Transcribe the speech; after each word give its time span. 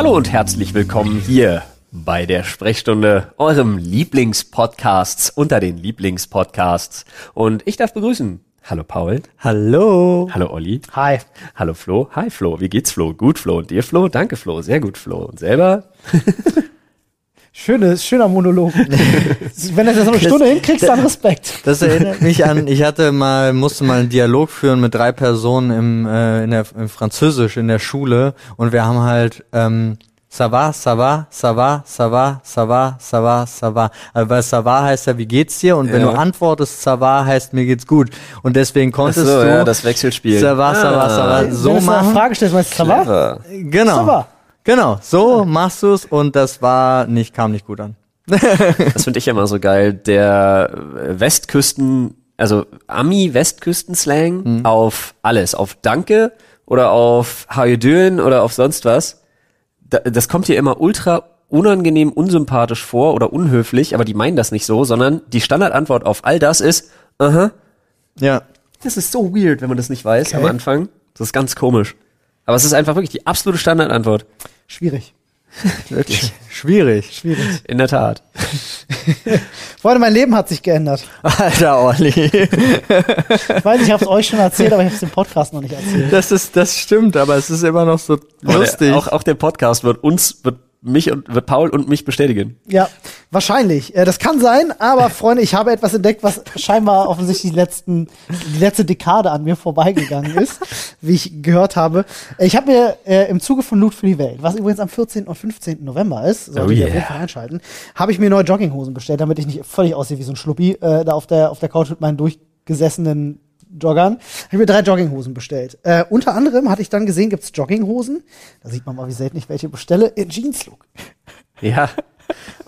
Hallo 0.00 0.16
und 0.16 0.32
herzlich 0.32 0.72
willkommen 0.72 1.20
hier 1.20 1.62
bei 1.92 2.24
der 2.24 2.42
Sprechstunde, 2.42 3.34
eurem 3.36 3.76
Lieblingspodcasts 3.76 5.28
unter 5.28 5.60
den 5.60 5.76
Lieblingspodcasts. 5.76 7.04
Und 7.34 7.62
ich 7.66 7.76
darf 7.76 7.92
begrüßen. 7.92 8.40
Hallo 8.64 8.82
Paul. 8.82 9.20
Hallo. 9.40 10.30
Hallo 10.32 10.50
Olli. 10.50 10.80
Hi. 10.92 11.18
Hallo 11.54 11.74
Flo. 11.74 12.08
Hi 12.12 12.30
Flo. 12.30 12.60
Wie 12.60 12.70
geht's 12.70 12.92
Flo? 12.92 13.12
Gut 13.12 13.38
Flo. 13.38 13.58
Und 13.58 13.70
dir 13.70 13.82
Flo? 13.82 14.08
Danke 14.08 14.36
Flo. 14.36 14.62
Sehr 14.62 14.80
gut 14.80 14.96
Flo. 14.96 15.18
Und 15.18 15.38
selber? 15.38 15.90
Schönes, 17.62 18.02
schöner 18.02 18.26
Monolog. 18.26 18.72
Wenn 19.74 19.86
du 19.86 19.92
das 19.92 20.04
so 20.06 20.10
eine 20.12 20.18
Stunde 20.20 20.46
hinkriegst, 20.46 20.88
dann 20.88 21.00
Respekt. 21.00 21.60
Das 21.64 21.82
erinnert 21.82 22.22
mich 22.22 22.46
an, 22.46 22.66
ich 22.66 22.82
hatte 22.82 23.12
mal, 23.12 23.52
musste 23.52 23.84
mal 23.84 24.00
einen 24.00 24.08
Dialog 24.08 24.48
führen 24.48 24.80
mit 24.80 24.94
drei 24.94 25.12
Personen 25.12 25.70
im, 25.70 26.06
äh, 26.06 26.44
in 26.44 26.52
der, 26.52 26.64
im 26.78 26.88
Französisch 26.88 27.58
in 27.58 27.68
der 27.68 27.78
Schule 27.78 28.32
und 28.56 28.72
wir 28.72 28.86
haben 28.86 29.00
halt, 29.00 29.44
ähm, 29.52 29.98
ça 30.32 30.50
va, 30.50 30.72
ça 30.72 30.96
va, 30.96 31.26
ça 31.30 31.54
va, 31.54 31.82
ça 31.84 32.10
va, 32.10 32.40
ça 32.44 32.64
va, 32.66 32.96
ça 32.98 33.20
va, 33.20 33.44
ça 33.46 33.74
va. 33.74 33.90
Also 34.14 34.30
weil 34.30 34.42
ça 34.42 34.64
va 34.64 34.84
heißt 34.86 35.06
ja, 35.08 35.18
wie 35.18 35.26
geht's 35.26 35.58
dir? 35.58 35.76
Und 35.76 35.92
wenn 35.92 36.00
Ja. 36.00 36.12
du 36.12 36.16
antwortest, 36.18 36.80
ça 36.82 36.98
va 36.98 37.26
heißt, 37.26 37.52
mir 37.52 37.66
geht's 37.66 37.86
gut. 37.86 38.08
Und 38.42 38.56
deswegen 38.56 38.90
konntest 38.90 39.26
so, 39.26 39.42
du 39.42 39.46
ja, 39.46 39.64
das 39.64 39.84
Wechselspiel. 39.84 40.40
ça 40.40 40.54
va, 40.56 40.74
ça 40.74 40.90
va, 40.92 41.10
ça 41.10 41.26
va, 41.26 41.42
Wenn 41.42 41.52
so 41.52 41.68
du 41.72 41.76
eine 41.76 41.84
machen. 41.84 42.12
Frage 42.14 42.36
stellst, 42.36 42.54
meinst 42.54 42.72
du, 42.72 42.76
ça 42.76 42.84
va? 42.84 43.38
Genau. 43.50 43.96
Ça 43.96 44.02
va. 44.06 44.26
Genau, 44.64 44.98
so 45.02 45.44
machst 45.44 45.82
du's 45.82 46.04
und 46.04 46.36
das 46.36 46.60
war 46.62 47.06
nicht, 47.06 47.34
kam 47.34 47.52
nicht 47.52 47.66
gut 47.66 47.80
an. 47.80 47.96
Das 48.94 49.04
finde 49.04 49.18
ich 49.18 49.26
immer 49.28 49.46
so 49.46 49.58
geil. 49.58 49.92
Der 49.94 50.70
äh, 50.96 51.18
Westküsten, 51.20 52.14
also 52.36 52.66
Ami-Westküsten-Slang 52.86 54.64
auf 54.64 55.14
alles. 55.22 55.54
Auf 55.54 55.76
Danke 55.82 56.32
oder 56.66 56.90
auf 56.90 57.46
How 57.54 57.66
you 57.66 57.76
doing 57.76 58.20
oder 58.20 58.42
auf 58.42 58.52
sonst 58.52 58.84
was. 58.84 59.22
Da, 59.80 59.98
das 59.98 60.28
kommt 60.28 60.46
hier 60.46 60.56
immer 60.58 60.80
ultra 60.80 61.24
unangenehm, 61.48 62.12
unsympathisch 62.12 62.84
vor 62.84 63.14
oder 63.14 63.32
unhöflich, 63.32 63.94
aber 63.94 64.04
die 64.04 64.14
meinen 64.14 64.36
das 64.36 64.52
nicht 64.52 64.64
so, 64.66 64.84
sondern 64.84 65.22
die 65.32 65.40
Standardantwort 65.40 66.06
auf 66.06 66.24
all 66.24 66.38
das 66.38 66.60
ist, 66.60 66.90
aha, 67.18 67.50
Ja. 68.20 68.42
das 68.84 68.96
ist 68.96 69.10
so 69.10 69.34
weird, 69.34 69.60
wenn 69.60 69.68
man 69.68 69.76
das 69.76 69.90
nicht 69.90 70.04
weiß 70.04 70.34
am 70.34 70.42
Okay. 70.42 70.50
Anfang. 70.50 70.88
Das 71.14 71.26
ist 71.28 71.32
ganz 71.32 71.56
komisch. 71.56 71.96
Aber 72.50 72.56
es 72.56 72.64
ist 72.64 72.72
einfach 72.72 72.96
wirklich 72.96 73.10
die 73.10 73.28
absolute 73.28 73.60
Standardantwort. 73.60 74.26
Schwierig. 74.66 75.14
Wirklich. 75.88 76.32
Schwierig. 76.50 77.12
Schwierig. 77.12 77.62
In 77.68 77.78
der 77.78 77.86
Tat. 77.86 78.24
Freunde, 79.80 80.00
mein 80.00 80.12
Leben 80.12 80.34
hat 80.34 80.48
sich 80.48 80.60
geändert. 80.60 81.04
Alter 81.22 81.80
Olli. 81.80 82.08
Ich 82.08 83.64
weiß, 83.64 83.82
ich 83.82 83.90
habe 83.92 84.04
es 84.04 84.10
euch 84.10 84.26
schon 84.26 84.40
erzählt, 84.40 84.72
aber 84.72 84.82
ich 84.82 84.86
habe 84.86 84.96
es 84.96 85.02
im 85.02 85.10
Podcast 85.10 85.52
noch 85.52 85.60
nicht 85.60 85.74
erzählt. 85.74 86.12
Das 86.12 86.32
ist, 86.32 86.56
das 86.56 86.76
stimmt, 86.76 87.16
aber 87.16 87.36
es 87.36 87.50
ist 87.50 87.62
immer 87.62 87.84
noch 87.84 88.00
so 88.00 88.14
Aber 88.42 88.58
lustig. 88.58 88.88
Der, 88.88 88.96
auch, 88.96 89.06
auch 89.06 89.22
der 89.22 89.34
Podcast 89.34 89.84
wird 89.84 90.02
uns, 90.02 90.42
wird 90.42 90.58
mich 90.82 91.12
und 91.12 91.32
wird 91.32 91.46
Paul 91.46 91.68
und 91.70 91.88
mich 91.88 92.04
bestätigen. 92.04 92.56
Ja, 92.66 92.88
wahrscheinlich. 93.30 93.92
Das 93.92 94.18
kann 94.18 94.40
sein, 94.40 94.72
aber 94.78 95.10
Freunde, 95.10 95.42
ich 95.42 95.54
habe 95.54 95.72
etwas 95.72 95.92
entdeckt, 95.92 96.22
was 96.22 96.42
scheinbar 96.56 97.08
offensichtlich 97.08 97.52
die, 97.52 97.56
letzten, 97.56 98.08
die 98.54 98.58
letzte 98.58 98.84
Dekade 98.84 99.30
an 99.30 99.44
mir 99.44 99.56
vorbeigegangen 99.56 100.36
ist, 100.36 100.60
wie 101.00 101.14
ich 101.14 101.42
gehört 101.42 101.76
habe. 101.76 102.06
Ich 102.38 102.56
habe 102.56 102.70
mir 102.70 102.96
äh, 103.04 103.28
im 103.30 103.40
Zuge 103.40 103.62
von 103.62 103.78
Loot 103.78 103.94
für 103.94 104.06
die 104.06 104.18
Welt, 104.18 104.38
was 104.40 104.54
übrigens 104.56 104.80
am 104.80 104.88
14. 104.88 105.26
und 105.26 105.34
15. 105.34 105.84
November 105.84 106.26
ist, 106.26 106.46
solltet 106.46 106.66
Oh 106.66 106.70
ihr 106.70 106.78
yeah. 106.78 106.86
auf 106.88 106.94
jeden 106.94 107.06
Fall 107.06 107.20
einschalten, 107.20 107.60
habe 107.94 108.12
ich 108.12 108.18
mir 108.18 108.30
neue 108.30 108.44
Jogginghosen 108.44 108.94
bestellt, 108.94 109.20
damit 109.20 109.38
ich 109.38 109.46
nicht 109.46 109.64
völlig 109.64 109.94
aussehe 109.94 110.18
wie 110.18 110.22
so 110.22 110.32
ein 110.32 110.36
Schluppi 110.36 110.72
äh, 110.80 111.04
da 111.04 111.12
auf 111.12 111.26
der, 111.26 111.50
auf 111.50 111.58
der 111.58 111.68
Couch 111.68 111.90
mit 111.90 112.00
meinen 112.00 112.16
durchgesessenen 112.16 113.40
Joggern. 113.78 114.14
Habe 114.14 114.22
ich 114.52 114.58
mir 114.58 114.66
drei 114.66 114.80
Jogginghosen 114.80 115.34
bestellt. 115.34 115.78
Äh, 115.82 116.04
unter 116.08 116.34
anderem 116.34 116.70
hatte 116.70 116.82
ich 116.82 116.88
dann 116.88 117.06
gesehen, 117.06 117.30
gibt's 117.30 117.52
Jogginghosen. 117.54 118.22
Da 118.62 118.70
sieht 118.70 118.86
man 118.86 118.96
mal, 118.96 119.08
wie 119.08 119.12
selten 119.12 119.36
ich 119.36 119.48
welche 119.48 119.68
bestelle, 119.68 120.06
in 120.06 120.28
Jeans-Look. 120.28 120.86
Ja. 121.60 121.90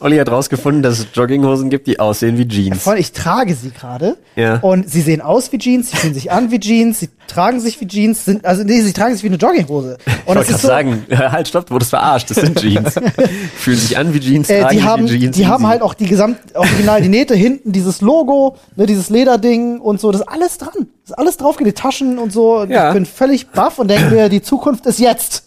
Olli 0.01 0.19
hat 0.19 0.31
rausgefunden, 0.31 0.83
dass 0.83 0.99
es 0.99 1.07
Jogginghosen 1.15 1.71
gibt, 1.71 1.87
die 1.87 2.01
aussehen 2.01 2.37
wie 2.37 2.47
Jeans. 2.49 2.83
Vor 2.83 2.93
allem, 2.93 3.01
ich 3.01 3.13
trage 3.13 3.55
sie 3.55 3.71
gerade. 3.71 4.17
Ja. 4.35 4.57
Und 4.57 4.91
sie 4.91 5.01
sehen 5.01 5.21
aus 5.21 5.53
wie 5.53 5.59
Jeans, 5.59 5.91
sie 5.91 5.97
fühlen 5.97 6.15
sich 6.15 6.33
an 6.33 6.51
wie 6.51 6.59
Jeans, 6.59 6.99
sie 6.99 7.09
tragen 7.29 7.61
sich 7.61 7.81
wie 7.81 7.87
Jeans, 7.87 8.25
sind, 8.25 8.45
also 8.45 8.65
nee, 8.65 8.81
sie 8.81 8.93
tragen 8.93 9.15
sich 9.15 9.23
wie 9.23 9.29
eine 9.29 9.37
Jogginghose. 9.37 9.99
Ich 10.05 10.13
Und 10.27 10.37
wollte 10.37 10.51
gerade 10.51 10.67
sagen, 10.67 11.07
halt, 11.11 11.49
stopp, 11.49 11.67
du 11.67 11.75
wurdest 11.75 11.91
verarscht, 11.91 12.31
das 12.31 12.39
sind 12.39 12.61
Jeans. 12.61 12.95
Fühlen 13.57 13.79
sich 13.79 13.97
an 13.97 14.13
wie 14.13 14.21
Jeans, 14.21 14.51
äh, 14.51 14.63
tragen 14.63 14.77
die 14.77 14.83
haben, 14.83 15.11
wie 15.11 15.19
Jeans. 15.21 15.37
die 15.37 15.47
haben 15.47 15.67
halt 15.67 15.83
auch 15.83 15.95
die 15.95 16.07
gesamt, 16.07 16.39
original 16.55 17.01
die 17.01 17.09
Nähte 17.09 17.35
hinten, 17.35 17.73
dieses 17.73 18.01
Logo, 18.01 18.57
ne, 18.75 18.87
dieses 18.87 19.09
Lederding 19.09 19.79
und 19.79 20.01
so, 20.01 20.11
das 20.11 20.23
ist 20.23 20.29
alles 20.29 20.59
dran. 20.59 20.89
Das 21.05 21.11
ist 21.11 21.19
alles 21.19 21.37
drauf, 21.37 21.57
die 21.57 21.73
Taschen 21.73 22.19
und 22.19 22.33
so. 22.33 22.65
Ja. 22.65 22.89
Ich 22.89 22.95
bin 22.95 23.07
völlig 23.07 23.49
baff 23.51 23.79
und 23.81 23.89
denke 23.89 24.15
mir, 24.15 24.29
die 24.29 24.41
Zukunft 24.41 24.87
ist 24.87 25.01
jetzt. 25.01 25.45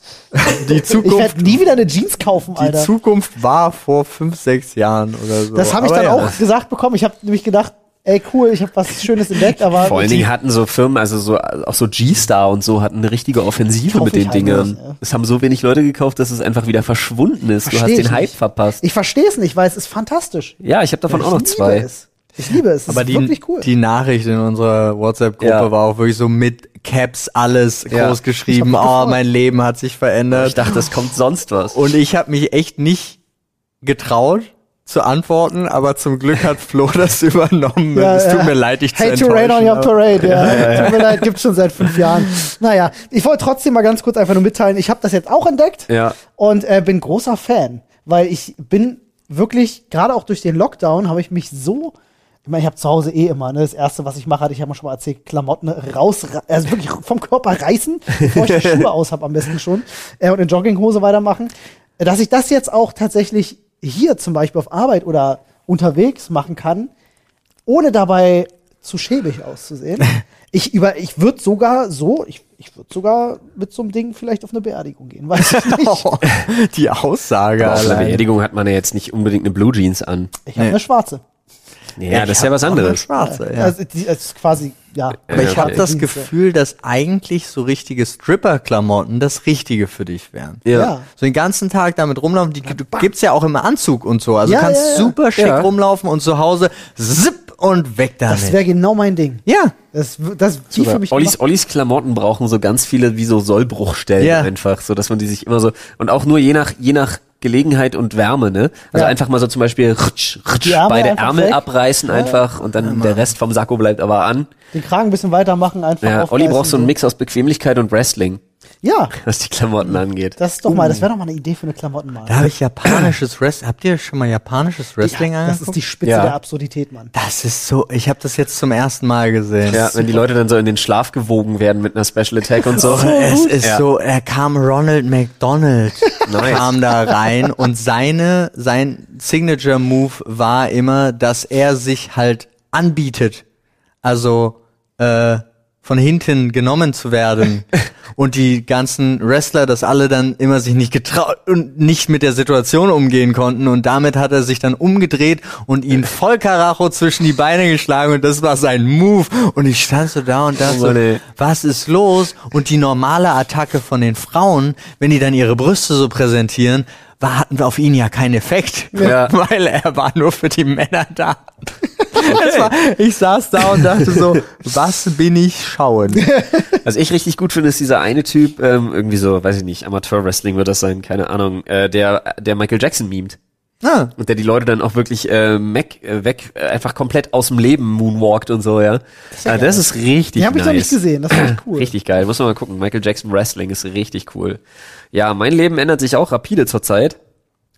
die 0.69 0.75
Ich 0.75 0.83
Zukunft, 0.85 1.17
werde 1.17 1.43
nie 1.43 1.59
wieder 1.61 1.71
eine 1.71 1.87
Jeans 1.87 2.19
kaufen, 2.19 2.55
die 2.55 2.61
Alter. 2.61 2.83
Zukunft 2.83 3.41
war 3.41 3.71
vor 3.71 4.03
fünf, 4.03 4.35
sechs 4.37 4.75
Jahren 4.75 5.15
oder 5.15 5.43
so. 5.45 5.55
Das 5.55 5.73
habe 5.73 5.85
ich 5.85 5.93
Aber 5.93 6.03
dann 6.03 6.17
ja. 6.17 6.25
auch 6.27 6.37
gesagt 6.37 6.69
bekommen. 6.69 6.95
Ich 6.95 7.05
habe 7.05 7.15
nämlich 7.21 7.45
gedacht, 7.45 7.73
ey 8.03 8.21
cool, 8.33 8.49
ich 8.49 8.61
habe 8.61 8.71
was 8.75 9.01
Schönes 9.01 9.31
entdeckt, 9.31 9.61
aber 9.61 9.85
Vor 9.85 9.99
allen 9.99 10.09
Dingen 10.09 10.27
hatten 10.27 10.49
so 10.51 10.65
Firmen, 10.65 10.97
also 10.97 11.17
so, 11.19 11.39
auch 11.39 11.73
so 11.73 11.87
G-Star 11.87 12.49
und 12.49 12.61
so, 12.63 12.81
hatten 12.81 12.97
eine 12.97 13.09
richtige 13.11 13.45
Offensive 13.45 13.97
mit 14.03 14.07
ich 14.07 14.23
den 14.23 14.25
halt 14.25 14.35
Dingern. 14.35 14.67
nicht, 14.71 14.81
ja. 14.81 14.95
Es 14.99 15.13
haben 15.13 15.23
so 15.23 15.41
wenig 15.41 15.61
Leute 15.61 15.83
gekauft, 15.83 16.19
dass 16.19 16.31
es 16.31 16.41
einfach 16.41 16.67
wieder 16.67 16.83
verschwunden 16.83 17.49
ist. 17.49 17.67
du 17.67 17.69
Versteh 17.71 17.93
hast 17.93 17.99
ich 17.99 18.05
den 18.07 18.11
Hype 18.11 18.21
nicht. 18.23 18.35
verpasst. 18.35 18.83
ich 18.83 18.91
verstehe 18.93 19.25
es 19.27 19.37
nicht, 19.37 19.55
weil 19.55 19.67
es 19.67 19.77
ist 19.77 19.87
fantastisch. 19.87 20.55
ja, 20.59 20.83
ich 20.83 20.91
habe 20.91 20.99
davon 21.01 21.21
auch 21.21 21.31
noch 21.31 21.41
ich 21.41 21.47
zwei. 21.47 21.77
Es. 21.77 22.09
Ich 22.37 22.49
liebe 22.51 22.69
es. 22.69 22.89
Aber 22.89 23.01
ist 23.01 23.09
die, 23.09 23.13
wirklich 23.15 23.47
cool. 23.47 23.61
die 23.61 23.75
Nachricht 23.75 24.25
in 24.27 24.37
unserer 24.39 24.97
WhatsApp-Gruppe 24.97 25.49
Ja. 25.51 25.71
war 25.71 25.83
auch 25.85 25.97
wirklich 25.97 26.17
so 26.17 26.27
mit 26.27 26.83
Caps 26.83 27.29
alles 27.29 27.85
Ja. 27.89 28.07
groß 28.07 28.23
geschrieben. 28.23 28.71
Ich 28.73 28.79
Oh, 28.79 29.05
mein 29.07 29.25
Leben 29.25 29.61
hat 29.61 29.77
sich 29.79 29.97
verändert. 29.97 30.49
Ich 30.49 30.53
dachte, 30.55 30.77
es 30.79 30.91
kommt 30.91 31.13
sonst 31.15 31.51
was. 31.51 31.73
Und 31.73 31.95
ich 31.95 32.15
habe 32.15 32.31
mich 32.31 32.53
echt 32.53 32.77
nicht 32.79 33.19
getraut 33.81 34.41
zu 34.83 35.01
antworten, 35.01 35.67
aber 35.67 35.95
zum 35.95 36.19
Glück 36.19 36.43
hat 36.43 36.59
Flo 36.59 36.87
das 36.93 37.23
übernommen. 37.23 37.97
Ja, 37.97 38.17
es 38.17 38.25
tut 38.29 38.39
ja. 38.39 38.43
mir 38.43 38.53
leid, 38.53 38.81
dich 38.83 38.93
zu 38.95 39.03
Hate 39.03 39.15
to 39.15 39.25
enttäuschen. 39.25 39.51
rain 39.51 39.67
on 39.67 39.67
your 39.77 39.81
parade, 39.81 40.27
ja. 40.27 40.83
Tut 40.83 40.91
mir 40.91 41.01
leid, 41.03 41.21
gibt's 41.23 41.41
schon 41.41 41.55
seit 41.55 41.71
fünf 41.71 41.97
Jahren. 41.97 42.27
Naja, 42.59 42.91
ich 43.09 43.25
wollte 43.25 43.43
trotzdem 43.43 43.73
mal 43.73 43.81
ganz 43.81 44.03
kurz 44.03 44.15
einfach 44.17 44.35
nur 44.35 44.43
mitteilen, 44.43 44.77
ich 44.77 44.89
habe 44.91 44.99
das 45.01 45.11
jetzt 45.11 45.27
auch 45.29 45.47
entdeckt 45.47 45.87
Ja. 45.89 46.13
und 46.35 46.63
äh, 46.65 46.83
bin 46.85 46.99
großer 46.99 47.35
Fan, 47.35 47.81
weil 48.05 48.27
ich 48.27 48.53
bin 48.57 49.01
wirklich, 49.27 49.89
gerade 49.89 50.13
auch 50.13 50.23
durch 50.23 50.41
den 50.41 50.55
Lockdown, 50.55 51.09
habe 51.09 51.19
ich 51.19 51.31
mich 51.31 51.49
so 51.49 51.93
ich 52.45 52.51
meine, 52.51 52.59
ich 52.61 52.65
habe 52.67 52.75
zu 52.75 52.87
Hause 52.87 53.09
eh 53.11 53.25
immer, 53.25 53.51
ne, 53.53 53.61
das 53.61 53.73
erste, 53.73 54.05
was 54.05 54.17
ich 54.17 54.27
mache, 54.27 54.41
hatte 54.41 54.53
ich 54.53 54.59
ja 54.59 54.67
mal 54.67 54.75
schon 54.75 54.85
mal 54.85 54.93
erzählt, 54.93 55.25
Klamotten 55.25 55.67
raus, 55.67 56.27
also 56.47 56.69
wirklich 56.69 56.91
vom 56.91 57.19
Körper 57.19 57.59
reißen, 57.59 57.99
bevor 58.19 58.45
ich 58.45 58.53
die 58.61 58.61
Schuhe 58.69 58.91
aus 58.91 59.11
habe 59.11 59.25
am 59.25 59.33
besten 59.33 59.57
schon, 59.57 59.81
äh, 60.19 60.29
und 60.29 60.39
in 60.39 60.47
Jogginghose 60.47 61.01
weitermachen. 61.01 61.47
Dass 61.97 62.19
ich 62.19 62.29
das 62.29 62.51
jetzt 62.51 62.71
auch 62.71 62.93
tatsächlich 62.93 63.57
hier 63.81 64.17
zum 64.17 64.33
Beispiel 64.33 64.59
auf 64.59 64.71
Arbeit 64.71 65.07
oder 65.07 65.39
unterwegs 65.65 66.29
machen 66.29 66.55
kann, 66.55 66.89
ohne 67.65 67.91
dabei 67.91 68.47
zu 68.79 68.99
schäbig 68.99 69.43
auszusehen. 69.43 69.99
Ich 70.51 70.73
über, 70.73 70.95
ich 70.95 71.19
würde 71.19 71.41
sogar 71.41 71.91
so, 71.91 72.23
ich, 72.29 72.41
ich 72.57 72.77
würde 72.77 72.87
sogar 72.93 73.39
mit 73.57 73.73
so 73.73 73.81
einem 73.81 73.91
Ding 73.91 74.13
vielleicht 74.13 74.45
auf 74.45 74.51
eine 74.51 74.61
Beerdigung 74.61 75.09
gehen, 75.09 75.27
weiß 75.27 75.51
ich 75.51 75.65
nicht. 75.77 76.77
Die 76.77 76.89
Aussage 76.89 77.65
Aber 77.69 77.73
auf 77.73 77.89
einer. 77.89 78.05
Beerdigung 78.05 78.41
hat 78.41 78.53
man 78.53 78.65
ja 78.65 78.71
jetzt 78.71 78.93
nicht 78.93 79.11
unbedingt 79.11 79.43
eine 79.43 79.51
Blue 79.53 79.73
Jeans 79.73 80.01
an. 80.01 80.29
Ich 80.45 80.55
habe 80.55 80.67
Nee. 80.67 80.69
eine 80.69 80.79
schwarze. 80.79 81.19
Ja, 81.97 82.25
das 82.25 82.37
ist 82.37 82.43
ja 82.43 82.51
was 82.51 82.63
anderes. 82.63 82.99
Schwarze, 82.99 83.51
ja. 83.55 83.63
Also 83.63 83.83
die 83.83 84.05
das 84.05 84.17
ist 84.17 84.35
quasi, 84.35 84.73
ja. 84.95 85.11
Aber 85.27 85.41
ich 85.43 85.51
Ja, 85.51 85.57
habe 85.57 85.67
okay. 85.71 85.77
das 85.77 85.97
Gefühl, 85.97 86.51
dass 86.53 86.77
eigentlich 86.83 87.47
so 87.47 87.61
richtige 87.63 88.05
Stripper-Klamotten 88.05 89.19
das 89.19 89.45
Richtige 89.45 89.87
für 89.87 90.05
dich 90.05 90.33
wären. 90.33 90.59
Ja. 90.65 90.79
Ja. 90.79 91.01
So 91.15 91.25
den 91.25 91.33
ganzen 91.33 91.69
Tag 91.69 91.95
damit 91.95 92.21
rumlaufen, 92.21 92.53
die 92.53 92.61
du 92.61 92.85
gibt's 92.99 93.21
ja 93.21 93.31
auch 93.31 93.43
im 93.43 93.55
Anzug 93.55 94.05
und 94.05 94.21
so. 94.21 94.37
Also 94.37 94.53
Ja, 94.53 94.59
du 94.59 94.65
kannst 94.65 94.81
ja, 94.83 94.91
ja. 94.91 94.97
super 94.97 95.31
schick 95.31 95.47
Ja. 95.47 95.59
rumlaufen 95.61 96.09
und 96.09 96.21
zu 96.21 96.37
Hause 96.37 96.69
zip 96.95 97.44
und 97.57 97.97
weg 97.97 98.15
damit. 98.19 98.43
Das 98.43 98.51
wäre 98.51 98.65
genau 98.65 98.95
mein 98.95 99.15
Ding. 99.15 99.39
ja. 99.45 99.73
Das, 99.93 100.17
das 100.37 100.59
wie 100.73 100.83
für 100.83 100.99
mich 100.99 101.11
Ollis. 101.13 101.39
Ollis 101.39 101.67
Klamotten 101.69 102.15
brauchen 102.15 102.49
so 102.49 102.59
ganz 102.59 102.85
viele 102.85 103.15
wie 103.15 103.23
so 103.23 103.39
Sollbruchstellen 103.39 104.27
Ja. 104.27 104.41
einfach, 104.41 104.81
so 104.81 104.93
dass 104.93 105.09
man 105.09 105.19
die 105.19 105.25
sich 105.25 105.47
immer 105.47 105.61
so 105.61 105.71
und 105.97 106.09
auch 106.09 106.25
nur 106.25 106.37
je 106.37 106.51
nach 106.51 106.73
je 106.79 106.91
nach 106.91 107.17
Gelegenheit 107.39 107.95
und 107.95 108.17
Wärme, 108.17 108.51
ne? 108.51 108.71
Also 108.91 109.05
Ja. 109.05 109.09
einfach 109.09 109.29
mal 109.29 109.39
so 109.39 109.47
zum 109.47 109.61
Beispiel 109.61 109.91
rutsch, 109.93 110.39
rutsch, 110.51 110.65
Die 110.65 110.73
Ärmel 110.73 110.89
beide 110.89 111.09
Ärmel 111.17 111.45
weg. 111.45 111.53
abreißen 111.53 112.09
einfach 112.09 112.59
und 112.59 112.75
dann 112.75 113.01
der 113.01 113.15
Rest 113.15 113.37
vom 113.37 113.53
Sakko 113.53 113.77
bleibt 113.77 114.01
aber 114.01 114.25
an. 114.25 114.47
Den 114.73 114.83
Kragen 114.83 115.07
ein 115.07 115.11
bisschen 115.11 115.31
weitermachen, 115.31 115.83
einfach 115.85 116.03
Ja, 116.05 116.29
Olli 116.29 116.49
braucht 116.49 116.65
so 116.69 116.75
einen 116.75 116.85
Mix 116.87 117.03
aus 117.05 117.15
Bequemlichkeit 117.15 117.77
und 117.77 117.91
Wrestling, 117.93 118.39
Ja, 118.85 119.09
was 119.25 119.39
die 119.39 119.49
Klamotten 119.49 119.95
angeht. 119.95 120.35
das 120.39 120.53
ist 120.53 120.65
doch 120.65 120.73
mal, 120.73 120.87
das 120.87 121.01
wäre 121.01 121.09
doch 121.11 121.17
mal 121.17 121.23
eine 121.23 121.33
Idee 121.33 121.55
für 121.55 121.63
eine 121.63 121.73
Klamottenmarke. 121.73 122.29
Da 122.29 122.35
habe 122.35 122.47
ich 122.47 122.59
japanisches 122.59 123.41
Wrestling. 123.41 123.67
Habt 123.67 123.83
ihr 123.83 123.97
schon 123.97 124.19
mal 124.19 124.27
japanisches 124.27 124.95
Wrestling 124.95 125.33
ja, 125.33 125.41
das 125.47 125.55
ist 125.55 125.59
angeguckt? 125.61 125.75
die 125.77 125.81
Spitze 125.81 126.11
Ja. 126.11 126.21
der 126.21 126.35
Absurdität, 126.35 126.91
Mann. 126.91 127.09
Das 127.13 127.45
ist 127.45 127.67
so, 127.67 127.87
ich 127.89 128.07
habe 128.09 128.19
das 128.21 128.37
jetzt 128.37 128.57
zum 128.57 128.71
ersten 128.71 129.07
Mal 129.07 129.31
gesehen. 129.31 129.73
Ja, 129.73 129.89
wenn 129.93 130.05
die 130.05 130.13
Leute 130.13 130.33
dann 130.35 130.47
so 130.47 130.55
in 130.57 130.65
den 130.65 130.77
Schlaf 130.77 131.11
gewogen 131.11 131.59
werden 131.59 131.81
mit 131.81 131.95
einer 131.95 132.05
Special 132.05 132.37
Attack 132.37 132.65
und 132.67 132.79
so. 132.79 132.93
Es 132.93 133.45
ist 133.45 133.65
Ja. 133.65 133.77
so, 133.77 133.97
er 133.97 134.21
kam 134.21 134.55
Ronald 134.55 135.05
McDonald 135.05 135.93
Nice. 136.31 136.55
kam 136.57 136.79
da 136.81 137.03
rein 137.03 137.51
und 137.51 137.77
seine 137.77 138.51
sein 138.55 139.07
Signature 139.17 139.79
Move 139.79 140.13
war 140.25 140.69
immer, 140.69 141.11
dass 141.11 141.43
er 141.43 141.75
sich 141.75 142.15
halt 142.15 142.49
anbietet. 142.71 143.45
Also 144.01 144.61
äh, 144.99 145.37
von 145.85 145.99
hinten 145.99 146.51
genommen 146.51 146.93
zu 146.93 147.11
werden. 147.11 147.63
Und 148.15 148.33
die 148.33 148.65
ganzen 148.65 149.19
Wrestler, 149.21 149.67
dass 149.67 149.83
alle 149.83 150.07
dann 150.07 150.35
immer 150.39 150.59
sich 150.59 150.73
nicht 150.73 150.91
getraut 150.93 151.35
und 151.47 151.77
nicht 151.79 152.07
mit 152.07 152.21
der 152.21 152.31
Situation 152.31 152.89
umgehen 152.89 153.33
konnten. 153.33 153.67
Und 153.67 153.85
damit 153.85 154.15
hat 154.15 154.31
er 154.31 154.41
sich 154.41 154.59
dann 154.59 154.73
umgedreht 154.73 155.41
und 155.65 155.83
ihn 155.83 156.05
voll 156.05 156.37
Karacho 156.37 156.89
zwischen 156.89 157.25
die 157.25 157.33
Beine 157.33 157.69
geschlagen. 157.69 158.13
Und 158.13 158.23
das 158.23 158.41
war 158.41 158.55
sein 158.55 158.85
Move. 158.85 159.25
Und 159.55 159.65
ich 159.65 159.83
stand 159.83 160.11
so 160.11 160.21
da 160.21 160.47
und 160.47 160.61
dachte 160.61 160.77
Oh 160.79 160.93
so, 160.93 161.19
was 161.37 161.65
ist 161.65 161.87
los? 161.89 162.35
Und 162.53 162.69
die 162.69 162.77
normale 162.77 163.31
Attacke 163.31 163.79
von 163.81 163.99
den 163.99 164.15
Frauen, 164.15 164.75
wenn 164.99 165.11
die 165.11 165.19
dann 165.19 165.33
ihre 165.33 165.57
Brüste 165.57 165.93
so 165.95 166.07
präsentieren, 166.07 166.85
war, 167.19 167.39
hatten 167.39 167.59
wir 167.59 167.67
auf 167.67 167.79
ihn 167.79 167.93
ja 167.95 168.07
keinen 168.07 168.35
Effekt, 168.35 168.89
Ja. 168.93 169.27
weil 169.49 169.67
er 169.67 169.95
war 169.97 170.13
nur 170.15 170.31
für 170.31 170.47
die 170.47 170.63
Männer 170.63 171.05
da. 171.13 171.37
War, 172.33 172.71
ich 172.97 173.15
saß 173.15 173.49
da 173.49 173.71
und 173.73 173.83
dachte 173.83 174.11
so, 174.11 174.37
was 174.63 175.09
bin 175.17 175.35
ich 175.35 175.65
schauen? 175.65 176.15
Was 176.83 176.97
ich 176.97 177.11
richtig 177.11 177.35
gut 177.35 177.51
finde, 177.51 177.69
ist 177.69 177.79
dieser 177.79 177.99
eine 177.99 178.21
Typ, 178.21 178.61
ähm, 178.61 178.91
irgendwie 178.93 179.17
so, 179.17 179.43
weiß 179.43 179.57
ich 179.57 179.63
nicht, 179.63 179.87
Amateur-Wrestling 179.87 180.55
wird 180.55 180.67
das 180.67 180.79
sein, 180.79 181.01
keine 181.01 181.31
Ahnung, 181.31 181.65
äh, 181.65 181.89
der, 181.89 182.35
der 182.39 182.53
Michael 182.53 182.79
Jackson 182.79 183.09
memt. 183.09 183.39
Ah, 183.83 184.09
Und 184.17 184.29
der 184.29 184.35
die 184.35 184.43
Leute 184.43 184.65
dann 184.65 184.81
auch 184.81 184.95
wirklich 184.95 185.29
äh, 185.29 185.59
Mac, 185.59 186.01
äh, 186.03 186.23
weg, 186.23 186.51
äh, 186.53 186.67
einfach 186.67 186.95
komplett 186.95 187.33
aus 187.33 187.49
dem 187.49 187.59
Leben 187.59 187.85
moonwalkt 187.91 188.49
und 188.49 188.61
so, 188.61 188.81
ja. 188.81 188.99
Das, 189.31 189.43
ja 189.43 189.53
ah, 189.53 189.57
das 189.57 189.77
ist 189.77 189.95
richtig 189.95 190.33
Die 190.33 190.45
habe 190.45 190.57
ich 190.57 190.63
nice. 190.63 190.73
noch 190.73 190.79
nicht 190.79 190.89
gesehen, 190.89 191.21
das 191.23 191.31
war 191.31 191.43
echt 191.45 191.63
cool. 191.65 191.79
Richtig 191.79 192.05
geil, 192.05 192.25
muss 192.25 192.39
man 192.39 192.49
mal 192.49 192.53
gucken. 192.55 192.79
Michael 192.79 193.01
Jackson 193.03 193.31
Wrestling 193.31 193.69
ist 193.71 193.83
richtig 193.83 194.33
cool. 194.35 194.59
Ja, 195.11 195.33
mein 195.33 195.53
Leben 195.53 195.77
ändert 195.77 195.99
sich 195.99 196.15
auch 196.15 196.31
rapide 196.31 196.65
zurzeit. 196.65 197.17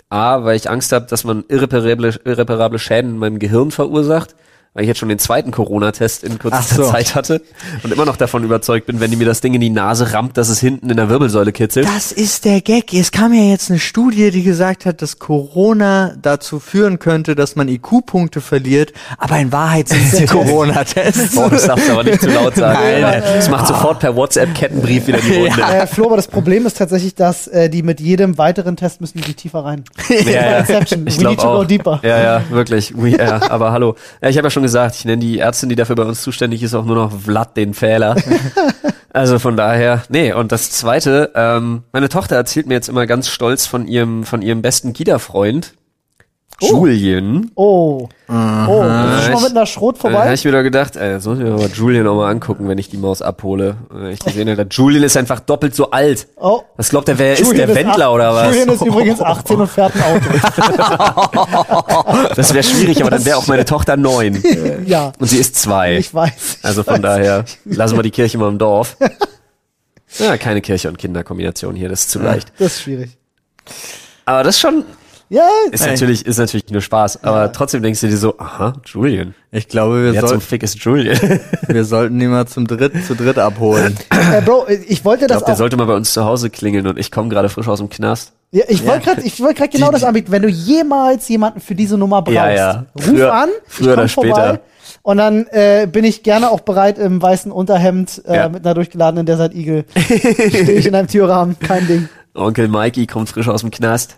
A, 0.09 0.43
weil 0.43 0.55
ich 0.55 0.69
Angst 0.69 0.91
habe, 0.91 1.05
dass 1.07 1.23
man 1.23 1.43
irreparable, 1.49 2.19
irreparable 2.23 2.79
Schäden 2.79 3.11
in 3.11 3.17
meinem 3.17 3.39
Gehirn 3.39 3.71
verursacht, 3.71 4.35
weil 4.73 4.83
ich 4.83 4.87
jetzt 4.87 4.99
schon 4.99 5.09
den 5.09 5.19
zweiten 5.19 5.51
Corona-Test 5.51 6.23
in 6.23 6.39
kürzester 6.39 6.75
so. 6.85 6.91
Zeit 6.91 7.15
hatte 7.15 7.41
und 7.83 7.91
immer 7.91 8.05
noch 8.05 8.17
davon 8.17 8.43
überzeugt 8.43 8.85
bin, 8.85 8.99
wenn 8.99 9.09
die 9.11 9.17
mir 9.17 9.25
das 9.25 9.41
Ding 9.41 9.53
in 9.53 9.61
die 9.61 9.69
Nase 9.69 10.13
rammt, 10.13 10.37
dass 10.37 10.49
es 10.49 10.59
hinten 10.59 10.89
in 10.89 10.97
der 10.97 11.09
Wirbelsäule 11.09 11.51
kitzelt. 11.51 11.87
das 11.87 12.11
ist 12.11 12.45
der 12.45 12.61
Gag. 12.61 12.93
Es 12.93 13.11
kam 13.11 13.33
ja 13.33 13.43
jetzt 13.43 13.69
eine 13.69 13.79
Studie, 13.79 14.31
die 14.31 14.43
gesagt 14.43 14.85
hat, 14.85 15.01
dass 15.01 15.19
Corona 15.19 16.13
dazu 16.21 16.59
führen 16.59 16.99
könnte, 16.99 17.35
dass 17.35 17.55
man 17.55 17.67
IQ-Punkte 17.67 18.41
verliert, 18.41 18.93
aber 19.17 19.37
in 19.39 19.51
Wahrheit 19.51 19.89
sind 19.89 20.01
es 20.11 20.17
die 20.19 20.25
Corona-Tests. 20.27 21.35
Boah, 21.35 21.49
das 21.49 21.65
darfst 21.65 21.87
du 21.87 21.93
aber 21.93 22.03
nicht 22.03 22.21
zu 22.21 22.29
laut 22.29 22.55
sagen. 22.55 22.79
Nein. 23.01 23.23
Das 23.23 23.49
macht 23.49 23.67
sofort 23.67 23.99
per 23.99 24.15
WhatsApp-Kettenbrief 24.15 25.07
wieder 25.07 25.19
die 25.19 25.33
Runde. 25.33 25.61
Äh, 25.61 25.87
Flo, 25.87 26.05
aber 26.05 26.15
das 26.17 26.27
Problem 26.27 26.65
ist 26.65 26.77
tatsächlich, 26.77 27.15
dass 27.15 27.47
äh, 27.47 27.69
die 27.69 27.83
mit 27.83 27.99
jedem 27.99 28.37
weiteren 28.37 28.75
Test 28.75 29.01
müssen 29.01 29.21
die 29.21 29.33
tiefer 29.33 29.65
rein. 29.65 29.83
Ja, 30.09 30.61
ja. 30.63 30.79
Ich 30.81 30.91
We 30.91 31.29
need 31.29 31.39
to 31.39 31.47
auch. 31.47 31.57
go 31.59 31.63
deeper. 31.63 31.99
Ja, 32.03 32.21
ja, 32.21 32.41
wirklich. 32.49 32.93
We, 32.95 33.17
ja, 33.17 33.41
aber 33.49 33.71
hallo. 33.71 33.95
Ja, 34.21 34.29
ich 34.29 34.37
habe 34.37 34.47
ja 34.47 34.51
schon 34.57 34.63
gesagt, 34.63 34.95
ich 34.95 35.05
nenne 35.05 35.21
die 35.21 35.37
Ärztin, 35.37 35.69
die 35.69 35.75
dafür 35.75 35.95
bei 35.95 36.03
uns 36.03 36.23
zuständig 36.23 36.63
ist, 36.63 36.73
auch 36.73 36.83
nur 36.83 36.95
noch 36.95 37.11
Vlad 37.11 37.55
den 37.55 37.75
Fehler. 37.75 38.15
also 39.13 39.37
von 39.37 39.55
daher, 39.55 40.01
nee. 40.09 40.33
Und 40.33 40.51
das 40.51 40.71
Zweite, 40.71 41.31
ähm, 41.35 41.83
meine 41.91 42.09
Tochter 42.09 42.35
erzählt 42.37 42.65
mir 42.65 42.73
jetzt 42.73 42.89
immer 42.89 43.05
ganz 43.05 43.29
stolz 43.29 43.67
von 43.67 43.87
ihrem, 43.87 44.23
von 44.23 44.41
ihrem 44.41 44.63
besten 44.63 44.93
Kita-Freund, 46.59 46.81
Julian. 46.91 47.51
Oh. 47.55 48.09
Oh, 48.29 48.33
bist 48.33 48.37
du 48.37 49.21
schon 49.23 49.33
mal 49.33 49.41
mit 49.43 49.51
einer 49.51 49.65
Schrot 49.65 49.97
Da 49.97 50.03
habe 50.03 50.13
vorbei? 50.15 50.33
ich 50.33 50.43
wieder 50.43 50.63
gedacht, 50.63 50.95
ey, 50.95 51.11
das 51.13 51.25
muss 51.25 51.37
ich 51.37 51.43
mir 51.45 51.53
aber 51.53 51.67
Julian 51.67 52.07
auch 52.07 52.15
mal 52.15 52.29
angucken, 52.29 52.67
wenn 52.67 52.77
ich 52.77 52.89
die 52.89 52.97
Maus 52.97 53.21
abhole. 53.21 53.77
Äh, 53.95 54.11
Ich 54.13 54.19
gesehen 54.19 54.49
habe, 54.49 54.67
Julian 54.69 55.03
ist 55.03 55.15
einfach 55.17 55.39
doppelt 55.39 55.75
so 55.75 55.91
alt. 55.91 56.27
Oh. 56.35 56.61
Was 56.75 56.89
glaubt 56.89 57.07
der, 57.07 57.17
wer 57.19 57.33
ist 57.33 57.39
Julian 57.45 57.67
der 57.67 57.75
Wendler 57.75 58.07
ach- 58.07 58.13
oder 58.13 58.33
was? 58.33 58.47
Julian 58.55 58.69
ist 58.69 58.81
übrigens 58.85 59.21
18 59.27 59.61
und 59.61 59.67
fährt 59.67 59.93
ein 59.95 60.01
Auto. 60.03 60.25
Das 62.35 62.53
wäre 62.53 62.63
schwierig, 62.63 63.01
aber 63.01 63.11
dann 63.11 63.23
wäre 63.25 63.37
auch 63.37 63.47
meine 63.47 63.65
Tochter 63.65 63.95
neun. 63.97 64.41
ja, 64.85 65.13
Und 65.19 65.27
sie 65.27 65.37
ist 65.37 65.55
zwei. 65.55 65.97
ich 65.97 66.13
weiß. 66.13 66.59
Also 66.63 66.83
von 66.83 67.01
daher, 67.01 67.45
lassen 67.65 67.95
wir 67.97 68.03
die 68.03 68.11
Kirche 68.11 68.37
mal 68.37 68.49
im 68.49 68.57
Dorf. 68.57 68.97
Ja, 70.19 70.37
keine 70.37 70.61
Kirche 70.61 70.87
und 70.89 70.97
Kinderkombination 70.97 71.75
hier, 71.75 71.89
das 71.89 72.01
ist 72.01 72.09
zu 72.11 72.19
leicht. 72.19 72.51
Das 72.57 72.73
ist 72.77 72.81
schwierig. 72.81 73.11
Aber 74.25 74.43
das 74.43 74.59
schon 74.59 74.83
Ja, 75.29 75.47
ist 75.71 75.85
Ey. 75.85 75.91
natürlich, 75.91 76.25
ist 76.25 76.37
natürlich 76.37 76.69
nur 76.69 76.81
Spaß. 76.81 77.23
Aber 77.23 77.51
trotzdem 77.51 77.83
denkst 77.83 77.99
du 77.99 78.07
dir 78.07 78.15
so, 78.17 78.37
aha, 78.37 78.73
Julian. 78.85 79.33
Ich 79.51 79.67
glaube, 79.67 80.03
wir, 80.05 80.13
Wer 80.13 80.25
zum 80.25 80.39
Fick 80.39 80.63
ist 80.63 80.75
Julian? 80.83 81.17
Ich 81.17 81.67
wir 81.67 81.83
sollten 81.83 82.19
ihn 82.21 82.29
mal 82.29 82.47
zum 82.47 82.65
dritt, 82.65 82.93
zu 83.05 83.13
dritt 83.15 83.37
abholen. 83.37 83.97
äh, 84.09 84.41
Bro, 84.41 84.67
ich 84.87 85.03
wollte 85.03 85.27
das 85.27 85.37
glaube, 85.39 85.45
der 85.45 85.53
auch. 85.53 85.57
sollte 85.57 85.75
mal 85.77 85.85
bei 85.85 85.95
uns 85.95 86.13
zu 86.13 86.23
Hause 86.23 86.49
klingeln 86.49 86.87
und 86.87 86.97
ich 86.97 87.11
komme 87.11 87.27
gerade 87.29 87.49
frisch 87.49 87.67
aus 87.67 87.79
dem 87.79 87.89
Knast. 87.89 88.31
Ja, 88.51 88.63
ich 88.69 88.85
wollte 88.87 89.03
gerade, 89.05 89.21
ich 89.23 89.41
wollte 89.41 89.55
gerade 89.55 89.69
genau 89.69 89.91
das 89.91 90.05
anbieten. 90.05 90.31
Wenn 90.31 90.43
du 90.43 90.47
jemals 90.47 91.27
jemanden 91.27 91.59
für 91.59 91.75
diese 91.75 91.97
Nummer 91.97 92.21
brauchst, 92.21 92.35
Ja, 92.35 92.49
ja. 92.49 92.85
ruf 92.95 93.03
Früher- 93.03 93.33
an, 93.33 93.49
früher 93.67 93.93
oder 93.93 94.05
ich 94.05 94.11
später. 94.13 94.27
vorbei. 94.35 94.59
Und 95.01 95.17
dann 95.17 95.45
äh, 95.51 95.87
bin 95.91 96.05
ich 96.05 96.23
gerne 96.23 96.49
auch 96.49 96.61
bereit 96.61 96.97
im 96.97 97.21
weißen 97.21 97.51
Unterhemd 97.51 98.21
äh, 98.25 98.35
Ja. 98.37 98.49
mit 98.49 98.63
einer 98.65 98.73
durchgeladenen 98.73 99.25
Desert 99.25 99.53
Eagle. 99.53 99.83
Stehe 99.97 100.71
ich 100.71 100.85
in 100.85 100.95
einem 100.95 101.07
Türrahmen, 101.09 101.57
kein 101.59 101.85
Ding. 101.87 102.09
Onkel 102.33 102.69
Mikey 102.69 103.07
kommt 103.07 103.27
frisch 103.29 103.49
aus 103.49 103.61
dem 103.61 103.71
Knast. 103.71 104.15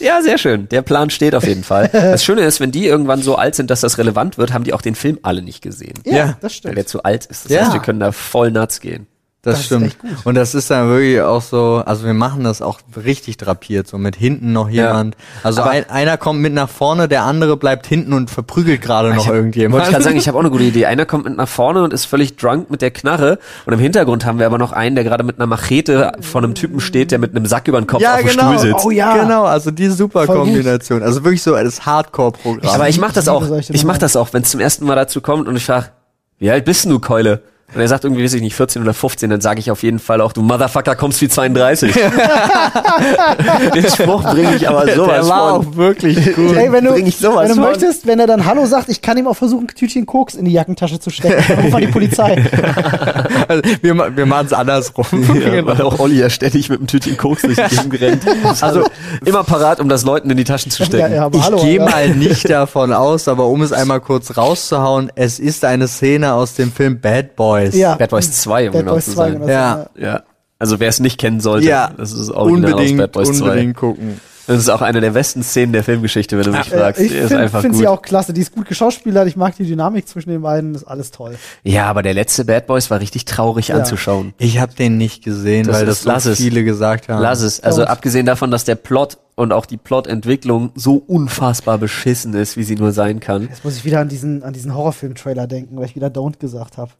Ja, 0.00 0.22
sehr 0.22 0.38
schön. 0.38 0.68
Der 0.70 0.82
Plan 0.82 1.10
steht 1.10 1.34
auf 1.34 1.46
jeden 1.46 1.62
Fall. 1.64 1.88
Das 1.92 2.24
Schöne 2.24 2.42
ist, 2.42 2.58
wenn 2.60 2.72
die 2.72 2.86
irgendwann 2.86 3.22
so 3.22 3.36
alt 3.36 3.54
sind, 3.54 3.70
dass 3.70 3.80
das 3.80 3.98
relevant 3.98 4.38
wird, 4.38 4.52
haben 4.52 4.64
die 4.64 4.72
auch 4.72 4.82
den 4.82 4.94
Film 4.94 5.18
alle 5.22 5.42
nicht 5.42 5.62
gesehen. 5.62 5.94
Ja, 6.04 6.12
Ja, 6.16 6.26
das 6.40 6.42
Weil 6.42 6.50
stimmt. 6.50 6.76
der 6.78 6.86
zu 6.86 7.02
alt 7.02 7.26
ist. 7.26 7.44
Das 7.44 7.52
Ja. 7.52 7.60
heißt, 7.62 7.72
wir 7.74 7.80
können 7.80 8.00
da 8.00 8.10
voll 8.12 8.50
nuts 8.50 8.80
gehen. 8.80 9.06
Das, 9.42 9.54
Das 9.56 9.64
stimmt. 9.64 9.98
gut. 9.98 10.10
Und 10.24 10.34
das 10.34 10.54
ist 10.54 10.70
dann 10.70 10.88
wirklich 10.90 11.22
auch 11.22 11.40
so, 11.40 11.82
also 11.86 12.04
wir 12.04 12.12
machen 12.12 12.44
das 12.44 12.60
auch 12.60 12.78
richtig 13.02 13.38
drapiert, 13.38 13.88
so 13.88 13.96
mit 13.96 14.14
hinten 14.14 14.52
noch 14.52 14.68
Ja. 14.68 14.88
jemand. 14.88 15.16
Also 15.42 15.62
Aber- 15.62 15.70
ein, 15.70 15.88
einer 15.88 16.18
kommt 16.18 16.40
mit 16.40 16.52
nach 16.52 16.68
vorne, 16.68 17.08
der 17.08 17.22
andere 17.22 17.56
bleibt 17.56 17.86
hinten 17.86 18.12
und 18.12 18.30
verprügelt 18.30 18.82
gerade 18.82 19.14
noch 19.14 19.26
irgendjemand. 19.26 19.72
Wollte 19.72 19.86
ich 19.86 19.92
gerade 19.92 20.04
sagen, 20.04 20.18
ich 20.18 20.28
habe 20.28 20.36
auch 20.36 20.42
eine 20.42 20.50
gute 20.50 20.64
Idee. 20.64 20.84
Einer 20.84 21.06
kommt 21.06 21.24
mit 21.24 21.38
nach 21.38 21.48
vorne 21.48 21.82
und 21.82 21.94
ist 21.94 22.04
völlig 22.04 22.36
drunk 22.36 22.70
mit 22.70 22.82
der 22.82 22.90
Knarre 22.90 23.38
und 23.64 23.72
im 23.72 23.78
Hintergrund 23.78 24.26
haben 24.26 24.38
wir 24.38 24.44
aber 24.44 24.58
noch 24.58 24.72
einen, 24.72 24.94
der 24.94 25.04
gerade 25.04 25.24
mit 25.24 25.38
einer 25.38 25.46
Machete 25.46 26.12
vor 26.20 26.42
einem 26.42 26.54
Typen 26.54 26.78
steht, 26.80 27.10
der 27.10 27.18
mit 27.18 27.34
einem 27.34 27.46
Sack 27.46 27.66
über 27.66 27.80
den 27.80 27.86
Kopf 27.86 28.02
ja, 28.02 28.16
auf 28.16 28.20
dem 28.20 28.28
genau. 28.28 28.52
Stuhl 28.52 28.58
sitzt. 28.58 28.84
Oh 28.84 28.90
ja. 28.90 29.16
Genau, 29.22 29.44
also 29.44 29.70
die 29.70 29.88
super 29.88 30.26
Voll 30.26 30.36
gut. 30.36 30.44
Kombination. 30.48 31.02
Also 31.02 31.24
wirklich 31.24 31.42
so 31.42 31.52
das 31.54 31.86
Hardcore-Programm. 31.86 32.74
aber 32.74 32.90
ich 32.90 33.00
mach 33.00 33.14
das 33.14 33.26
auch. 33.26 33.48
Ich 33.70 33.84
mach 33.84 33.96
das 33.96 34.16
auch, 34.16 34.34
wenn 34.34 34.42
es 34.42 34.50
zum 34.50 34.60
ersten 34.60 34.84
Mal 34.84 34.96
dazu 34.96 35.22
kommt 35.22 35.48
und 35.48 35.56
ich 35.56 35.64
frage, 35.64 35.86
wie 36.38 36.50
alt 36.50 36.66
bist 36.66 36.84
du, 36.84 36.98
Keule? 36.98 37.40
Und 37.74 37.80
er 37.80 37.88
sagt 37.88 38.04
irgendwie, 38.04 38.24
weiß 38.24 38.34
ich 38.34 38.42
nicht, 38.42 38.54
14 38.56 38.82
oder 38.82 38.94
15, 38.94 39.30
dann 39.30 39.40
sage 39.40 39.60
ich 39.60 39.70
auf 39.70 39.82
jeden 39.82 39.98
Fall 39.98 40.20
auch, 40.20 40.32
du 40.32 40.42
Motherfucker 40.42 40.96
kommst 40.96 41.20
wie 41.20 41.28
32. 41.28 41.94
Den 43.74 43.84
Spruch 43.88 44.22
bringe 44.24 44.54
ich 44.56 44.68
aber 44.68 44.86
sowas 44.94 45.26
der 45.26 45.28
war 45.28 45.50
von. 45.62 45.66
auch 45.72 45.76
wirklich 45.76 46.16
gut. 46.36 46.56
Ey, 46.56 46.72
wenn 46.72 46.84
du, 46.84 46.92
bring 46.92 47.06
ich 47.06 47.16
sowas 47.16 47.42
wenn 47.48 47.48
du 47.48 47.54
von. 47.62 47.64
möchtest, 47.64 48.06
wenn 48.06 48.18
er 48.20 48.26
dann 48.26 48.44
Hallo 48.46 48.66
sagt, 48.66 48.88
ich 48.88 49.02
kann 49.02 49.16
ihm 49.18 49.26
auch 49.26 49.34
versuchen, 49.36 49.64
ein 49.68 49.74
Tütchen 49.74 50.06
Koks 50.06 50.34
in 50.34 50.44
die 50.44 50.52
Jackentasche 50.52 50.98
zu 51.00 51.10
stecken. 51.10 51.42
Dann 51.48 51.58
ruf 51.66 51.74
an 51.74 51.80
die 51.80 51.86
Polizei. 51.88 52.44
Also, 53.48 53.62
wir 53.82 54.16
wir 54.16 54.26
machen 54.26 54.46
es 54.46 54.52
andersrum. 54.52 55.06
Ja, 55.40 55.64
weil 55.66 55.80
auch 55.82 55.98
Olli 55.98 56.18
ja 56.18 56.30
ständig 56.30 56.68
mit 56.70 56.80
einem 56.80 56.86
Tütchen 56.86 57.16
Koks 57.16 57.42
durch 57.42 57.56
die 57.56 57.76
Gegend 57.76 58.00
rennt. 58.00 58.62
Also 58.62 58.84
immer 59.24 59.44
parat, 59.44 59.80
um 59.80 59.88
das 59.88 60.04
Leuten 60.04 60.30
in 60.30 60.36
die 60.36 60.44
Taschen 60.44 60.70
zu 60.70 60.82
Ja, 60.82 60.86
stecken. 60.86 61.14
ja, 61.14 61.24
aber 61.26 61.38
Ich 61.38 61.62
gehe 61.62 61.76
ja. 61.78 61.84
mal 61.88 62.08
nicht 62.10 62.48
davon 62.50 62.92
aus, 62.92 63.28
aber 63.28 63.46
um 63.46 63.62
es 63.62 63.72
einmal 63.72 64.00
kurz 64.00 64.36
rauszuhauen, 64.36 65.10
es 65.14 65.38
ist 65.38 65.64
eine 65.64 65.88
Szene 65.88 66.32
aus 66.34 66.54
dem 66.54 66.72
Film 66.72 67.00
Bad 67.00 67.36
Boys. 67.64 67.74
Ja. 67.76 67.94
Bad 67.96 68.10
Boys 68.10 68.32
2, 68.32 68.66
um 68.68 68.72
Bad 68.72 68.80
genau 68.82 68.92
Boys 68.94 69.04
zu 69.06 69.12
2, 69.12 69.16
sein. 69.24 69.32
genau. 69.34 69.48
Ja. 69.48 69.86
Ja. 69.98 70.22
Also 70.58 70.78
wer 70.78 70.88
es 70.88 71.00
nicht 71.00 71.18
kennen 71.18 71.40
sollte, 71.40 71.66
Ja, 71.66 71.90
das 71.96 72.12
ist 72.12 72.30
Original 72.30 72.72
unbedingt, 72.74 73.00
aus 73.00 73.06
Bad 73.06 73.12
Boys 73.12 73.40
unbedingt 73.40 73.76
gucken. 73.76 74.14
2. 74.16 74.20
Das 74.46 74.58
ist 74.58 74.68
auch 74.68 74.82
eine 74.82 75.00
der 75.00 75.12
besten 75.12 75.44
Szenen 75.44 75.72
der 75.72 75.84
Filmgeschichte, 75.84 76.36
wenn 76.36 76.44
du 76.44 76.50
mich 76.50 76.72
Äh, 76.72 76.76
fragst. 76.78 77.00
ich 77.00 77.12
Die 77.12 77.18
ist 77.18 77.28
finde 77.28 77.48
find 77.48 77.76
sie 77.76 77.86
auch 77.86 78.02
klasse. 78.02 78.32
Die 78.32 78.40
ist 78.40 78.52
gut 78.52 78.66
geschauspielert. 78.66 79.28
Ich 79.28 79.36
mag 79.36 79.54
die 79.54 79.64
Dynamik 79.64 80.08
zwischen 80.08 80.28
den 80.30 80.42
beiden. 80.42 80.72
Das 80.72 80.82
ist 80.82 80.88
alles 80.88 81.12
toll. 81.12 81.36
ja, 81.62 81.86
aber 81.86 82.02
der 82.02 82.14
letzte 82.14 82.44
Bad 82.44 82.66
Boys 82.66 82.90
war 82.90 82.98
richtig 82.98 83.26
traurig 83.26 83.72
anzuschauen. 83.72 84.34
Ich 84.38 84.58
habe 84.58 84.74
den 84.74 84.96
nicht 84.98 85.22
gesehen, 85.22 85.68
Das 85.68 85.76
weil 85.76 85.86
das 85.86 86.02
so 86.02 86.08
lass 86.08 86.24
es. 86.26 86.38
viele 86.38 86.64
gesagt 86.64 87.08
haben. 87.08 87.22
Lass 87.22 87.42
es. 87.42 87.60
Also 87.60 87.82
Don't. 87.82 87.86
abgesehen 87.86 88.26
davon, 88.26 88.50
dass 88.50 88.64
der 88.64 88.74
Plot 88.74 89.18
und 89.36 89.52
auch 89.52 89.66
die 89.66 89.76
Plotentwicklung 89.76 90.72
so 90.74 90.96
unfassbar 91.06 91.78
beschissen 91.78 92.34
ist, 92.34 92.56
wie 92.56 92.64
sie 92.64 92.74
nur 92.74 92.90
sein 92.90 93.20
kann. 93.20 93.42
Jetzt 93.48 93.64
muss 93.64 93.76
ich 93.76 93.84
wieder 93.84 94.00
an 94.00 94.08
diesen, 94.08 94.42
an 94.42 94.52
diesen 94.52 94.74
Horrorfilm-Trailer 94.74 95.46
denken, 95.46 95.76
weil 95.78 95.84
ich 95.84 95.94
wieder 95.94 96.08
Don't 96.08 96.38
gesagt 96.40 96.76
habe. 96.76 96.90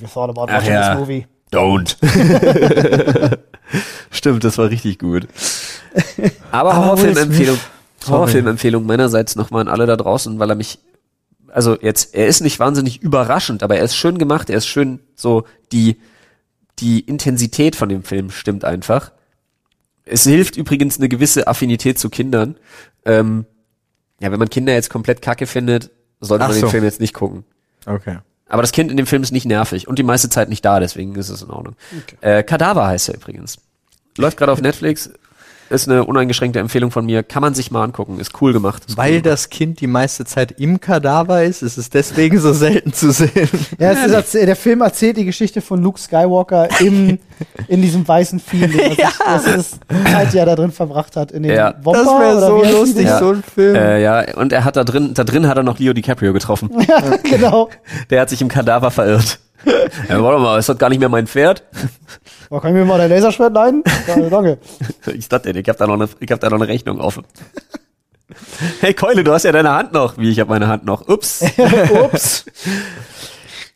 You 0.00 0.06
thought 0.06 0.30
about 0.30 0.46
Ach 0.48 0.56
watching 0.56 0.72
ja. 0.72 0.90
this 0.90 0.98
movie. 1.00 1.26
Don't. 1.52 1.96
Stimmt, 4.10 4.44
das 4.44 4.58
war 4.58 4.70
richtig 4.70 4.98
gut. 4.98 5.28
Aber 6.50 6.74
Aber. 6.74 7.58
Horrorfilmempfehlung 8.06 8.86
meinerseits 8.86 9.36
nochmal 9.36 9.62
an 9.62 9.68
alle 9.68 9.86
da 9.86 9.96
draußen, 9.96 10.38
weil 10.38 10.50
er 10.50 10.56
mich, 10.56 10.78
also 11.48 11.76
jetzt, 11.80 12.14
er 12.14 12.26
ist 12.26 12.40
nicht 12.40 12.58
wahnsinnig 12.58 13.02
überraschend, 13.02 13.62
aber 13.62 13.76
er 13.76 13.84
ist 13.84 13.96
schön 13.96 14.18
gemacht, 14.18 14.48
er 14.48 14.58
ist 14.58 14.66
schön 14.66 15.00
so, 15.16 15.44
die, 15.72 16.00
die 16.78 17.00
Intensität 17.00 17.74
von 17.74 17.88
dem 17.88 18.04
Film 18.04 18.30
stimmt 18.30 18.64
einfach. 18.64 19.12
Es 20.04 20.22
hilft 20.22 20.56
übrigens 20.56 20.98
eine 20.98 21.08
gewisse 21.08 21.48
Affinität 21.48 21.98
zu 21.98 22.10
Kindern. 22.10 22.56
Ähm, 23.04 23.44
ja, 24.20 24.30
wenn 24.30 24.38
man 24.38 24.50
Kinder 24.50 24.72
jetzt 24.72 24.90
komplett 24.90 25.20
kacke 25.20 25.46
findet, 25.46 25.90
sollte 26.20 26.44
Ach 26.44 26.48
man 26.48 26.58
so. 26.58 26.66
den 26.66 26.70
Film 26.70 26.84
jetzt 26.84 27.00
nicht 27.00 27.12
gucken. 27.12 27.44
Okay. 27.86 28.18
Aber 28.48 28.62
das 28.62 28.72
Kind 28.72 28.90
in 28.90 28.96
dem 28.96 29.06
Film 29.06 29.22
ist 29.22 29.32
nicht 29.32 29.46
nervig 29.46 29.88
und 29.88 29.98
die 29.98 30.04
meiste 30.04 30.28
Zeit 30.28 30.48
nicht 30.48 30.64
da, 30.64 30.78
deswegen 30.78 31.14
ist 31.16 31.30
es 31.30 31.42
in 31.42 31.50
Ordnung. 31.50 31.74
Äh, 32.20 32.42
Kadaver 32.42 32.86
heißt 32.86 33.08
er 33.08 33.16
übrigens. 33.16 33.58
Läuft 34.16 34.36
gerade 34.36 34.52
auf 34.52 34.60
Netflix. 34.60 35.10
Ist 35.70 35.88
eine 35.88 36.04
uneingeschränkte 36.04 36.58
Empfehlung 36.60 36.90
von 36.90 37.04
mir. 37.06 37.22
Kann 37.22 37.42
man 37.42 37.54
sich 37.54 37.70
mal 37.70 37.82
angucken. 37.82 38.20
Ist 38.20 38.32
cool 38.40 38.52
gemacht. 38.52 38.84
Ist 38.86 38.96
Weil 38.96 39.16
cool 39.16 39.22
das 39.22 39.50
Kind 39.50 39.80
die 39.80 39.86
meiste 39.86 40.24
Zeit 40.24 40.60
im 40.60 40.80
Kadaver 40.80 41.42
ist, 41.44 41.62
ist 41.62 41.76
es 41.76 41.90
deswegen 41.90 42.38
so 42.38 42.52
selten 42.54 42.92
zu 42.92 43.10
sehen. 43.12 43.48
Ja, 43.78 43.92
es 43.92 44.06
ist, 44.06 44.34
der 44.34 44.56
Film 44.56 44.80
erzählt 44.80 45.16
die 45.16 45.24
Geschichte 45.24 45.60
von 45.60 45.82
Luke 45.82 45.98
Skywalker 46.00 46.68
im, 46.80 47.18
in 47.68 47.82
diesem 47.82 48.06
weißen 48.06 48.40
Vieh. 48.40 48.66
Ja. 48.96 49.10
Das 49.24 49.46
ist 49.46 49.78
die 49.90 50.10
Zeit, 50.10 50.32
die 50.32 50.38
er 50.38 50.46
da 50.46 50.54
drin 50.54 50.72
verbracht 50.72 51.16
hat. 51.16 51.32
In 51.32 51.42
den 51.42 51.54
Ja. 51.54 51.74
Womper, 51.82 52.04
Das 52.04 52.20
wäre 52.20 52.40
so 52.40 52.78
lustig, 52.78 52.96
Dinger? 53.04 53.18
so 53.18 53.30
ein 53.32 53.42
Film. 53.42 53.74
Äh, 53.76 54.02
ja, 54.02 54.36
und 54.36 54.52
er 54.52 54.64
hat 54.64 54.76
da 54.76 54.84
drin, 54.84 55.14
da 55.14 55.24
drin 55.24 55.46
hat 55.48 55.56
er 55.56 55.62
noch 55.62 55.78
Leo 55.78 55.92
DiCaprio 55.92 56.32
getroffen. 56.32 56.70
Ja, 56.88 57.16
genau. 57.16 57.68
Der 58.10 58.20
hat 58.20 58.30
sich 58.30 58.40
im 58.40 58.48
Kadaver 58.48 58.90
verirrt. 58.92 59.40
Ja, 60.08 60.22
warte 60.22 60.40
mal, 60.40 60.58
ist 60.58 60.68
das 60.68 60.78
gar 60.78 60.88
nicht 60.88 61.00
mehr 61.00 61.08
mein 61.08 61.26
Pferd? 61.26 61.64
Oh, 62.50 62.60
kann 62.60 62.70
ich 62.70 62.76
mir 62.76 62.84
mal 62.84 62.98
dein 62.98 63.10
Laserschwert 63.10 63.52
leihen? 63.52 63.82
Ja, 64.06 64.28
danke. 64.28 64.58
Ich 65.14 65.28
dachte, 65.28 65.50
ich 65.50 65.68
hab 65.68 65.76
da 65.76 65.86
noch 65.86 65.94
eine, 65.94 66.08
ich 66.20 66.30
hab 66.30 66.40
da 66.40 66.48
noch 66.50 66.56
eine 66.56 66.68
Rechnung 66.68 67.00
offen. 67.00 67.24
Hey 68.80 68.94
Keule, 68.94 69.24
du 69.24 69.32
hast 69.32 69.44
ja 69.44 69.52
deine 69.52 69.72
Hand 69.72 69.92
noch. 69.92 70.18
Wie, 70.18 70.30
ich 70.30 70.40
habe 70.40 70.50
meine 70.50 70.68
Hand 70.68 70.84
noch. 70.84 71.08
Ups. 71.08 71.44
Ups. 72.04 72.44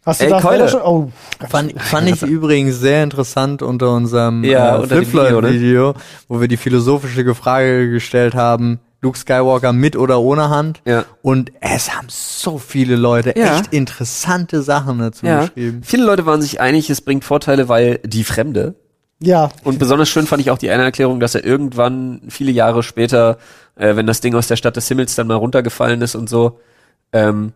Hast 0.04 0.20
du 0.20 0.24
Ey, 0.24 0.30
das 0.30 0.42
Keule. 0.42 0.68
Schon? 0.68 0.82
Oh, 0.82 1.12
Fand, 1.48 1.80
fand 1.80 2.08
ich 2.08 2.22
übrigens 2.22 2.78
sehr 2.78 3.02
interessant 3.02 3.62
unter 3.62 3.94
unserem 3.94 4.44
Ja, 4.44 4.76
äh, 4.76 4.80
unter 4.80 4.96
Flipfloyd-Video, 4.96 5.50
Video, 5.50 5.88
ne? 5.92 5.94
wo 6.28 6.40
wir 6.40 6.48
die 6.48 6.56
philosophische 6.56 7.34
Frage 7.34 7.90
gestellt 7.90 8.34
haben, 8.34 8.80
Luke 9.02 9.18
Skywalker 9.18 9.72
mit 9.72 9.96
oder 9.96 10.20
ohne 10.20 10.50
Hand. 10.50 10.82
Ja. 10.84 11.04
Und 11.22 11.52
es 11.60 11.94
haben 11.96 12.08
so 12.10 12.58
viele 12.58 12.96
Leute 12.96 13.32
Ja. 13.36 13.56
echt 13.58 13.72
interessante 13.72 14.62
Sachen 14.62 14.98
dazu 14.98 15.24
Ja. 15.26 15.40
geschrieben. 15.46 15.80
Viele 15.84 16.04
Leute 16.04 16.26
waren 16.26 16.42
sich 16.42 16.60
einig, 16.60 16.90
es 16.90 17.00
bringt 17.00 17.24
Vorteile, 17.24 17.68
weil 17.68 17.98
die 18.04 18.24
Fremde. 18.24 18.74
ja. 19.22 19.50
Und 19.64 19.78
besonders 19.78 20.08
schön 20.08 20.26
fand 20.26 20.40
ich 20.42 20.50
auch 20.50 20.58
die 20.58 20.70
eine 20.70 20.82
Erklärung, 20.82 21.20
dass 21.20 21.34
er 21.34 21.44
irgendwann, 21.44 22.22
viele 22.28 22.50
Jahre 22.52 22.82
später, 22.82 23.36
äh, 23.76 23.94
wenn 23.96 24.06
das 24.06 24.20
Ding 24.20 24.34
aus 24.34 24.48
der 24.48 24.56
Stadt 24.56 24.76
des 24.76 24.88
Himmels 24.88 25.14
dann 25.14 25.26
mal 25.26 25.34
runtergefallen 25.34 26.00
ist 26.02 26.14
und 26.14 26.28
so, 26.30 26.58
ähm, 27.12 27.52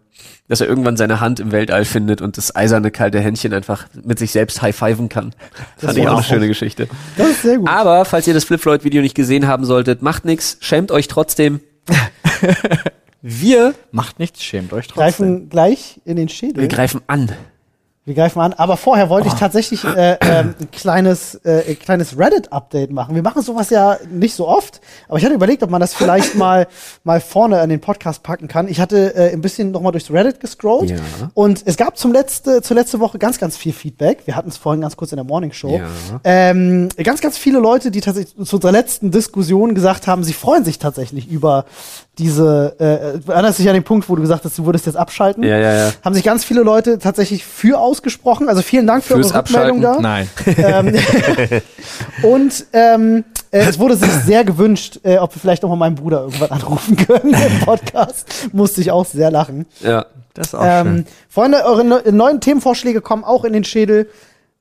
dass 0.48 0.60
er 0.60 0.68
irgendwann 0.68 0.96
seine 0.96 1.20
Hand 1.20 1.40
im 1.40 1.52
Weltall 1.52 1.84
findet 1.84 2.20
und 2.20 2.36
das 2.36 2.54
eiserne 2.54 2.90
kalte 2.90 3.18
Händchen 3.20 3.52
einfach 3.54 3.86
mit 4.02 4.18
sich 4.18 4.30
selbst 4.32 4.60
high-fiven 4.62 5.08
kann. 5.08 5.34
Fand 5.78 5.96
ich 5.98 6.06
auch 6.06 6.16
eine 6.16 6.22
schöne 6.22 6.48
Geschichte. 6.48 6.88
Das 7.16 7.28
ist 7.28 7.42
sehr 7.42 7.58
gut. 7.58 7.68
Aber 7.68 8.04
falls 8.04 8.26
ihr 8.26 8.34
das 8.34 8.44
Flip 8.44 8.60
Floyd 8.60 8.84
Video 8.84 9.00
nicht 9.02 9.14
gesehen 9.14 9.46
haben 9.46 9.64
solltet, 9.64 10.02
macht 10.02 10.24
nix, 10.24 10.58
schämt 10.60 10.90
euch 10.92 11.08
trotzdem. 11.08 11.60
Wir, 13.26 13.74
Macht 13.90 14.18
nichts, 14.18 14.42
schämt 14.44 14.74
euch 14.74 14.86
trotzdem. 14.86 15.00
greifen 15.02 15.48
gleich 15.48 15.98
in 16.04 16.16
den 16.16 16.28
Schädel. 16.28 16.60
wir 16.60 16.68
greifen 16.68 17.00
an. 17.06 17.32
Wir 18.06 18.14
greifen 18.14 18.40
an. 18.40 18.52
Aber 18.52 18.76
vorher 18.76 19.08
wollte 19.08 19.28
Oh. 19.28 19.32
ich 19.32 19.38
tatsächlich 19.38 19.82
äh, 19.84 20.18
ähm, 20.20 20.54
ein 20.60 20.70
kleines, 20.70 21.36
äh, 21.36 21.64
ein 21.70 21.78
kleines 21.78 22.18
Reddit-Update 22.18 22.90
machen. 22.92 23.14
Wir 23.14 23.22
machen 23.22 23.40
sowas 23.42 23.70
ja 23.70 23.96
nicht 24.10 24.34
so 24.34 24.46
oft, 24.46 24.82
aber 25.08 25.16
ich 25.18 25.24
hatte 25.24 25.34
überlegt, 25.34 25.62
ob 25.62 25.70
man 25.70 25.80
das 25.80 25.94
vielleicht 25.94 26.34
mal, 26.36 26.66
mal 27.02 27.20
vorne 27.22 27.60
an 27.60 27.70
den 27.70 27.80
Podcast 27.80 28.22
packen 28.22 28.46
kann. 28.46 28.68
Ich 28.68 28.78
hatte 28.78 29.14
äh, 29.14 29.32
ein 29.32 29.40
bisschen 29.40 29.70
nochmal 29.70 29.92
durchs 29.92 30.10
Reddit 30.10 30.38
gescrollt 30.40 30.90
Ja. 30.90 30.96
und 31.32 31.62
es 31.64 31.78
gab 31.78 31.96
zum 31.96 32.12
letzte, 32.12 32.60
zur 32.60 32.76
letzte 32.76 33.00
Woche 33.00 33.18
ganz, 33.18 33.38
ganz 33.38 33.56
viel 33.56 33.72
Feedback. 33.72 34.22
Wir 34.26 34.36
hatten 34.36 34.50
es 34.50 34.58
vorhin 34.58 34.82
ganz 34.82 34.96
kurz 34.96 35.12
in 35.12 35.16
der 35.16 35.24
Morning 35.24 35.52
Show. 35.52 35.78
Ja. 35.78 36.20
Ähm, 36.24 36.90
ganz, 37.02 37.22
ganz 37.22 37.38
viele 37.38 37.58
Leute, 37.58 37.90
die 37.90 38.02
tatsächlich 38.02 38.34
zu 38.46 38.56
unserer 38.56 38.72
letzten 38.72 39.12
Diskussion 39.12 39.74
gesagt 39.74 40.06
haben, 40.06 40.24
sie 40.24 40.34
freuen 40.34 40.64
sich 40.64 40.78
tatsächlich 40.78 41.28
über 41.30 41.64
diese, 42.18 42.76
äh, 42.78 43.30
erinnerst 43.30 43.58
dich 43.58 43.68
an 43.68 43.74
den 43.74 43.82
Punkt, 43.82 44.08
wo 44.08 44.14
du 44.14 44.22
gesagt 44.22 44.44
hast, 44.44 44.56
du 44.56 44.66
würdest 44.66 44.86
jetzt 44.86 44.96
abschalten? 44.96 45.42
Ja, 45.42 45.58
ja, 45.58 45.72
ja. 45.72 45.92
haben 46.04 46.14
sich 46.14 46.22
ganz 46.22 46.44
viele 46.44 46.62
Leute 46.62 46.98
tatsächlich 46.98 47.44
für 47.44 47.78
ausgesprochen. 47.78 48.48
Also 48.48 48.62
vielen 48.62 48.86
Dank 48.86 49.02
für 49.02 49.14
Fürs 49.14 49.32
eure 49.32 49.40
Rückmeldung 49.40 49.80
da. 49.80 49.98
Nein. 50.00 50.28
Ähm, 50.56 50.94
und 52.22 52.66
ähm, 52.72 53.24
äh, 53.50 53.58
es 53.68 53.78
wurde 53.78 53.96
sich 53.96 54.10
sehr 54.10 54.44
gewünscht, 54.44 55.00
äh, 55.02 55.18
ob 55.18 55.34
wir 55.34 55.40
vielleicht 55.40 55.62
noch 55.62 55.70
mal 55.70 55.76
meinen 55.76 55.96
Bruder 55.96 56.20
irgendwann 56.22 56.50
anrufen 56.50 56.96
können 56.96 57.34
im 57.46 57.60
Podcast. 57.64 58.48
Musste 58.52 58.80
ich 58.80 58.90
auch 58.90 59.06
sehr 59.06 59.30
lachen. 59.30 59.66
Ja. 59.80 60.06
Das 60.34 60.48
ist 60.48 60.54
auch 60.54 60.64
Ähm, 60.64 60.86
schön. 60.86 61.06
Freunde, 61.28 61.64
eure 61.64 61.84
ne 61.84 62.02
neuen 62.10 62.40
Themenvorschläge 62.40 63.00
kommen 63.00 63.24
auch 63.24 63.44
in 63.44 63.52
den 63.52 63.64
Schädel. 63.64 64.08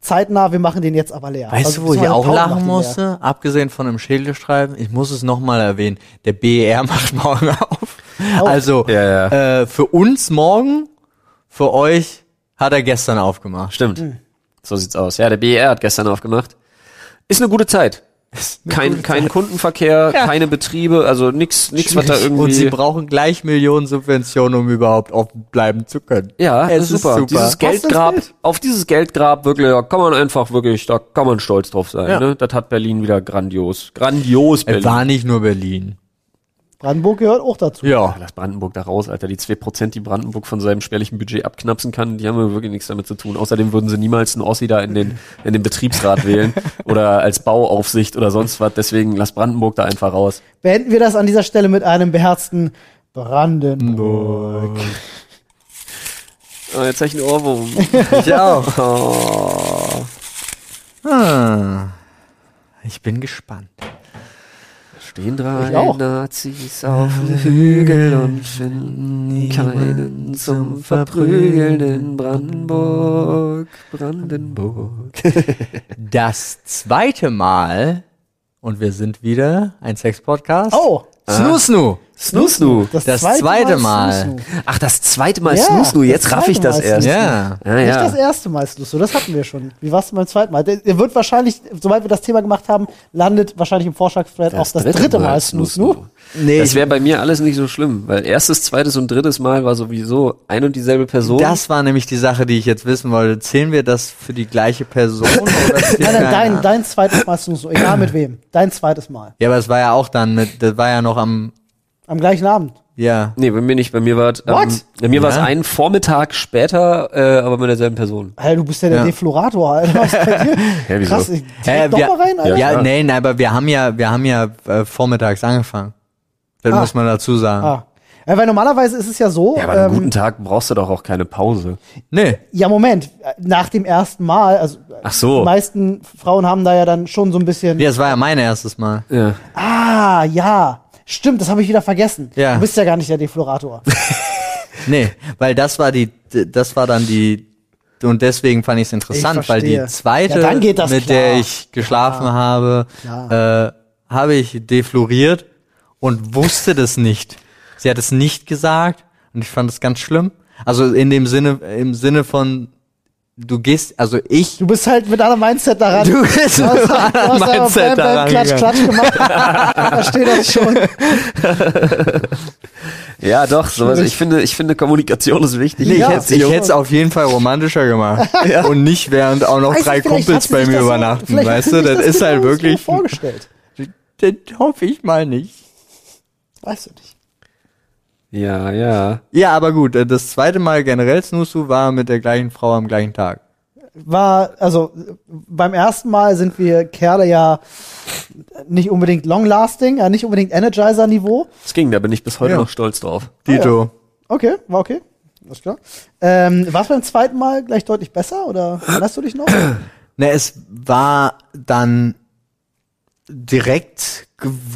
Zeitnah, 0.03 0.51
wir 0.51 0.59
machen 0.59 0.81
den 0.81 0.93
jetzt 0.93 1.11
aber 1.13 1.31
leer. 1.31 1.51
Weißt 1.51 1.65
Also, 1.65 1.81
du, 1.81 1.87
wo 1.87 1.93
ich 1.93 2.07
auch 2.07 2.27
lachen 2.27 2.65
musste? 2.65 3.17
Abgesehen 3.21 3.69
von 3.69 3.87
einem 3.87 3.97
Schädelstreifen, 3.99 4.77
ich 4.77 4.91
muss 4.91 5.11
es 5.11 5.23
nochmal 5.23 5.61
erwähnen. 5.61 5.97
Der 6.25 6.33
BER 6.33 6.83
macht 6.87 7.13
morgen 7.13 7.49
auf. 7.49 7.97
Auch. 8.39 8.47
Also, 8.47 8.85
Ja, 8.87 9.29
ja. 9.29 9.61
Äh, 9.61 9.65
für 9.67 9.85
uns 9.85 10.29
morgen, 10.29 10.89
für 11.47 11.73
euch 11.73 12.23
hat 12.57 12.73
er 12.73 12.83
gestern 12.83 13.17
aufgemacht. 13.17 13.73
Stimmt. 13.73 13.99
Hm. 13.99 14.17
So 14.61 14.75
sieht's 14.75 14.95
aus. 14.95 15.17
Ja, 15.17 15.29
der 15.29 15.37
BER 15.37 15.69
hat 15.69 15.81
gestern 15.81 16.07
aufgemacht. 16.07 16.55
Ist 17.27 17.41
eine 17.41 17.49
gute 17.49 17.65
Zeit. 17.65 18.03
Kein, 18.67 19.01
kein 19.03 19.27
Kundenverkehr, 19.29 20.11
Ja. 20.13 20.25
keine 20.25 20.47
Betriebe, 20.47 21.05
also 21.05 21.31
nix, 21.31 21.71
nix, 21.71 21.95
was 21.95 22.05
da 22.05 22.17
irgendwie. 22.17 22.43
Und 22.43 22.51
sie 22.53 22.69
brauchen 22.69 23.07
gleich 23.07 23.43
Millionen 23.43 23.85
Subventionen, 23.87 24.59
um 24.59 24.69
überhaupt 24.69 25.11
offen 25.11 25.45
bleiben 25.51 25.85
zu 25.87 26.01
können. 26.01 26.33
ja, 26.37 26.67
es 26.69 26.89
ist 26.91 27.01
super. 27.01 27.21
Dieses 27.21 27.27
du 27.29 27.35
das 27.35 27.57
Geldgrab, 27.59 28.15
auf 28.41 28.59
dieses 28.59 28.87
Geldgrab 28.87 29.45
wirklich, 29.45 29.67
da 29.67 29.81
kann 29.81 29.99
man 29.99 30.13
einfach 30.13 30.51
wirklich, 30.51 30.85
da 30.85 30.99
kann 30.99 31.27
man 31.27 31.39
stolz 31.39 31.71
drauf 31.71 31.89
sein. 31.89 32.09
Ja. 32.09 32.19
Ne? 32.19 32.35
Das 32.35 32.53
hat 32.53 32.69
Berlin 32.69 33.01
wieder 33.03 33.21
grandios, 33.21 33.91
grandios 33.93 34.63
Berlin. 34.63 34.79
Es 34.79 34.85
war 34.85 35.05
nicht 35.05 35.25
nur 35.25 35.41
Berlin. 35.41 35.97
Brandenburg 36.83 37.19
gehört 37.19 37.39
auch 37.39 37.55
dazu. 37.55 37.85
Ja. 37.85 38.13
Lass 38.19 38.33
Brandenburg 38.33 38.73
da 38.73 38.81
raus, 38.81 39.07
Alter. 39.07 39.29
Die 39.29 39.37
2%, 39.37 39.91
die 39.91 40.01
Brandenburg 40.01 40.45
von 40.45 40.59
seinem 40.59 40.81
spärlichen 40.81 41.17
Budget 41.17 41.45
abknapsen 41.45 41.93
kann, 41.93 42.17
die 42.17 42.27
haben 42.27 42.37
ja 42.37 42.51
wirklich 42.51 42.71
nichts 42.71 42.87
damit 42.87 43.07
zu 43.07 43.15
tun. 43.15 43.37
Außerdem 43.37 43.71
würden 43.71 43.87
sie 43.87 43.97
niemals 43.97 44.35
einen 44.35 44.41
Ossi 44.41 44.67
da 44.67 44.81
in 44.81 44.93
den, 44.93 45.17
in 45.45 45.53
den 45.53 45.63
Betriebsrat 45.63 46.25
wählen 46.27 46.53
oder 46.83 47.21
als 47.21 47.39
Bauaufsicht 47.39 48.17
oder 48.17 48.31
sonst 48.31 48.59
was. 48.59 48.73
Deswegen 48.73 49.15
lass 49.15 49.31
Brandenburg 49.31 49.77
da 49.77 49.85
einfach 49.85 50.11
raus. 50.11 50.41
Beenden 50.61 50.91
wir 50.91 50.99
das 50.99 51.15
an 51.15 51.25
dieser 51.25 51.43
Stelle 51.43 51.69
mit 51.69 51.83
einem 51.83 52.11
beherzten 52.11 52.73
Brandenburg. 53.13 54.77
Oh, 56.77 56.83
jetzt 56.83 56.99
hab 56.99 57.07
ich 57.07 57.13
einen 57.13 57.23
Ohrwurm. 57.23 57.71
Ich 58.19 58.33
auch. 58.33 58.77
Oh. 58.77 60.05
Ah. 61.09 61.87
Ich 62.83 63.01
bin 63.01 63.21
gespannt. 63.21 63.69
Stehen 65.13 65.37
drei. 65.37 65.69
Nazis 65.69 66.83
auf 66.83 67.11
dem 67.19 67.37
Hügel 67.37 68.15
und 68.15 68.43
finden 68.43 69.47
keinen 69.49 70.33
zum 70.33 70.83
Verprügeln 70.83 71.79
in 71.81 72.17
Brandenburg. 72.17 73.67
Brandenburg. 73.91 75.13
Das 75.97 76.63
zweite 76.63 77.29
Mal, 77.29 78.03
und 78.59 78.79
wir 78.79 78.91
sind 78.91 79.21
wieder 79.21 79.75
ein 79.81 79.97
Sex-Podcast. 79.97 80.73
Oh, 80.75 81.03
Snoo 81.29 81.57
Snoo. 81.57 81.97
Snoo 82.17 82.47
Snoo. 82.47 82.87
Das 82.91 83.03
zweite 83.21 83.77
Mal. 83.77 84.11
Snoo 84.13 84.37
Snoo. 84.37 84.61
Ach, 84.65 84.79
das 84.79 85.01
zweite 85.01 85.41
Mal 85.41 85.57
Ja, 85.57 85.63
Snoo 85.63 85.83
Snoo. 85.83 86.01
das 86.01 86.09
Jetzt 86.09 86.31
raff 86.31 86.47
ich 86.47 86.61
zweite 86.61 86.67
das 86.67 86.77
Mal 86.77 86.83
erst. 86.85 87.03
Snoo 87.03 87.13
Ja. 87.13 87.57
Ja, 87.65 87.75
Nicht 87.75 87.87
ja. 87.87 88.03
das 88.03 88.13
erste 88.15 88.49
Mal 88.49 88.63
ist 88.63 88.77
so, 88.85 88.99
das 88.99 89.13
hatten 89.13 89.33
wir 89.33 89.43
schon. 89.43 89.71
Wie 89.81 89.91
war's 89.91 90.09
denn 90.09 90.17
beim 90.17 90.27
zweiten 90.27 90.51
Mal? 90.51 90.63
Der, 90.63 90.97
wird 90.97 91.15
wahrscheinlich, 91.15 91.61
sobald 91.81 92.03
wir 92.03 92.09
das 92.09 92.21
Thema 92.21 92.41
gemacht 92.41 92.65
haben, 92.67 92.87
landet 93.13 93.53
wahrscheinlich 93.57 93.87
im 93.87 93.93
Vorschlagsthread 93.93 94.53
auch 94.55 94.67
das 94.67 94.83
dritte 94.83 95.19
Mal 95.19 95.39
Snoo 95.41 95.65
Snoo. 95.65 95.95
Nee, 96.35 96.59
Das 96.59 96.73
wäre 96.75 96.87
bei 96.87 96.99
mir 96.99 97.19
alles 97.21 97.39
nicht 97.41 97.55
so 97.55 97.67
schlimm, 97.67 98.03
weil 98.07 98.25
erstes, 98.25 98.63
zweites 98.63 98.97
und 98.97 99.09
drittes 99.09 99.39
Mal 99.39 99.63
war 99.65 99.75
sowieso 99.75 100.39
ein 100.47 100.63
und 100.63 100.75
dieselbe 100.75 101.05
Person. 101.05 101.37
das 101.37 101.69
war 101.69 101.83
nämlich 101.83 102.05
die 102.07 102.17
Sache, 102.17 102.45
die 102.45 102.57
ich 102.57 102.65
jetzt 102.65 102.85
wissen 102.85 103.11
wollte. 103.11 103.39
Zählen 103.39 103.71
wir 103.71 103.83
das 103.83 104.09
für 104.09 104.33
die 104.33 104.45
gleiche 104.47 104.85
Person? 104.85 105.27
Nein, 105.99 106.13
dein, 106.31 106.61
dein 106.61 106.83
zweites 106.85 107.25
Mal 107.25 107.37
Snoo 107.37 107.55
Snoo, 107.55 107.69
egal 107.71 107.97
mit 107.97 108.13
wem. 108.13 108.39
Dein 108.51 108.71
zweites 108.71 109.09
Mal. 109.09 109.35
Ja, 109.39 109.49
aber 109.49 109.57
es 109.57 109.69
war 109.69 109.79
ja 109.79 109.91
auch 109.91 110.09
dann 110.09 110.33
mit, 110.35 110.61
das 110.63 110.75
war 110.77 110.89
ja 110.89 111.01
noch 111.01 111.17
am, 111.17 111.51
Am 112.07 112.19
gleichen 112.19 112.47
Abend. 112.47 112.73
ja. 112.95 113.33
nee, 113.35 113.51
bei 113.51 113.61
mir 113.61 113.75
nicht. 113.75 113.91
Bei 113.91 113.99
mir 113.99 114.17
war 114.17 114.31
es 114.31 114.43
ähm, 114.47 114.53
What? 114.55 114.85
bei 115.01 115.07
mir 115.09 115.21
war 115.21 115.29
es 115.29 115.35
Ja. 115.35 115.43
einen 115.43 115.63
Vormittag 115.63 116.33
später, 116.33 117.09
äh, 117.13 117.39
aber 117.43 117.57
mit 117.59 117.69
derselben 117.69 117.95
Person. 117.95 118.33
Alter, 118.37 118.55
du 118.55 118.63
bist 118.65 118.81
ja 118.81 118.89
der 118.89 118.97
Ja. 118.99 119.03
Deflorator, 119.05 119.73
Alter. 119.73 119.93
Was 120.01 120.13
ist 120.13 120.25
bei 120.25 120.43
dir? 120.43 120.55
Ja, 120.89 120.99
wieso? 120.99 121.15
Krass, 121.15 121.29
ich 121.29 121.43
Äh, 121.65 121.89
doch 121.89 121.97
wir, 121.99 122.07
mal 122.07 122.21
rein, 122.21 122.39
Alter. 122.39 122.57
ja, 122.57 122.71
Ja. 122.73 122.81
nee, 122.81 123.03
nein, 123.03 123.17
aber 123.17 123.37
wir 123.37 123.51
haben 123.53 123.67
ja, 123.67 123.97
wir 123.97 124.09
haben 124.11 124.25
ja 124.25 124.47
äh, 124.67 124.83
vormittags 124.85 125.43
angefangen. 125.43 125.93
Das 126.63 126.73
Ah. 126.73 126.79
muss 126.79 126.93
man 126.93 127.05
dazu 127.05 127.37
sagen. 127.37 127.65
Ah. 127.65 127.85
Ja, 128.25 128.37
weil 128.37 128.45
normalerweise 128.47 128.95
ist 128.97 129.09
es 129.09 129.19
ja 129.19 129.29
so, 129.29 129.57
Ja, 129.57 129.63
aber 129.63 129.73
an 129.73 129.77
einem 129.79 129.87
ähm, 129.89 129.95
guten 129.95 130.11
Tag 130.11 130.37
brauchst 130.41 130.69
du 130.69 130.75
doch 130.75 130.89
auch 130.89 131.03
keine 131.03 131.25
Pause. 131.25 131.77
Nee. 132.09 132.37
ja 132.53 132.69
Moment, 132.69 133.09
nach 133.37 133.67
dem 133.67 133.83
ersten 133.83 134.23
Mal, 134.25 134.57
also 134.57 134.77
Ach 135.03 135.11
so. 135.11 135.39
die 135.39 135.45
meisten 135.45 136.01
Frauen 136.17 136.45
haben 136.45 136.63
da 136.63 136.73
ja 136.73 136.85
dann 136.85 137.05
schon 137.05 137.33
so 137.33 137.37
ein 137.39 137.43
bisschen, 137.43 137.79
Ja, 137.81 137.89
es 137.89 137.97
war 137.97 138.07
ja 138.07 138.15
mein 138.15 138.37
erstes 138.37 138.77
Mal. 138.77 139.03
Ja. 139.09 139.33
ah, 139.55 140.23
ja, 140.23 140.79
stimmt, 141.05 141.41
das 141.41 141.49
habe 141.49 141.61
ich 141.63 141.67
wieder 141.67 141.81
vergessen. 141.81 142.31
Ja. 142.35 142.53
Du 142.55 142.61
bist 142.61 142.77
ja 142.77 142.85
gar 142.85 142.95
nicht 142.95 143.09
der 143.09 143.17
Deflorator. 143.17 143.83
Nee, 144.87 145.11
weil 145.37 145.55
das 145.55 145.79
war 145.79 145.91
die, 145.91 146.09
das 146.47 146.75
war 146.75 146.87
dann 146.87 147.05
die, 147.05 147.47
und 148.03 148.21
deswegen 148.21 148.63
fand 148.63 148.79
ich 148.81 148.87
es 148.87 148.93
interessant, 148.93 149.39
Ich 149.41 149.47
weil 149.49 149.61
die 149.61 149.81
zweite, 149.85 150.39
Ja, 150.41 150.49
dann 150.49 150.59
geht 150.59 150.77
das 150.79 150.89
mit 150.91 151.05
klar. 151.05 151.17
der 151.19 151.35
ich 151.39 151.71
geschlafen 151.71 152.25
habe, 152.27 152.87
äh, 153.05 154.13
habe 154.13 154.33
ich 154.33 154.57
defloriert 154.65 155.45
und 156.03 156.35
wusste 156.35 156.75
das 156.75 156.97
nicht. 156.97 157.37
Sie 157.77 157.89
hat 157.89 157.97
es 157.97 158.11
nicht 158.11 158.45
gesagt 158.45 159.05
und 159.33 159.41
ich 159.41 159.47
fand 159.49 159.69
es 159.69 159.79
ganz 159.79 159.99
schlimm. 159.99 160.31
Also 160.65 160.93
in 160.93 161.09
dem 161.09 161.25
Sinne, 161.27 161.59
im 161.79 161.93
Sinne 161.93 162.25
von, 162.25 162.67
du 163.37 163.59
gehst, 163.59 163.97
also 163.97 164.19
ich, 164.27 164.57
Du 164.57 164.67
bist 164.67 164.85
halt 164.85 165.07
mit 165.07 165.21
einem 165.21 165.39
Mindset 165.39 165.79
daran. 165.79 166.05
Du 166.05 166.21
bist 166.21 166.59
du 166.59 166.65
hast, 166.65 166.81
mit 166.81 166.91
einem 166.91 167.31
aber 167.31 167.45
Mindset 167.61 167.95
Bam, 167.95 167.95
Bam, 167.95 167.97
daran 167.97 168.27
Klatsch, 168.27 168.49
gegangen. 168.53 168.73
Klatsch 168.73 168.85
gemacht. 168.85 169.13
da 169.17 170.03
steht 170.03 170.27
das 170.27 170.51
schon. 170.51 170.77
Ja, 173.21 173.47
doch, 173.47 173.69
sowas. 173.69 173.99
Ich 173.99 174.17
finde, 174.17 174.41
ich 174.41 174.53
finde, 174.53 174.75
Kommunikation 174.75 175.41
ist 175.43 175.57
wichtig. 175.57 175.87
nee, 175.87 175.95
Ja, 175.95 176.09
ich 176.09 176.15
hätte 176.15 176.35
ich 176.35 176.43
hätte 176.43 176.63
es 176.63 176.71
auf 176.71 176.91
jeden 176.91 177.09
Fall 177.09 177.23
romantischer 177.25 177.85
gemacht. 177.87 178.29
Und 178.67 178.83
nicht 178.83 179.11
während 179.11 179.45
auch 179.47 179.61
noch 179.61 179.73
drei 179.77 180.01
Kumpels 180.01 180.49
bei 180.49 180.65
mir 180.65 180.79
so- 180.79 180.85
übernachten, 180.87 181.37
hat 181.37 181.45
weißt 181.45 181.71
du? 181.71 181.81
Das 181.83 181.97
das 181.99 182.05
ist 182.07 182.21
halt 182.21 182.41
genau 182.41 182.43
so 182.43 182.49
wirklich, 182.49 182.81
vorgestellt. 182.81 183.47
das 184.19 184.33
hoffe 184.59 184.83
ich 184.85 185.03
mal 185.03 185.25
nicht. 185.25 185.53
Weißt 186.63 186.87
du 186.87 186.91
nicht. 186.91 187.17
Ja, 188.31 188.71
ja. 188.71 189.21
Ja, 189.31 189.51
aber 189.55 189.71
gut, 189.73 189.95
äh, 189.95 190.05
das 190.07 190.31
zweite 190.31 190.57
Mal 190.59 190.83
generell 190.83 191.21
Snoozu 191.23 191.69
war 191.69 191.91
mit 191.91 192.09
der 192.09 192.19
gleichen 192.19 192.49
Frau 192.49 192.73
am 192.73 192.87
gleichen 192.87 193.13
Tag. 193.13 193.41
War, 193.93 194.55
also 194.59 194.91
beim 195.27 195.75
ersten 195.75 196.09
Mal 196.09 196.35
sind 196.35 196.57
wir 196.57 196.85
Kerle 196.85 197.25
ja 197.27 197.59
nicht 198.67 198.89
unbedingt 198.89 199.27
long-lasting, 199.27 199.97
ja, 199.99 200.09
nicht 200.09 200.25
unbedingt 200.25 200.51
Energizer-Niveau. 200.51 201.45
Es 201.63 201.75
ging, 201.75 201.91
da 201.91 201.99
bin 201.99 202.11
ich 202.11 202.23
bis 202.23 202.39
heute 202.39 202.53
Ja. 202.53 202.57
noch 202.57 202.69
stolz 202.69 202.99
drauf. 203.01 203.29
Dito. 203.45 203.91
Okay, 204.29 204.55
war 204.67 204.79
okay. 204.79 205.01
Alles 205.45 205.61
klar. 205.61 205.77
Ähm, 206.21 206.73
war 206.73 206.81
es 206.81 206.87
beim 206.87 207.03
zweiten 207.03 207.37
Mal 207.37 207.63
gleich 207.63 207.85
deutlich 207.85 208.11
besser 208.11 208.47
oder 208.47 208.81
erinnerst 208.87 209.15
du 209.17 209.21
dich 209.21 209.35
noch? 209.35 209.45
Ne, 210.17 210.31
es 210.31 210.53
war 210.69 211.37
dann 211.53 212.15
direkt 213.29 214.27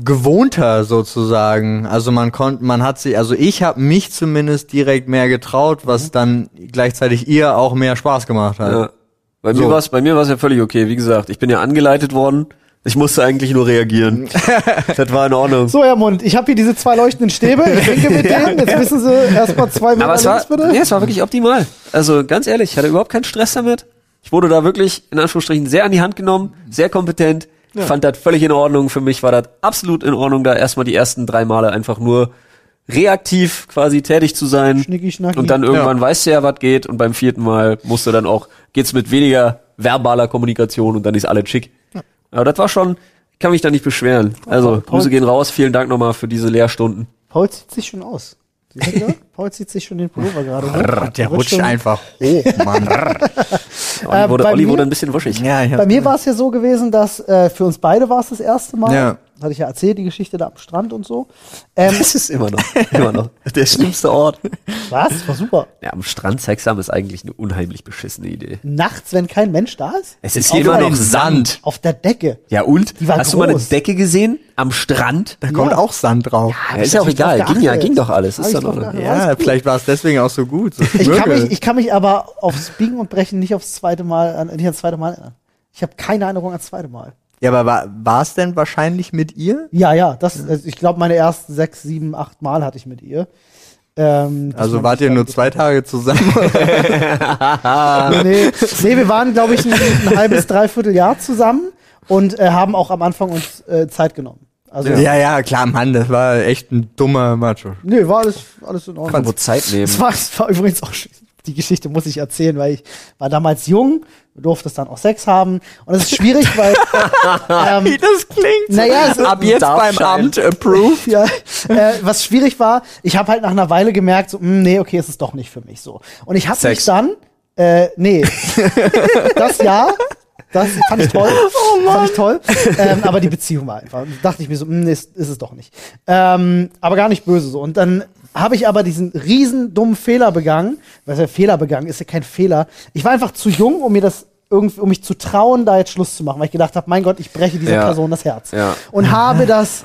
gewohnter 0.04 0.84
sozusagen. 0.84 1.86
Also 1.86 2.12
man 2.12 2.32
konnte, 2.32 2.64
man 2.64 2.84
hat 2.84 3.00
sich, 3.00 3.18
also 3.18 3.34
ich 3.34 3.64
habe 3.64 3.80
mich 3.80 4.12
zumindest 4.12 4.74
direkt 4.74 5.08
mehr 5.08 5.28
getraut, 5.28 5.82
was 5.86 6.12
dann 6.12 6.50
gleichzeitig 6.72 7.28
ihr 7.28 7.56
auch 7.58 7.74
mehr 7.74 7.96
Spaß 7.96 8.28
gemacht 8.28 8.60
hat. 8.60 8.72
Ja. 8.72 8.90
Bei 9.42 9.54
So. 9.54 9.64
mir 9.64 9.70
war 9.70 9.78
es, 9.78 9.90
bei 9.90 10.02
mir 10.02 10.16
war 10.16 10.24
es 10.24 10.30
ja 10.30 10.38
völlig 10.38 10.62
okay. 10.62 10.88
Wie 10.88 10.96
gesagt, 10.96 11.30
ich 11.30 11.40
bin 11.40 11.50
ja 11.50 11.60
angeleitet 11.62 12.14
worden. 12.14 12.48
Ich 12.84 12.96
musste 12.96 13.24
eigentlich 13.24 13.52
nur 13.52 13.68
reagieren. 13.68 14.30
das 14.96 15.12
war 15.12 15.28
in 15.28 15.34
Ordnung. 15.34 15.68
So, 15.68 15.84
Herr 15.84 15.98
Mund, 15.98 16.24
ich 16.24 16.36
habe 16.38 16.46
hier 16.46 16.56
diese 16.56 16.74
zwei 16.76 16.96
leuchtenden 16.96 17.30
Stäbe, 17.30 17.64
ich 17.70 17.86
trinke 17.86 18.10
mit 18.10 18.26
denen, 18.30 18.60
jetzt 18.60 18.80
wissen 18.80 19.02
Sie 19.02 19.14
erstmal 19.36 19.70
zwei 19.72 19.94
Meter 19.96 20.06
Aber 20.06 20.14
es 20.16 20.24
war, 20.26 20.36
links, 20.36 20.48
bitte. 20.48 20.68
nee, 20.72 20.78
es 20.80 20.92
war 20.92 21.02
wirklich 21.02 21.22
optimal. 21.22 21.66
Also 21.92 22.26
ganz 22.26 22.48
ehrlich, 22.48 22.72
ich 22.72 22.78
hatte 22.78 22.88
überhaupt 22.88 23.12
keinen 23.12 23.26
Stress 23.26 23.54
damit. 23.54 23.86
Ich 24.24 24.32
wurde 24.32 24.48
da 24.48 24.64
wirklich 24.64 25.04
in 25.12 25.20
Anführungsstrichen 25.20 25.68
sehr 25.68 25.84
an 25.84 25.92
die 25.92 26.00
Hand 26.02 26.16
genommen, 26.16 26.54
sehr 26.70 26.88
kompetent. 26.90 27.48
Ich 27.82 27.88
fand 27.88 28.04
das 28.04 28.18
völlig 28.18 28.44
in 28.44 28.52
Ordnung. 28.52 28.90
Für 28.90 29.02
mich 29.02 29.24
war 29.24 29.32
das 29.32 29.50
absolut 29.62 30.04
in 30.04 30.14
Ordnung, 30.14 30.44
da 30.44 30.56
erstmal 30.56 30.86
die 30.86 30.96
ersten 30.96 31.26
drei 31.26 31.46
Male 31.46 31.72
einfach 31.72 32.00
nur 32.00 32.32
reaktiv 32.90 33.68
quasi 33.68 34.02
tätig 34.02 34.36
zu 34.36 34.46
sein. 34.46 34.84
Schnicki, 34.84 35.12
schnacki. 35.12 35.40
Und 35.40 35.50
dann 35.50 35.64
irgendwann 35.64 36.00
weißt 36.00 36.26
du 36.26 36.32
ja, 36.32 36.44
was 36.44 36.56
geht. 36.60 36.88
Und 36.88 36.98
beim 36.98 37.14
vierten 37.14 37.44
Mal 37.44 37.78
musst 37.84 38.08
du 38.08 38.12
dann 38.12 38.26
auch, 38.26 38.48
geht's 38.74 38.94
mit 38.94 39.12
weniger 39.12 39.60
verbaler 39.78 40.28
Kommunikation 40.28 40.96
und 40.96 41.06
dann 41.06 41.16
ist 41.16 41.26
alles 41.26 41.50
schick. 41.50 41.72
Aber 42.32 42.46
das 42.46 42.58
war 42.58 42.70
schon, 42.70 42.98
kann 43.40 43.52
mich 43.52 43.62
da 43.62 43.70
nicht 43.70 43.84
beschweren. 43.84 44.36
Also, 44.48 44.82
Grüße 44.86 45.10
gehen 45.10 45.24
raus. 45.24 45.50
Vielen 45.50 45.74
Dank 45.74 45.90
nochmal 45.90 46.14
für 46.14 46.28
diese 46.28 46.50
Lehrstunden. 46.50 47.08
Paul 47.30 47.50
zieht 47.50 47.72
sich 47.72 47.88
schon 47.88 48.02
aus. 48.02 48.38
Paul 49.36 49.52
zieht 49.52 49.70
sich 49.70 49.86
schon 49.86 49.98
den 49.98 50.10
Pullover 50.10 50.44
gerade 50.44 50.68
hoch. 50.74 51.10
Der 51.10 51.28
rutscht 51.28 51.50
schon- 51.52 51.62
einfach 51.62 52.00
hoch, 52.22 52.44
Mann. 52.66 52.88
Olli, 54.08 54.30
wurde, 54.30 54.44
bei 54.44 54.52
Olli 54.52 54.66
mir- 54.66 54.72
wurde 54.72 54.84
ein 54.84 54.90
bisschen 54.90 55.14
wuschig. 55.14 55.40
ja, 55.40 55.66
Bei 55.78 55.86
mir 55.86 56.04
war 56.06 56.16
es 56.16 56.26
ja 56.26 56.34
so 56.34 56.50
gewesen, 56.50 56.92
dass 56.92 57.20
äh, 57.28 57.50
für 57.50 57.66
uns 57.66 57.78
beide 57.78 58.10
war 58.10 58.20
es 58.20 58.30
das 58.30 58.40
erste 58.40 58.78
Mal. 58.78 58.94
Ja. 58.94 59.18
Das 59.38 59.44
hatte 59.44 59.54
ich 59.54 59.60
ja 59.60 59.68
erzählt, 59.68 59.98
die 60.00 60.04
Geschichte 60.04 60.38
da 60.38 60.48
am 60.48 60.58
Strand 60.58 60.94
und 60.94 61.06
so. 61.06 61.28
Ähm, 61.80 61.94
Das 61.96 62.16
ist 62.16 62.32
immer 62.32 62.50
noch, 62.50 62.60
immer 62.92 63.12
noch 63.12 63.30
der 63.56 63.68
schlimmste 63.68 64.12
Ort. 64.12 64.40
was? 64.90 65.10
Das 65.10 65.28
war 65.28 65.36
super. 65.36 65.68
Ja, 65.84 65.94
am 65.94 66.02
Strand 66.02 66.42
Sex 66.42 66.66
haben 66.66 66.80
ist 66.80 66.90
eigentlich 66.90 67.22
eine 67.24 67.34
unheimlich 67.34 67.84
beschissene 67.84 68.28
Idee. 68.30 68.58
Nachts, 68.64 69.14
wenn 69.14 69.28
kein 69.28 69.52
Mensch 69.52 69.78
da 69.78 69.92
ist? 69.92 70.18
Es 70.24 70.36
ist 70.36 70.52
hier 70.52 70.62
immer 70.62 70.80
noch 70.80 70.96
Sand. 70.96 71.60
Auf 71.62 71.78
der 71.78 71.94
Decke. 71.94 72.40
Ja, 72.50 72.64
und? 72.64 73.00
Die 73.00 73.08
war 73.08 73.20
Hast 73.20 73.34
du 73.34 73.38
mal 73.38 73.44
eine 73.44 73.54
groß. 73.54 73.70
Decke 73.70 73.94
gesehen? 73.94 74.40
Am 74.56 74.72
Strand? 74.72 75.38
Da 75.42 75.52
kommt 75.52 75.70
Ja. 75.72 75.78
auch 75.78 75.92
Sand 75.94 76.32
drauf. 76.32 76.56
Ja, 76.76 76.82
ist 76.82 76.94
ja 76.96 77.02
auch 77.02 77.08
egal. 77.08 77.44
Ging 77.46 77.62
ja, 77.62 77.76
ging 77.76 77.94
doch 77.94 78.10
alles. 78.10 78.40
Ist 78.40 78.56
doch 78.56 78.64
noch. 78.64 78.74
geachtet. 78.76 79.04
Ja, 79.04 79.36
vielleicht 79.36 79.66
war 79.66 79.76
es 79.76 79.86
deswegen 79.86 80.18
auch 80.18 80.32
so 80.32 80.48
gut. 80.48 80.74
So 80.74 80.84
Ich 80.84 81.12
kann, 81.12 81.30
mich, 81.30 81.52
ich 81.52 81.62
kann 81.62 81.76
mich 81.76 81.94
aber 81.94 82.28
aufs 82.44 82.72
Biegen 82.72 83.00
und 83.00 83.12
Brechen 83.12 83.38
nicht 83.38 83.54
aufs 83.54 83.74
zweite 83.74 84.04
Mal, 84.04 84.36
an, 84.36 84.48
nicht 84.48 84.66
ans 84.66 84.80
zweite 84.80 84.98
Mal 84.98 85.12
erinnern. 85.14 85.36
Ich 85.74 85.84
habe 85.84 85.94
keine 85.96 86.24
Erinnerung 86.24 86.50
ans 86.54 86.66
zweite 86.66 86.88
Mal. 86.88 87.14
Ja, 87.40 87.52
aber 87.52 87.88
war, 88.04 88.22
es 88.22 88.34
denn 88.34 88.56
wahrscheinlich 88.56 89.14
mit 89.14 89.36
ihr? 89.36 89.68
Ja, 89.72 89.94
ja, 89.94 90.16
das, 90.16 90.48
also 90.48 90.68
ich 90.68 90.76
glaube, 90.76 91.00
meine 91.00 91.16
ersten 91.16 91.54
sechs, 91.54 91.84
sieben, 91.84 92.16
acht 92.16 92.42
Mal 92.42 92.64
hatte 92.64 92.78
ich 92.78 92.86
mit 92.86 93.02
ihr. 93.02 93.28
Ähm, 93.96 94.52
das 94.52 94.62
Also 94.62 94.78
war 94.78 94.84
wart 94.84 95.02
ihr 95.02 95.10
nur 95.10 95.26
zwei 95.28 95.50
Tage 95.50 95.84
zusammen? 95.84 96.20
nee, 98.24 98.24
nee, 98.24 98.52
nee, 98.84 98.98
wir 98.98 99.10
waren, 99.10 99.34
glaube 99.34 99.56
ich, 99.56 99.66
ein, 99.66 99.74
ein 99.74 100.18
halbes, 100.18 100.48
dreiviertel 100.48 100.94
Jahr 100.94 101.20
zusammen 101.20 101.72
und 102.08 102.40
äh, 102.40 102.50
haben 102.50 102.76
auch 102.76 102.92
am 102.92 103.02
Anfang 103.02 103.30
uns 103.30 103.62
äh, 103.68 103.88
Zeit 103.88 104.16
genommen. 104.16 104.48
Also, 104.70 104.90
ja, 104.90 105.16
ja, 105.16 105.42
klar, 105.44 105.66
Mann, 105.66 105.94
das 105.94 106.10
war 106.10 106.38
echt 106.38 106.72
ein 106.72 106.90
dummer 106.96 107.38
Macho. 107.38 107.74
nee, 107.84 108.06
war 108.08 108.20
alles, 108.20 108.38
alles 108.66 108.88
in 108.88 108.98
Ordnung. 108.98 109.26
Wo 109.26 109.32
Zeit 109.32 109.64
nehmen. 109.72 109.86
Es 109.86 110.00
war, 110.00 110.10
es 110.10 110.38
war 110.38 110.50
übrigens 110.50 110.84
auch, 110.84 110.92
die 111.46 111.54
Geschichte 111.54 111.88
muss 111.90 112.06
ich 112.06 112.18
erzählen, 112.18 112.58
weil 112.58 112.74
ich 112.74 112.84
war 113.18 113.30
damals 113.30 113.68
jung, 113.68 114.06
durfte 114.38 114.70
dann 114.70 114.88
auch 114.88 114.98
Sex 114.98 115.26
haben 115.28 115.60
und 115.86 115.96
es 115.96 116.04
ist 116.04 116.16
schwierig, 116.16 116.46
weil, 116.58 116.74
ähm, 117.50 117.86
Wie 117.86 117.98
das 117.98 118.28
klingt. 118.30 118.70
Naja, 118.70 119.08
es- 119.12 119.20
ab 119.20 119.44
jetzt 119.44 119.62
beim. 119.62 119.98
Amt 119.98 120.38
approved. 120.40 121.08
ja, 121.08 121.26
äh, 121.70 121.94
was 122.02 122.24
schwierig 122.24 122.60
war, 122.60 122.84
ich 123.04 123.18
habe 123.18 123.32
halt 123.32 123.42
nach 123.42 123.52
einer 123.52 123.70
Weile 123.70 123.92
gemerkt, 123.94 124.30
so, 124.30 124.38
mh, 124.40 124.46
nee, 124.62 124.80
okay, 124.80 124.98
es 124.98 125.10
ist 125.10 125.22
doch 125.22 125.34
nicht 125.34 125.50
für 125.50 125.62
mich 125.62 125.82
so. 125.82 126.02
Und 126.26 126.36
ich 126.36 126.48
habe 126.48 126.68
mich 126.70 126.84
dann, 126.86 127.16
äh, 127.56 127.88
nee, 127.98 128.26
das 129.36 129.58
ja, 129.60 129.90
das 130.54 130.70
fand 130.88 131.02
ich 131.04 131.12
toll, 131.12 131.30
fand 131.86 132.10
ich 132.10 132.16
toll, 132.16 132.40
ähm, 132.78 133.04
aber 133.04 133.20
die 133.20 133.30
Beziehung 133.30 133.68
war 133.68 133.82
einfach. 133.82 134.02
Und 134.04 134.18
dachte 134.24 134.44
ich 134.44 134.50
mir 134.50 134.56
so, 134.58 134.66
mh, 134.66 134.86
nee, 134.86 134.92
ist, 134.92 135.16
ist 135.16 135.30
es 135.30 135.38
doch 135.38 135.52
nicht. 135.54 135.74
Ähm, 136.08 136.70
aber 136.80 136.96
gar 136.96 137.10
nicht 137.10 137.26
böse 137.26 137.50
so. 137.50 137.60
Und 137.62 137.76
dann 137.78 138.04
habe 138.36 138.56
ich 138.56 138.68
aber 138.68 138.84
diesen 138.84 139.12
riesen 139.12 139.74
dummen 139.74 139.96
Fehler 139.96 140.32
begangen, 140.32 140.78
was 141.06 141.20
ja 141.20 141.28
Fehler 141.28 141.58
begangen, 141.58 141.88
ist 141.88 142.00
ja 142.00 142.06
kein 142.06 142.24
Fehler. 142.24 142.68
Ich 142.94 143.04
war 143.04 143.12
einfach 143.12 143.32
zu 143.32 143.50
jung, 143.50 143.82
um 143.82 143.92
mir 143.94 144.02
das 144.02 144.26
irgendwie, 144.50 144.80
um 144.80 144.90
mich 144.90 145.04
zu 145.04 145.14
trauen, 145.14 145.66
da 145.66 145.78
jetzt 145.78 145.92
Schluss 145.92 146.16
zu 146.16 146.24
machen, 146.24 146.40
weil 146.40 146.46
ich 146.46 146.52
gedacht 146.52 146.76
habe, 146.76 146.90
mein 146.90 147.04
Gott, 147.04 147.20
ich 147.20 147.32
breche 147.34 147.58
dieser 147.60 147.74
Ja. 147.74 147.84
Person 147.86 148.10
das 148.12 148.24
Herz. 148.26 148.52
Ja. 148.52 148.76
Und 148.92 149.12
habe 149.12 149.46
das 149.46 149.84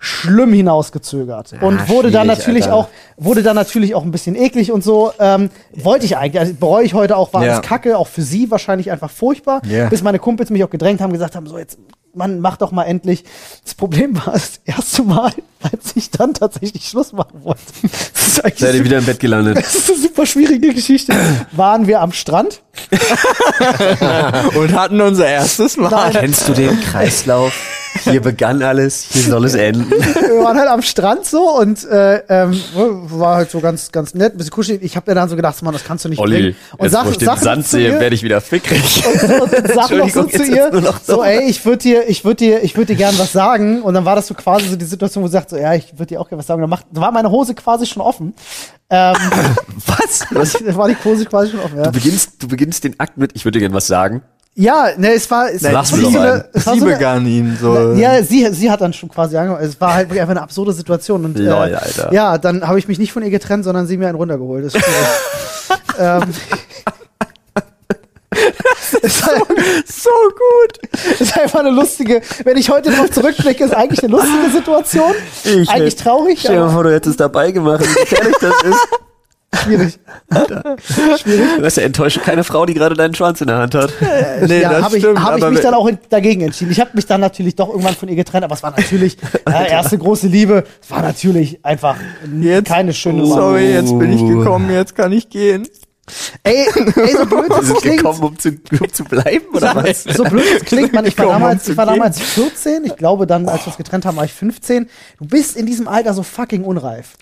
schlimm 0.00 0.52
hinausgezögert 0.52 1.54
und 1.60 1.80
Ah, 1.80 1.88
wurde 1.88 2.12
dann 2.12 2.28
natürlich 2.28 2.66
Alter. 2.66 2.76
auch 2.76 2.88
wurde 3.16 3.42
dann 3.42 3.56
natürlich 3.56 3.96
auch 3.96 4.04
ein 4.04 4.12
bisschen 4.12 4.36
eklig 4.36 4.70
und 4.70 4.84
so 4.84 5.12
ähm, 5.18 5.50
wollte 5.74 6.06
ich 6.06 6.16
eigentlich 6.16 6.38
also 6.38 6.54
bereue 6.54 6.84
ich 6.84 6.94
heute 6.94 7.16
auch 7.16 7.32
war 7.34 7.44
Ja. 7.44 7.54
alles 7.54 7.62
kacke 7.66 7.98
auch 7.98 8.06
für 8.06 8.22
sie 8.22 8.48
wahrscheinlich 8.48 8.92
einfach 8.92 9.10
furchtbar 9.10 9.60
Ja. 9.66 9.88
bis 9.88 10.02
meine 10.04 10.20
Kumpels 10.20 10.50
mich 10.50 10.62
auch 10.62 10.70
gedrängt 10.70 11.00
haben 11.00 11.12
gesagt 11.12 11.34
haben 11.34 11.48
so 11.48 11.58
jetzt 11.58 11.78
Mann 12.14 12.40
mach 12.40 12.56
doch 12.56 12.72
mal 12.72 12.84
endlich 12.84 13.24
das 13.64 13.74
Problem 13.74 14.16
war 14.16 14.32
das 14.32 14.60
erste 14.64 15.02
Mal 15.02 15.32
als 15.62 15.96
ich 15.96 16.10
dann 16.10 16.34
tatsächlich 16.34 16.84
Schluss 16.88 17.12
machen 17.12 17.44
wollte 17.44 17.60
das 17.82 18.28
ist 18.28 18.44
eigentlich 18.44 18.58
Seid 18.60 18.74
ihr 18.74 18.84
wieder 18.84 18.98
im 18.98 19.04
Bett 19.04 19.20
gelandet? 19.20 19.56
das 19.58 19.74
ist 19.74 19.90
eine 19.90 19.98
super 20.00 20.26
schwierige 20.26 20.74
Geschichte 20.74 21.14
waren 21.52 21.86
wir 21.86 22.00
am 22.00 22.12
Strand 22.12 22.62
Und 24.54 24.72
hatten 24.72 25.00
unser 25.00 25.26
erstes 25.28 25.76
Mal. 25.76 25.90
Nein. 25.90 26.12
Kennst 26.12 26.48
du 26.48 26.52
den 26.52 26.80
Kreislauf? 26.80 27.52
Hier 28.04 28.20
begann 28.22 28.62
alles, 28.62 29.08
hier 29.12 29.22
soll 29.22 29.44
es 29.44 29.54
enden. 29.54 29.90
wir 29.90 30.44
waren 30.44 30.56
halt 30.58 30.68
am 30.68 30.82
Strand 30.82 31.24
so 31.26 31.58
und 31.58 31.84
äh, 31.84 32.22
ähm, 32.28 32.60
war 32.74 33.36
halt 33.36 33.50
so 33.50 33.60
ganz 33.60 33.90
ganz 33.92 34.14
nett, 34.14 34.34
ein 34.34 34.38
bisschen 34.38 34.52
kuschelig. 34.52 34.82
Ich 34.82 34.96
habe 34.96 35.10
mir 35.10 35.14
dann 35.14 35.28
so 35.28 35.36
gedacht, 35.36 35.60
Mann, 35.62 35.72
das 35.72 35.84
kannst 35.84 36.04
du 36.04 36.08
nicht 36.08 36.18
Olli, 36.18 36.36
bringen. 36.36 36.56
Und 36.76 36.82
jetzt 36.84 36.92
sag- 36.92 37.06
wo 37.06 37.10
ich 37.10 37.18
den 37.18 37.26
sag 37.26 37.38
Sand 37.38 37.64
zu 37.64 37.72
sehe, 37.72 37.92
ihr- 37.94 38.00
werde 38.00 38.14
ich 38.14 38.22
wieder 38.22 38.40
fickrig. 38.40 39.02
und 39.40 39.50
sag 39.74 39.90
noch 39.90 40.08
so 40.10 40.24
zu 40.24 40.42
ihr, 40.44 40.70
so, 40.72 40.94
so. 41.16 41.22
ey, 41.24 41.48
ich 41.48 41.64
würde 41.64 41.78
dir, 41.78 42.08
ich 42.08 42.24
würde 42.24 42.36
dir, 42.36 42.62
ich 42.62 42.76
würde 42.76 42.92
dir 42.94 42.96
gern 42.96 43.18
was 43.18 43.32
sagen. 43.32 43.82
Und 43.82 43.94
dann 43.94 44.04
war 44.04 44.16
das 44.16 44.26
so 44.28 44.34
quasi 44.34 44.68
so 44.68 44.76
die 44.76 44.84
Situation, 44.84 45.22
wo 45.24 45.28
sie 45.28 45.32
sagt, 45.32 45.50
so, 45.50 45.56
ja, 45.56 45.74
ich 45.74 45.92
würde 45.94 46.06
dir 46.06 46.20
auch 46.20 46.28
gerne 46.28 46.38
was 46.40 46.46
sagen. 46.46 46.58
Und 46.62 46.70
dann 46.70 46.78
macht, 46.78 46.86
da 46.92 47.00
war 47.00 47.10
meine 47.12 47.30
Hose 47.30 47.54
quasi 47.54 47.84
schon 47.86 48.02
offen. 48.02 48.34
Ähm, 48.90 49.14
Was? 49.86 50.24
Was? 50.30 50.52
da 50.64 50.74
war 50.76 50.88
die 50.88 50.96
Hose 51.04 51.24
quasi 51.26 51.50
schon 51.50 51.60
offen. 51.60 51.76
Ja, 51.76 51.84
Du 51.84 51.92
beginnst, 51.92 52.42
du 52.42 52.48
beginnst 52.48 52.84
den 52.84 52.98
Akt 52.98 53.16
mit, 53.18 53.32
ich 53.34 53.44
würde 53.44 53.58
dir 53.58 53.60
gerne 53.60 53.74
was 53.74 53.86
sagen. 53.86 54.22
Ja 54.58 54.88
ne, 54.96 55.12
es 55.14 55.30
war, 55.30 55.50
es 55.50 55.62
Nein, 55.62 55.74
war 55.74 55.84
so 55.84 55.96
doch 55.96 56.14
eine, 56.14 56.44
es 56.52 56.66
war 56.66 56.74
Sie 56.74 56.80
so 56.80 56.86
eine, 56.86 56.94
begann 56.94 57.26
ihn 57.26 57.56
so. 57.60 57.92
ja, 57.92 58.22
sie, 58.22 58.52
sie 58.52 58.70
hat 58.70 58.80
dann 58.80 58.92
schon 58.92 59.08
quasi 59.08 59.36
angefangen. 59.36 59.64
Es 59.64 59.80
war 59.80 59.94
halt 59.94 60.08
wirklich 60.08 60.20
einfach 60.20 60.32
eine 60.32 60.42
absurde 60.42 60.72
Situation. 60.72 61.24
Und, 61.24 61.38
Lol, 61.38 61.48
äh, 61.48 61.74
Alter. 61.74 62.12
Ja, 62.12 62.38
dann 62.38 62.66
habe 62.66 62.78
ich 62.78 62.88
mich 62.88 62.98
nicht 62.98 63.12
von 63.12 63.22
ihr 63.22 63.30
getrennt, 63.30 63.64
sondern 63.64 63.86
sie 63.86 63.96
mir 63.96 64.08
einen 64.08 64.16
runtergeholt. 64.16 64.66
Das 64.66 64.74
ist 64.74 64.84
ähm, 65.98 66.34
ist, 69.02 69.26
halt, 69.26 69.42
so 69.86 70.10
gut. 70.10 71.20
ist 71.20 71.38
einfach 71.38 71.60
eine 71.60 71.70
lustige, 71.70 72.20
wenn 72.44 72.56
ich 72.56 72.68
heute 72.68 72.90
drauf 72.90 73.10
zurückblicke, 73.10 73.64
ist 73.64 73.74
eigentlich 73.74 74.02
eine 74.02 74.12
lustige 74.12 74.50
Situation. 74.50 75.12
Ich 75.44 75.68
eigentlich 75.68 75.96
traurig, 75.96 76.40
Stell 76.40 76.56
dir 76.56 76.60
mal 76.62 76.70
vor, 76.70 76.84
du 76.84 76.92
hättest 76.92 77.10
es 77.12 77.16
dabei 77.16 77.52
gemacht, 77.52 77.82
wie 77.82 78.00
gefährlich 78.00 78.36
das 78.40 78.62
ist. 78.64 78.88
schwierig. 79.64 79.98
Du 80.28 81.64
hast 81.64 81.76
ja 81.76 81.82
enttäuscht 81.82 82.20
keine 82.22 82.44
Frau, 82.44 82.66
die 82.66 82.74
gerade 82.74 82.94
deinen 82.94 83.14
Schwanz 83.14 83.40
in 83.40 83.46
der 83.46 83.56
Hand 83.58 83.74
hat. 83.74 83.90
Nee, 84.46 84.60
ja, 84.60 84.70
das 84.70 84.82
habe 84.84 84.96
ich, 84.98 85.02
stimmt. 85.02 85.22
hab 85.22 85.38
ich 85.38 85.44
mich 85.44 85.60
dann 85.60 85.74
auch 85.74 85.86
in, 85.86 85.98
dagegen 86.10 86.42
entschieden. 86.42 86.70
Ich 86.70 86.80
habe 86.80 86.90
mich 86.94 87.06
dann 87.06 87.20
natürlich 87.20 87.56
doch 87.56 87.68
irgendwann 87.68 87.94
von 87.94 88.08
ihr 88.08 88.16
getrennt, 88.16 88.44
aber 88.44 88.54
es 88.54 88.62
war 88.62 88.72
natürlich 88.72 89.16
ja, 89.48 89.64
erste 89.66 89.96
große 89.96 90.26
Liebe. 90.26 90.64
Es 90.82 90.90
war 90.90 91.00
natürlich 91.02 91.64
einfach 91.64 91.96
Jetzt- 92.40 92.68
keine 92.68 92.92
schöne 92.92 93.22
Nummer. 93.22 93.34
Sorry, 93.34 93.72
jetzt 93.72 93.98
bin 93.98 94.12
ich 94.12 94.20
gekommen, 94.26 94.70
jetzt 94.70 94.94
kann 94.94 95.12
ich 95.12 95.28
gehen. 95.30 95.66
Ey, 96.42 96.66
ey, 96.74 97.16
so 97.16 97.26
blöd 97.26 97.52
sind 97.62 97.76
klingt. 97.82 97.96
gekommen, 97.98 98.22
um 98.22 98.38
zu, 98.38 98.48
um 98.80 98.92
zu 98.92 99.04
bleiben, 99.04 99.44
oder 99.52 99.74
was? 99.76 100.04
So 100.04 100.24
blöd 100.24 100.44
es 100.56 100.64
klingt, 100.64 100.92
man, 100.94 101.04
ich 101.04 101.18
war, 101.18 101.26
um 101.26 101.32
damals, 101.32 101.68
ich 101.68 101.76
war 101.76 101.84
damals 101.84 102.18
14, 102.18 102.84
ich 102.86 102.96
glaube 102.96 103.26
dann, 103.26 103.46
als 103.46 103.62
wir 103.62 103.66
uns 103.68 103.76
getrennt 103.76 104.06
haben, 104.06 104.16
war 104.16 104.24
ich 104.24 104.32
15. 104.32 104.88
Du 105.18 105.26
bist 105.26 105.56
in 105.56 105.66
diesem 105.66 105.86
Alter 105.86 106.14
so 106.14 106.22
fucking 106.22 106.64
unreif. 106.64 107.16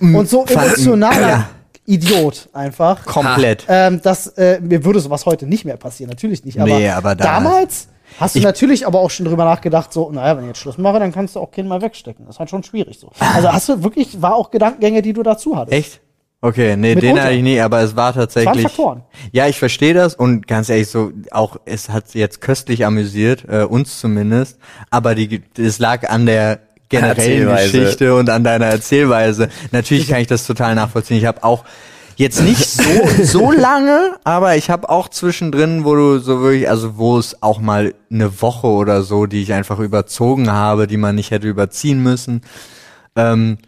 Und 0.00 0.28
so 0.28 0.44
emotionaler 0.44 1.28
Ja, 1.28 1.48
Idiot 1.92 2.48
einfach. 2.52 3.04
komplett. 3.04 3.64
Ähm, 3.68 4.00
das, 4.02 4.26
äh, 4.28 4.60
mir 4.60 4.84
würde 4.84 5.00
sowas 5.00 5.26
heute 5.26 5.46
nicht 5.46 5.64
mehr 5.64 5.76
passieren, 5.76 6.10
natürlich 6.10 6.44
nicht. 6.44 6.58
Aber, 6.60 6.78
Nee, 6.78 6.88
aber 6.90 7.14
da- 7.14 7.24
damals 7.24 7.88
hast 8.18 8.34
du 8.34 8.38
Ich- 8.38 8.44
natürlich 8.44 8.86
aber 8.86 9.00
auch 9.00 9.10
schon 9.10 9.26
drüber 9.26 9.44
nachgedacht, 9.44 9.92
so, 9.92 10.10
naja, 10.10 10.36
wenn 10.36 10.44
ich 10.44 10.48
jetzt 10.48 10.58
Schluss 10.60 10.78
mache, 10.78 10.98
dann 10.98 11.12
kannst 11.12 11.36
du 11.36 11.40
auch 11.40 11.50
Kind 11.50 11.68
mal 11.68 11.82
wegstecken. 11.82 12.24
Das 12.26 12.36
ist 12.36 12.38
halt 12.40 12.50
schon 12.50 12.62
schwierig 12.62 12.98
so. 12.98 13.10
Also 13.34 13.52
hast 13.52 13.68
du 13.68 13.82
wirklich, 13.84 14.20
war 14.22 14.34
auch 14.36 14.50
Gedankengänge, 14.50 15.02
die 15.02 15.12
du 15.12 15.22
dazu 15.22 15.56
hattest. 15.56 15.72
Echt? 15.76 16.00
Okay, 16.44 16.76
nee, 16.76 16.94
den 16.96 17.02
Mitunter. 17.04 17.22
hatte 17.22 17.34
ich 17.34 17.42
nie, 17.44 17.60
aber 17.60 17.82
es 17.82 17.94
war 17.94 18.12
tatsächlich. 18.12 18.62
Faktoren. 18.62 19.02
Ja, 19.30 19.46
ich 19.46 19.60
verstehe 19.60 19.94
das 19.94 20.16
und 20.16 20.48
ganz 20.48 20.68
ehrlich, 20.70 20.88
so 20.88 21.12
auch 21.30 21.56
es 21.66 21.88
hat 21.88 22.14
jetzt 22.14 22.40
köstlich 22.40 22.84
amüsiert, 22.84 23.44
äh, 23.48 23.62
uns 23.62 24.00
zumindest, 24.00 24.58
aber 24.90 25.14
die 25.14 25.40
es 25.56 25.78
lag 25.78 26.10
an 26.10 26.26
der 26.26 26.58
generellen 26.92 27.16
Erzählweise. 27.16 27.78
Geschichte 27.80 28.14
und 28.14 28.30
an 28.30 28.44
deiner 28.44 28.66
Erzählweise. 28.66 29.48
Natürlich 29.72 30.08
kann 30.08 30.20
ich 30.20 30.28
das 30.28 30.46
total 30.46 30.74
nachvollziehen. 30.74 31.16
Ich 31.16 31.26
habe 31.26 31.42
auch 31.42 31.64
jetzt 32.16 32.40
nicht 32.42 32.68
so 32.68 32.82
so 33.24 33.52
lange, 33.52 34.16
aber 34.24 34.56
ich 34.56 34.70
habe 34.70 34.88
auch 34.88 35.08
zwischendrin, 35.08 35.84
wo 35.84 35.94
du 35.94 36.18
so 36.18 36.40
wirklich, 36.40 36.68
also 36.68 36.96
wo 36.96 37.18
es 37.18 37.42
auch 37.42 37.60
mal 37.60 37.94
eine 38.10 38.40
Woche 38.40 38.66
oder 38.68 39.02
so, 39.02 39.26
die 39.26 39.42
ich 39.42 39.52
einfach 39.52 39.78
überzogen 39.78 40.50
habe, 40.52 40.86
die 40.86 40.96
man 40.98 41.14
nicht 41.16 41.30
hätte 41.30 41.48
überziehen 41.48 42.02
müssen. 42.02 42.42
Ähm, 43.16 43.58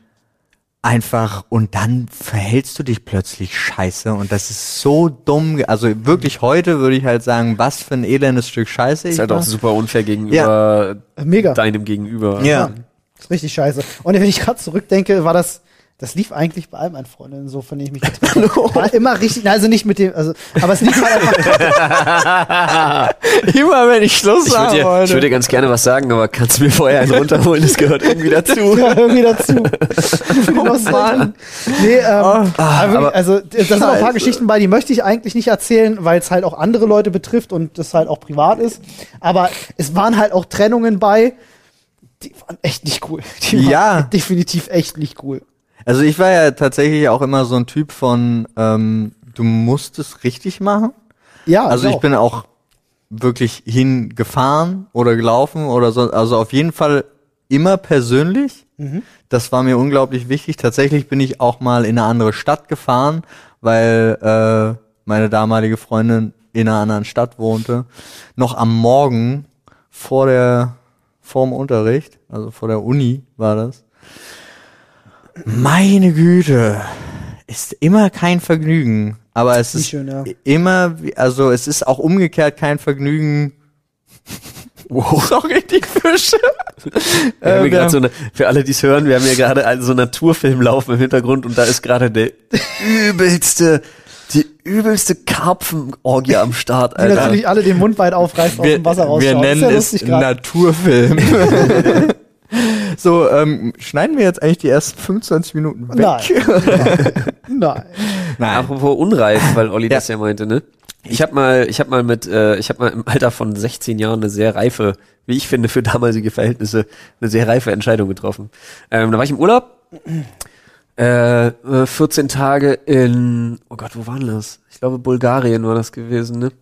einfach 0.84 1.46
und 1.48 1.74
dann 1.74 2.06
verhältst 2.10 2.78
du 2.78 2.82
dich 2.82 3.06
plötzlich 3.06 3.58
scheiße 3.58 4.12
und 4.12 4.30
das 4.30 4.50
ist 4.50 4.80
so 4.80 5.08
dumm. 5.08 5.62
Also 5.66 5.88
wirklich 6.04 6.42
heute 6.42 6.78
würde 6.78 6.96
ich 6.96 7.04
halt 7.04 7.22
sagen, 7.22 7.56
was 7.56 7.82
für 7.82 7.94
ein 7.94 8.04
elendes 8.04 8.48
Stück 8.48 8.68
Scheiße 8.68 9.08
ich 9.08 9.14
Ist 9.14 9.18
halt 9.18 9.30
war. 9.30 9.38
auch 9.38 9.42
super 9.42 9.72
unfair 9.72 10.02
gegenüber 10.02 10.96
Mega. 11.24 11.54
deinem 11.54 11.84
Gegenüber. 11.86 12.42
Ja. 12.44 12.70
Ist 13.24 13.30
richtig 13.30 13.54
scheiße. 13.54 13.82
Und 14.02 14.12
wenn 14.12 14.22
ich 14.24 14.38
gerade 14.38 14.58
zurückdenke, 14.60 15.24
war 15.24 15.32
das, 15.32 15.62
das 15.96 16.14
lief 16.14 16.30
eigentlich 16.30 16.68
bei 16.68 16.76
all 16.76 16.90
meinen 16.90 17.06
Freundinnen 17.06 17.48
so, 17.48 17.62
von 17.62 17.78
denen 17.78 17.86
ich 17.86 17.92
mich 17.94 18.02
getrennt 18.02 18.54
habe. 18.54 18.74
War 18.74 18.92
immer 18.92 19.18
richtig, 19.18 19.48
also 19.48 19.66
nicht 19.66 19.86
mit 19.86 19.98
dem, 19.98 20.14
also, 20.14 20.34
aber 20.60 20.74
es 20.74 20.82
lief 20.82 21.02
halt 21.02 21.22
einfach, 21.22 23.14
Immer 23.54 23.88
wenn 23.88 24.02
ich 24.02 24.14
Schluss 24.14 24.48
Ich 24.48 24.52
würde 24.52 24.62
habe 24.62 24.76
dir, 24.76 25.04
ich 25.04 25.12
würd 25.12 25.22
dir 25.22 25.30
ganz 25.30 25.48
gerne 25.48 25.70
was 25.70 25.82
sagen, 25.82 26.12
aber 26.12 26.28
kannst 26.28 26.58
du 26.58 26.64
mir 26.64 26.70
vorher 26.70 27.00
einen 27.00 27.14
runterholen? 27.14 27.62
Das 27.62 27.78
gehört 27.78 28.02
irgendwie 28.02 28.28
dazu. 28.34 28.76
ja, 28.76 28.94
irgendwie 28.94 29.22
dazu. 29.22 29.54
Für 30.44 30.52
die 30.52 30.58
Nostalgie. 30.58 31.32
Nee, 31.80 31.96
ähm, 31.96 32.04
aber 32.04 32.92
wirklich, 32.92 33.14
also, 33.14 33.40
da 33.40 33.64
sind 33.64 33.80
noch 33.80 33.88
ein 33.88 34.00
paar 34.02 34.12
Geschichten 34.12 34.46
bei, 34.46 34.58
die 34.58 34.68
möchte 34.68 34.92
ich 34.92 35.02
eigentlich 35.02 35.34
nicht 35.34 35.48
erzählen, 35.48 35.96
weil 36.00 36.18
es 36.18 36.30
halt 36.30 36.44
auch 36.44 36.52
andere 36.52 36.84
Leute 36.84 37.10
betrifft 37.10 37.54
und 37.54 37.78
das 37.78 37.94
halt 37.94 38.08
auch 38.08 38.20
privat 38.20 38.58
ist. 38.58 38.82
Aber 39.20 39.48
es 39.78 39.96
waren 39.96 40.18
halt 40.18 40.32
auch 40.32 40.44
Trennungen 40.44 40.98
bei, 40.98 41.32
die 42.24 42.34
waren 42.46 42.58
echt 42.62 42.84
nicht 42.84 43.08
cool. 43.08 43.20
Die 43.50 43.58
waren 43.58 43.70
Ja. 43.70 44.02
definitiv 44.02 44.68
echt 44.68 44.96
nicht 44.98 45.22
cool. 45.22 45.42
Also 45.84 46.02
ich 46.02 46.18
war 46.18 46.30
ja 46.30 46.50
tatsächlich 46.52 47.08
auch 47.08 47.20
immer 47.22 47.44
so 47.44 47.56
ein 47.56 47.66
Typ 47.66 47.92
von, 47.92 48.48
ähm, 48.56 49.12
du 49.34 49.42
musst 49.44 49.98
es 49.98 50.24
richtig 50.24 50.60
machen. 50.60 50.92
Ja, 51.46 51.66
Also 51.66 51.88
ich 51.88 51.94
auch. 51.96 52.00
bin 52.00 52.14
auch 52.14 52.46
wirklich 53.10 53.62
hingefahren 53.66 54.86
oder 54.92 55.14
gelaufen 55.16 55.66
oder 55.66 55.92
so. 55.92 56.10
Also 56.10 56.38
auf 56.38 56.52
jeden 56.52 56.72
Fall 56.72 57.04
immer 57.48 57.76
persönlich. 57.76 58.66
Das 59.28 59.52
war 59.52 59.62
mir 59.62 59.78
unglaublich 59.78 60.28
wichtig. 60.28 60.56
Tatsächlich 60.56 61.08
bin 61.08 61.20
ich 61.20 61.40
auch 61.40 61.60
mal 61.60 61.84
in 61.84 61.96
eine 61.98 62.08
andere 62.08 62.32
Stadt 62.32 62.66
gefahren, 62.68 63.22
weil 63.60 64.18
äh, 64.20 64.80
meine 65.04 65.28
damalige 65.28 65.76
Freundin 65.76 66.32
in 66.52 66.68
einer 66.68 66.78
anderen 66.80 67.04
Stadt 67.04 67.38
wohnte. 67.38 67.84
Noch 68.34 68.56
am 68.56 68.74
Morgen 68.74 69.44
vor 69.90 70.26
der 70.26 70.74
vor 71.24 71.46
dem 71.46 71.52
Unterricht, 71.54 72.18
also 72.28 72.50
vor 72.52 72.68
der 72.68 72.82
Uni 72.82 73.22
war 73.36 73.56
das. 73.56 73.82
Meine 75.44 76.12
Güte, 76.12 76.80
ist 77.46 77.72
immer 77.80 78.10
kein 78.10 78.40
Vergnügen, 78.40 79.18
aber 79.32 79.58
es 79.58 79.74
ist 79.74 79.88
schön, 79.88 80.06
ja. 80.06 80.22
immer, 80.44 81.02
wie- 81.02 81.16
also 81.16 81.50
es 81.50 81.66
ist 81.66 81.86
auch 81.86 81.98
umgekehrt 81.98 82.56
kein 82.58 82.78
Vergnügen. 82.78 83.52
Wow, 84.90 85.24
sorry, 85.26 85.64
die 85.68 85.80
Fische. 85.80 86.36
Wir 87.40 87.54
haben 87.54 87.64
Äh, 87.66 87.70
hier 87.70 87.88
so 87.88 87.96
eine, 87.96 88.10
für 88.34 88.46
alle, 88.48 88.62
die 88.64 88.72
es 88.72 88.82
hören, 88.82 89.06
wir 89.06 89.14
haben 89.16 89.24
hier 89.24 89.34
gerade 89.34 89.66
einen, 89.66 89.80
so 89.80 89.92
einen 89.92 90.00
Naturfilm 90.00 90.60
laufen 90.60 90.92
im 90.92 90.98
Hintergrund 90.98 91.46
und 91.46 91.56
da 91.56 91.64
ist 91.64 91.80
gerade 91.82 92.10
der 92.10 92.30
übelste, 93.08 93.80
die 94.32 94.46
übelste 94.64 95.14
Karpfenorgie 95.14 96.36
am 96.36 96.52
Start, 96.52 96.94
Die 96.94 96.96
Alter. 97.02 97.14
natürlich 97.16 97.46
alle 97.48 97.62
den 97.62 97.78
Mund 97.78 97.98
weit 97.98 98.14
aufreißen, 98.14 98.58
aus 98.60 98.66
wir, 98.66 98.78
dem 98.78 98.84
Wasser 98.84 99.02
wir 99.04 99.08
rausschauen. 99.08 99.40
nennen 99.40 99.62
ist 99.70 99.92
ja 99.92 99.98
es. 99.98 100.02
Naturfilm. 100.06 101.18
so, 102.96 103.28
ähm, 103.30 103.72
schneiden 103.78 104.16
wir 104.16 104.24
jetzt 104.24 104.42
eigentlich 104.42 104.58
die 104.58 104.68
ersten 104.68 104.98
25 104.98 105.54
Minuten 105.54 105.88
weg? 105.88 105.96
Nein. 105.96 106.22
Nein. 107.48 107.82
Nein. 108.38 108.56
Apropos 108.56 108.96
unreif, 108.96 109.42
weil 109.54 109.68
Olli 109.70 109.84
Ja. 109.88 109.96
das 109.96 110.08
ja 110.08 110.16
meinte, 110.16 110.46
ne? 110.46 110.62
Ich 111.06 111.20
habe 111.20 111.34
mal, 111.34 111.66
ich 111.68 111.80
habe 111.80 111.90
mal 111.90 112.02
mit, 112.02 112.26
äh, 112.26 112.56
ich 112.56 112.70
habe 112.70 112.82
mal 112.82 112.88
im 112.92 113.02
Alter 113.06 113.30
von 113.30 113.54
16 113.54 113.98
Jahren 113.98 114.20
eine 114.20 114.30
sehr 114.30 114.54
reife, 114.54 114.94
wie 115.26 115.36
ich 115.36 115.46
finde, 115.48 115.68
für 115.68 115.82
damalige 115.82 116.30
Verhältnisse 116.30 116.86
eine 117.20 117.28
sehr 117.28 117.46
reife 117.46 117.72
Entscheidung 117.72 118.08
getroffen. 118.08 118.48
Ähm, 118.90 119.10
da 119.12 119.18
war 119.18 119.24
ich 119.24 119.30
im 119.30 119.38
Urlaub, 119.38 119.70
äh, 120.96 121.48
äh, 121.48 121.86
14 121.86 122.28
Tage 122.28 122.72
in, 122.72 123.58
oh 123.68 123.76
Gott, 123.76 123.96
wo 123.96 124.06
waren 124.06 124.26
das? 124.26 124.60
Ich 124.70 124.80
glaube 124.80 124.98
Bulgarien 124.98 125.66
war 125.66 125.74
das 125.74 125.92
gewesen, 125.92 126.38
ne? 126.38 126.52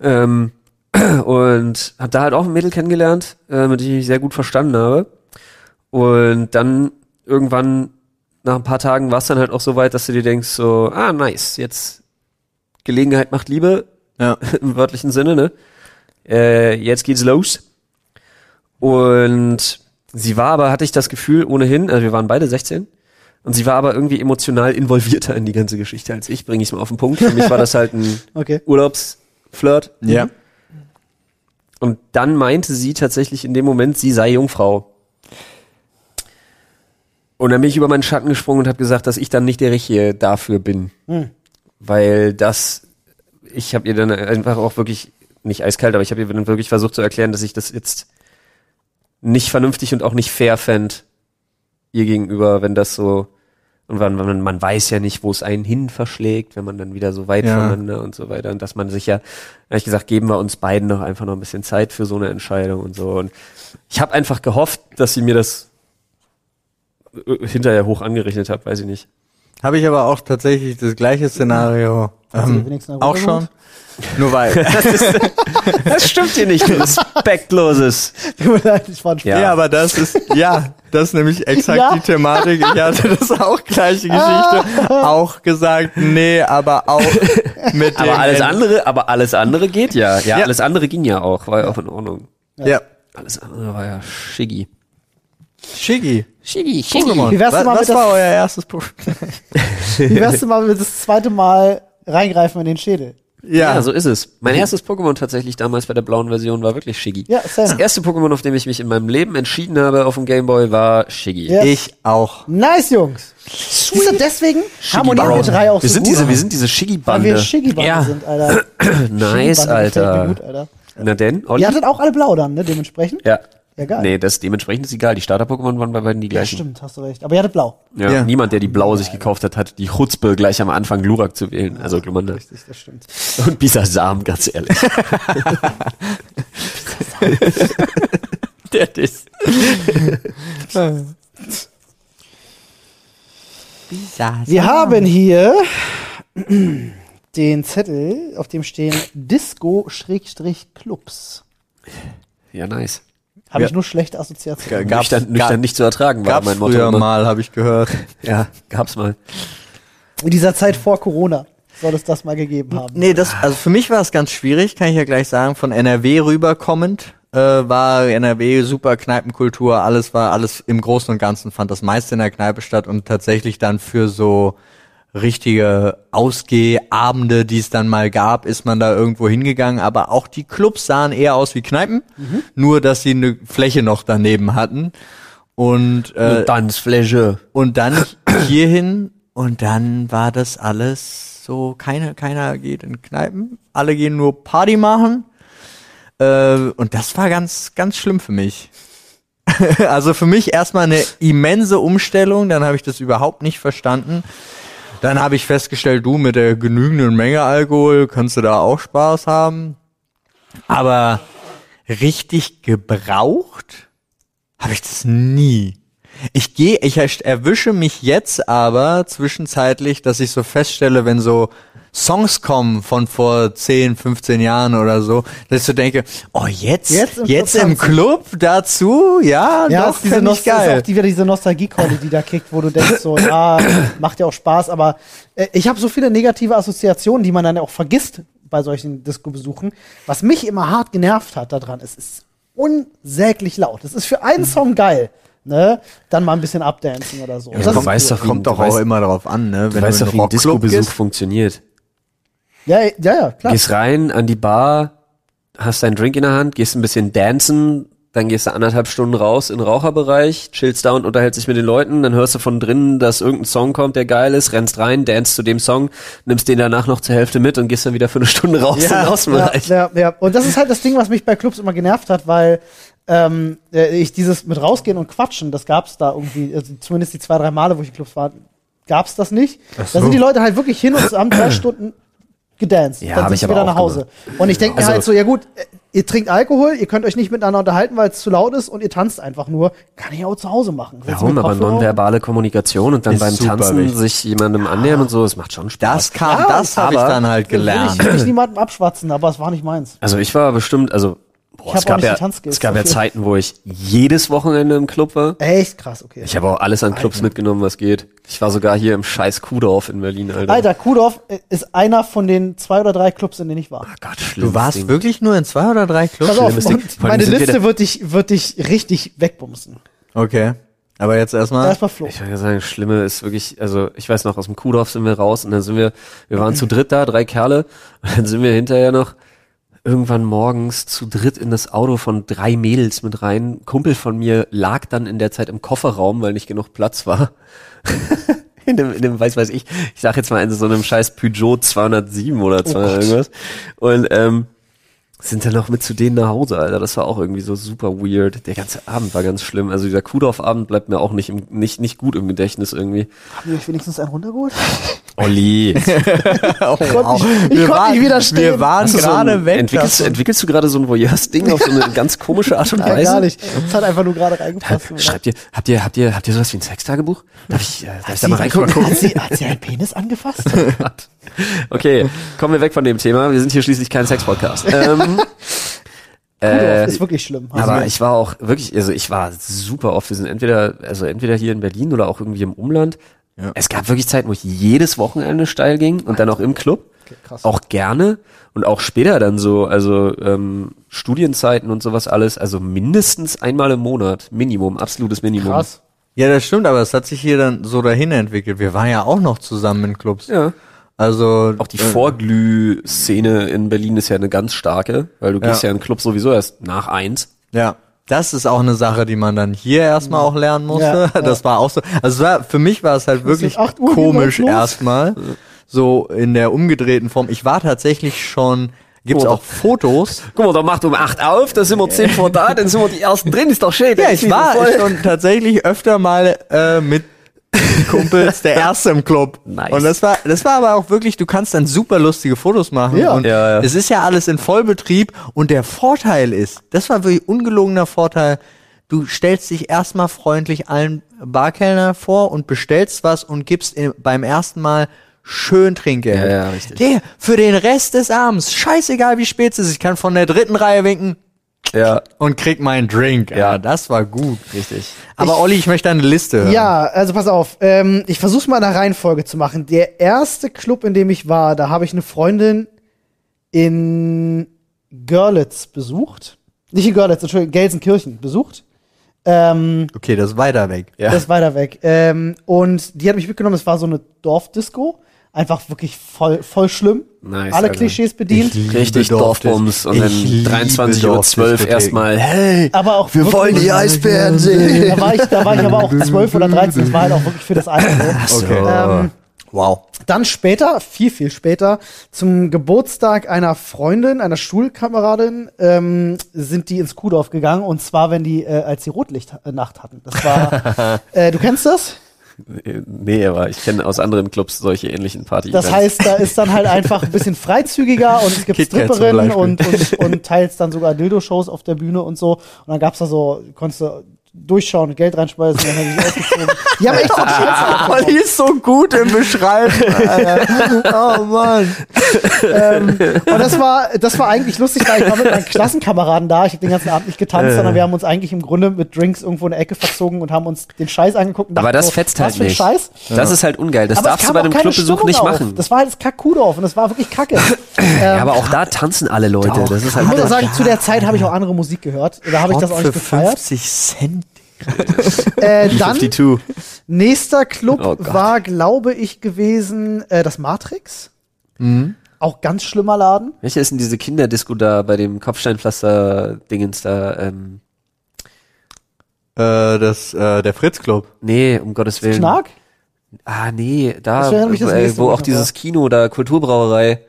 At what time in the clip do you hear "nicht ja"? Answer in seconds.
301.98-302.30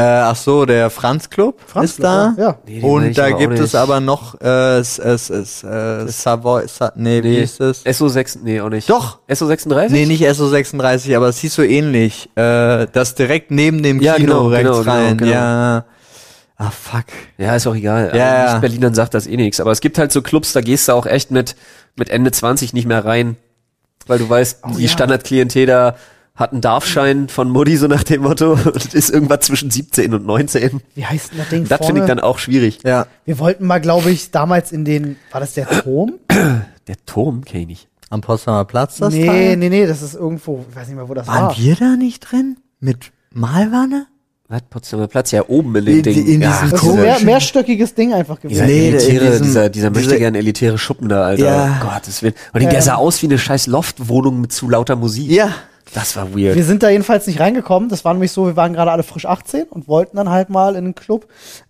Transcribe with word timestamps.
Äh, 0.00 0.04
ach 0.04 0.36
so, 0.36 0.64
der 0.64 0.88
Franz 0.90 1.28
Club 1.28 1.60
Franz 1.66 1.90
ist 1.90 1.96
Club, 1.96 2.06
da. 2.06 2.34
ja. 2.38 2.58
Nee, 2.66 2.80
Und 2.82 3.18
da 3.18 3.30
gibt 3.30 3.54
es 3.54 3.60
nicht. 3.60 3.74
aber 3.74 4.00
noch 4.00 4.40
äh, 4.40 4.78
es, 4.78 4.98
es, 4.98 5.28
es, 5.30 5.62
äh, 5.62 6.06
Savoy, 6.08 6.66
Sa 6.68 6.92
nee, 6.96 7.22
wie 7.22 7.28
Nee, 7.28 7.40
hieß 7.40 7.60
es? 7.60 7.84
SO6, 7.84 8.38
nee, 8.42 8.60
auch 8.60 8.68
nicht. 8.70 8.88
Doch. 8.88 9.18
SO36? 9.28 9.90
Nee, 9.90 10.06
nicht 10.06 10.22
SO36, 10.24 11.14
aber 11.16 11.28
es 11.28 11.38
hieß 11.38 11.54
so 11.54 11.62
ähnlich. 11.62 12.28
Äh, 12.36 12.86
das 12.92 13.14
direkt 13.14 13.50
neben 13.50 13.82
dem 13.82 14.00
Ja, 14.00 14.14
Kino 14.14 14.26
genau, 14.26 14.46
rechts 14.48 14.64
genau, 14.70 14.78
genau, 14.80 14.90
rein. 14.92 15.18
genau. 15.18 15.32
Ja. 15.32 15.84
Ah, 16.56 16.70
fuck. 16.70 17.04
Ja, 17.38 17.56
ist 17.56 17.66
auch 17.66 17.74
egal. 17.74 18.06
Ja, 18.06 18.10
Also 18.10 18.18
ja. 18.18 18.52
Nicht-Berlinern 18.52 18.94
sagt 18.94 19.14
das 19.14 19.26
eh 19.26 19.36
nichts. 19.36 19.60
Aber 19.60 19.70
es 19.72 19.80
gibt 19.80 19.98
halt 19.98 20.12
so 20.12 20.20
Clubs, 20.22 20.52
da 20.52 20.60
gehst 20.60 20.88
du 20.88 20.92
auch 20.92 21.06
echt 21.06 21.30
mit, 21.30 21.56
mit 21.96 22.10
Ende 22.10 22.30
20 22.32 22.72
nicht 22.74 22.86
mehr 22.86 23.04
rein. 23.04 23.36
Weil 24.06 24.18
du 24.18 24.28
weißt, 24.28 24.60
die 24.78 24.82
ja. 24.84 24.88
Standardklientel 24.88 25.66
da 25.66 25.94
hat 26.40 26.52
einen 26.52 26.60
Darfschein 26.60 27.28
von 27.28 27.48
Mutti, 27.50 27.76
so 27.76 27.86
nach 27.86 28.02
dem 28.02 28.22
Motto, 28.22 28.52
und 28.64 28.94
ist 28.94 29.10
irgendwas 29.10 29.40
zwischen 29.40 29.70
17 29.70 30.12
und 30.14 30.26
19. 30.26 30.80
Wie 30.96 31.06
heißt 31.06 31.30
denn 31.32 31.38
das 31.38 31.48
Ding 31.50 31.68
Das 31.68 31.86
finde 31.86 32.00
ich 32.00 32.06
dann 32.08 32.18
auch 32.18 32.38
schwierig. 32.38 32.80
Ja. 32.84 33.06
Wir 33.24 33.38
wollten 33.38 33.66
mal, 33.66 33.80
glaube 33.80 34.10
ich, 34.10 34.30
damals 34.32 34.72
in 34.72 34.84
den, 34.84 35.16
war 35.30 35.40
das 35.40 35.54
der 35.54 35.68
Turm? 35.68 36.14
Der 36.88 36.96
Turm 37.06 37.44
kenn 37.44 37.60
ich 37.60 37.66
nicht. 37.68 37.88
Am 38.08 38.20
Potsdamer 38.22 38.64
Platz 38.64 38.96
das 38.96 39.14
nee, 39.14 39.24
Teil? 39.24 39.56
nee, 39.56 39.68
nee, 39.68 39.86
das 39.86 40.02
ist 40.02 40.14
irgendwo, 40.16 40.64
ich 40.68 40.74
weiß 40.74 40.88
nicht 40.88 40.96
mehr, 40.96 41.08
wo 41.08 41.14
das 41.14 41.28
Waren 41.28 41.48
war. 41.48 41.56
wir 41.58 41.76
da 41.76 41.94
nicht 41.94 42.20
drin? 42.20 42.56
Mit 42.80 43.12
Malwanne? 43.32 44.06
Was? 44.48 44.62
Potsdamer 44.68 45.06
Platz? 45.06 45.30
Ja, 45.30 45.44
oben 45.46 45.76
in 45.76 45.84
dem 45.84 45.96
In- 45.98 46.02
Ding. 46.02 46.26
in 46.26 46.40
ja, 46.42 46.50
diesem 46.50 46.70
Das 46.70 46.82
ist 46.82 46.88
ein 46.88 47.00
mehr, 47.00 47.20
mehrstöckiges 47.20 47.94
Ding 47.94 48.12
einfach 48.12 48.38
dieser 48.40 48.66
gewesen. 48.66 48.66
Nee, 48.66 48.90
der- 48.90 49.00
in 49.02 49.06
elitäre, 49.10 49.30
diesem- 49.30 49.44
dieser, 49.46 49.68
dieser 49.68 49.90
möchte 49.90 50.18
gern 50.18 50.34
elitäre 50.34 50.78
Schuppen 50.78 51.08
da, 51.08 51.22
Alter. 51.22 51.44
Ja. 51.44 51.80
Gottes 51.80 52.22
Willen. 52.24 52.34
Und 52.52 52.62
der 52.64 52.72
Ja. 52.72 52.80
sah 52.82 52.94
aus 52.96 53.22
wie 53.22 53.26
eine 53.26 53.38
scheiß 53.38 53.68
Loftwohnung 53.68 54.40
mit 54.40 54.50
zu 54.50 54.68
lauter 54.68 54.96
Musik. 54.96 55.30
Ja. 55.30 55.50
Das 55.94 56.16
war 56.16 56.32
weird. 56.34 56.54
Wir 56.54 56.64
sind 56.64 56.82
da 56.82 56.88
jedenfalls 56.90 57.26
nicht 57.26 57.40
reingekommen. 57.40 57.88
Das 57.88 58.04
war 58.04 58.12
nämlich 58.12 58.32
so, 58.32 58.46
wir 58.46 58.56
waren 58.56 58.72
gerade 58.72 58.90
alle 58.92 59.02
frisch 59.02 59.26
18 59.26 59.64
und 59.64 59.88
wollten 59.88 60.16
dann 60.16 60.30
halt 60.30 60.50
mal 60.50 60.76
in 60.76 60.84
den 60.84 60.94
Club. 60.94 61.26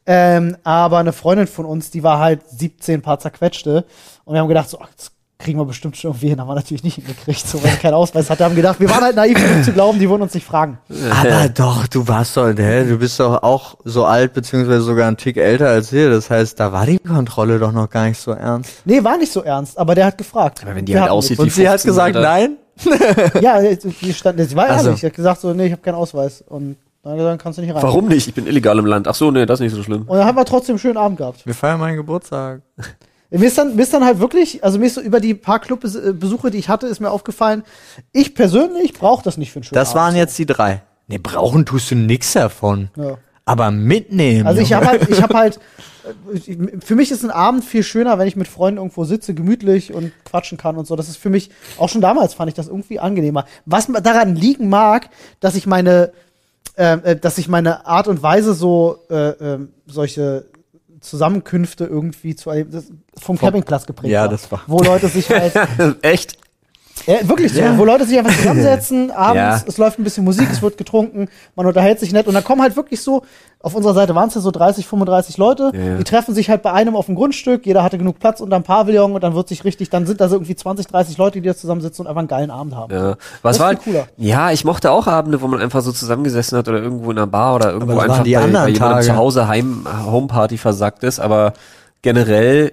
Ähm, 0.06 0.56
aber 0.64 0.98
eine 0.98 1.12
Freundin 1.12 1.46
von 1.46 1.64
uns, 1.64 1.90
die 1.90 2.02
war 2.02 2.18
halt 2.18 2.40
17 2.48 3.02
paar 3.02 3.18
zerquetschte. 3.18 3.85
Und 4.24 4.35
wir 4.35 4.40
haben 4.40 4.48
gedacht, 4.48 4.68
so, 4.68 4.78
ach, 4.80 4.88
das 4.96 5.12
kriegen 5.40 5.59
wir 5.59 5.64
bestimmt 5.64 5.96
schon 5.96 6.11
irgendwie 6.11 6.28
hin. 6.28 6.40
Haben 6.40 6.48
wir 6.48 6.54
natürlich 6.54 6.85
nicht 6.85 6.96
hingekriegt, 6.96 7.46
so, 7.46 7.62
weil 7.64 7.76
keinen 7.76 7.94
Ausweis 7.94 8.30
hatte. 8.30 8.44
Haben 8.44 8.54
gedacht, 8.54 8.78
wir 8.78 8.88
waren 8.90 9.02
halt 9.02 9.16
naiv 9.16 9.35
genug 9.35 9.64
zu 9.64 9.72
glauben, 9.72 9.98
die 9.98 10.09
würden 10.09 10.22
uns 10.22 10.35
nicht 10.35 10.46
fragen. 10.46 10.78
Aber 11.11 11.48
doch, 11.48 11.87
du 11.87 12.06
warst 12.06 12.37
doch, 12.37 12.48
hä, 12.48 12.85
du 12.85 12.98
bist 12.98 13.18
doch 13.18 13.42
auch 13.42 13.76
so 13.85 14.04
alt, 14.04 14.35
beziehungsweise 14.35 14.83
sogar 14.83 15.09
ein 15.09 15.16
Tick 15.16 15.37
älter 15.37 15.68
als 15.68 15.92
wir. 15.92 16.11
Das 16.11 16.30
heißt, 16.30 16.61
da 16.61 16.72
war 16.72 16.87
die 16.87 16.98
Kontrolle 16.98 17.59
doch 17.59 17.72
noch 17.72 17.88
gar 17.88 18.06
nicht 18.06 18.20
so 18.20 18.33
ernst. 18.33 18.70
Nee, 18.85 19.02
war 19.02 19.16
nicht 19.16 19.33
so 19.33 19.42
ernst, 19.42 19.78
aber 19.78 19.94
der 19.94 20.06
hat 20.06 20.18
gefragt. 20.18 20.61
Aber 20.62 20.74
wenn 20.74 20.85
die 20.85 20.92
Wir 20.92 21.00
halt 21.00 21.11
aussieht 21.11 21.38
Und 21.38 21.46
wie 21.46 21.50
sie 21.50 21.68
hat 21.68 21.80
15, 21.80 21.88
gesagt, 21.90 22.14
nein? 22.16 22.56
Ja, 23.40 23.60
die 23.60 24.12
stand, 24.14 24.40
sie 24.40 24.56
war 24.56 24.68
Also. 24.68 24.86
ehrlich. 24.86 25.00
Sie 25.00 25.06
hat 25.06 25.14
gesagt 25.14 25.40
so, 25.40 25.52
nee, 25.52 25.66
ich 25.66 25.72
habe 25.72 25.82
keinen 25.82 25.94
Ausweis. 25.94 26.42
Und 26.46 26.76
dann 27.02 27.16
gesagt, 27.16 27.42
kannst 27.42 27.58
du 27.58 27.62
nicht 27.62 27.74
rein. 27.74 27.82
Warum 27.82 28.08
nicht? 28.08 28.28
Ich 28.28 28.34
bin 28.34 28.46
illegal 28.46 28.78
im 28.78 28.86
Land. 28.86 29.08
Ach 29.08 29.14
so, 29.14 29.30
nee, 29.30 29.46
das 29.46 29.60
ist 29.60 29.64
nicht 29.64 29.74
so 29.74 29.82
schlimm. 29.82 30.02
Und 30.02 30.16
dann 30.18 30.26
haben 30.26 30.36
wir 30.36 30.44
trotzdem 30.44 30.74
einen 30.74 30.78
schönen 30.80 30.96
Abend 30.98 31.18
gehabt. 31.18 31.46
Wir 31.46 31.54
feiern 31.54 31.80
meinen 31.80 31.96
Geburtstag. 31.96 32.62
Mir 33.32 33.46
ist, 33.46 33.56
dann, 33.56 33.76
mir 33.76 33.82
ist 33.82 33.94
dann 33.94 34.04
halt 34.04 34.18
wirklich, 34.18 34.64
also 34.64 34.80
mir 34.80 34.86
ist 34.86 34.96
so 34.96 35.00
über 35.00 35.20
die 35.20 35.34
paar 35.34 35.60
Clubbesuche, 35.60 36.50
die 36.50 36.58
ich 36.58 36.68
hatte, 36.68 36.88
ist 36.88 36.98
mir 36.98 37.12
aufgefallen, 37.12 37.62
ich 38.10 38.34
persönlich 38.34 38.92
brauche 38.92 39.22
das 39.22 39.36
nicht 39.36 39.52
für 39.52 39.58
einen 39.58 39.62
schönen 39.62 39.76
Das 39.76 39.94
waren 39.94 40.06
Abend. 40.08 40.16
jetzt 40.18 40.36
die 40.36 40.46
drei. 40.46 40.82
Nee, 41.06 41.18
brauchen 41.18 41.64
tust 41.64 41.92
du 41.92 41.94
nix 41.94 42.32
davon. 42.32 42.90
Ja. 42.96 43.18
Aber 43.44 43.70
mitnehmen. 43.70 44.46
Also 44.46 44.61
ich 44.61 44.72
habe 44.72 44.87
halt, 44.87 45.09
ich 45.09 45.22
habe 45.22 45.35
halt, 45.35 45.59
äh, 46.37 46.79
für 46.85 46.94
mich 46.94 47.11
ist 47.11 47.24
ein 47.24 47.31
Abend 47.31 47.64
viel 47.64 47.83
schöner, 47.83 48.18
wenn 48.18 48.29
ich 48.29 48.37
mit 48.37 48.48
Freunden 48.48 48.79
irgendwo 48.79 49.05
sitze, 49.05 49.35
gemütlich 49.35 49.92
und 49.92 50.12
quatschen 50.25 50.56
kann 50.58 50.77
und 50.77 50.87
so. 50.87 50.94
Das 50.96 51.08
ist 51.08 51.17
für 51.17 51.31
mich, 51.31 51.50
auch 51.79 51.88
schon 51.88 52.00
damals 52.00 52.35
fand 52.35 52.48
ich 52.48 52.54
das 52.54 52.69
irgendwie 52.69 53.00
angenehmer. 53.00 53.46
Was 53.67 53.88
daran 54.02 54.37
liegen 54.37 54.69
mag, 54.69 55.08
dass 55.40 55.56
ich 55.56 55.67
meine, 55.67 56.12
ähm, 56.77 57.00
äh, 57.04 57.17
dass 57.17 57.38
ich 57.38 57.48
meine 57.48 57.87
Art 57.87 58.06
und 58.08 58.23
Weise 58.23 58.54
so 58.54 58.98
äh, 59.10 59.31
ähm, 59.31 59.71
solche 59.87 60.44
Zusammenkünfte 61.00 61.87
irgendwie 61.87 62.37
zu 62.37 62.50
das 62.71 62.92
vom 63.17 63.38
Campingplatz 63.38 63.87
geprägt 63.87 64.12
Ja, 64.12 64.23
war. 64.23 64.29
das 64.29 64.52
war- 64.52 64.62
Wo 64.67 64.83
Leute 64.83 65.08
sich 65.08 65.29
halt 65.31 65.54
Echt? 66.02 66.37
Ja, 67.07 67.27
wirklich 67.29 67.53
so, 67.53 67.61
wo 67.77 67.85
Leute 67.85 68.05
sich 68.05 68.19
einfach 68.19 68.37
zusammensetzen, 68.37 69.11
abends, 69.17 69.63
Ja. 69.63 69.63
es 69.67 69.79
läuft 69.79 69.98
ein 69.98 70.05
bisschen 70.05 70.25
Musik, 70.25 70.48
es 70.53 70.61
wird 70.63 70.77
getrunken, 70.77 71.29
man 71.57 71.67
unterhält 71.67 71.98
sich 71.98 72.13
nett 72.13 72.27
und 72.27 72.35
dann 72.35 72.44
kommen 72.44 72.61
halt 72.63 72.77
wirklich 72.77 73.01
so, 73.03 73.23
auf 73.63 73.75
unserer 73.75 73.94
Seite 73.94 74.15
waren 74.15 74.29
es 74.29 74.35
ja 74.35 74.40
so 74.40 74.51
30, 74.51 74.87
35 74.87 75.37
Leute, 75.38 75.71
Ja, 75.75 75.81
ja. 75.81 75.96
die 75.96 76.05
treffen 76.05 76.35
sich 76.35 76.48
halt 76.51 76.63
bei 76.63 76.73
einem 76.73 76.96
auf 76.96 77.07
dem 77.07 77.15
Grundstück, 77.15 77.65
jeder 77.67 77.83
hatte 77.83 77.98
genug 77.98 78.19
Platz 78.19 78.40
unterm 78.40 78.63
Pavillon 78.63 79.13
und 79.13 79.23
dann 79.23 79.35
wird 79.35 79.48
sich 79.48 79.65
richtig, 79.65 79.90
dann 79.90 80.07
sind 80.07 80.21
da 80.21 80.29
so 80.29 80.37
irgendwie 80.37 80.55
20, 80.57 80.87
30 80.87 81.17
Leute, 81.19 81.40
die 81.40 81.48
da 81.48 81.57
zusammensitzen 81.57 82.05
und 82.05 82.09
einfach 82.09 82.21
einen 82.21 82.29
geilen 82.29 82.51
Abend 82.51 82.75
haben. 82.77 82.92
Ja. 82.92 83.09
Das 83.11 83.19
Was 83.42 83.57
ist 83.57 83.61
war 83.61 83.67
halt, 83.69 83.83
cooler. 83.83 84.07
Ja, 84.17 84.51
ich 84.51 84.65
mochte 84.65 84.90
auch 84.90 85.07
Abende, 85.07 85.40
wo 85.42 85.46
man 85.48 85.61
einfach 85.61 85.81
so 85.83 85.92
zusammengesessen 85.92 86.57
hat 86.59 86.69
oder 86.69 86.79
irgendwo 86.83 87.11
in 87.11 87.19
einer 87.19 87.27
Bar 87.27 87.55
oder 87.57 87.73
irgendwo 87.73 87.94
das 87.94 88.05
einfach 88.05 88.23
die 88.25 88.35
bei, 88.35 88.40
bei 88.40 88.44
anderen 88.46 88.73
jemandem 88.75 88.94
Tage. 88.96 89.07
zu 89.07 89.17
Hause 89.17 89.48
Heim, 89.48 89.87
Homeparty 90.07 90.59
versackt 90.59 91.03
ist. 91.05 91.19
Aber 91.21 91.53
generell 92.03 92.73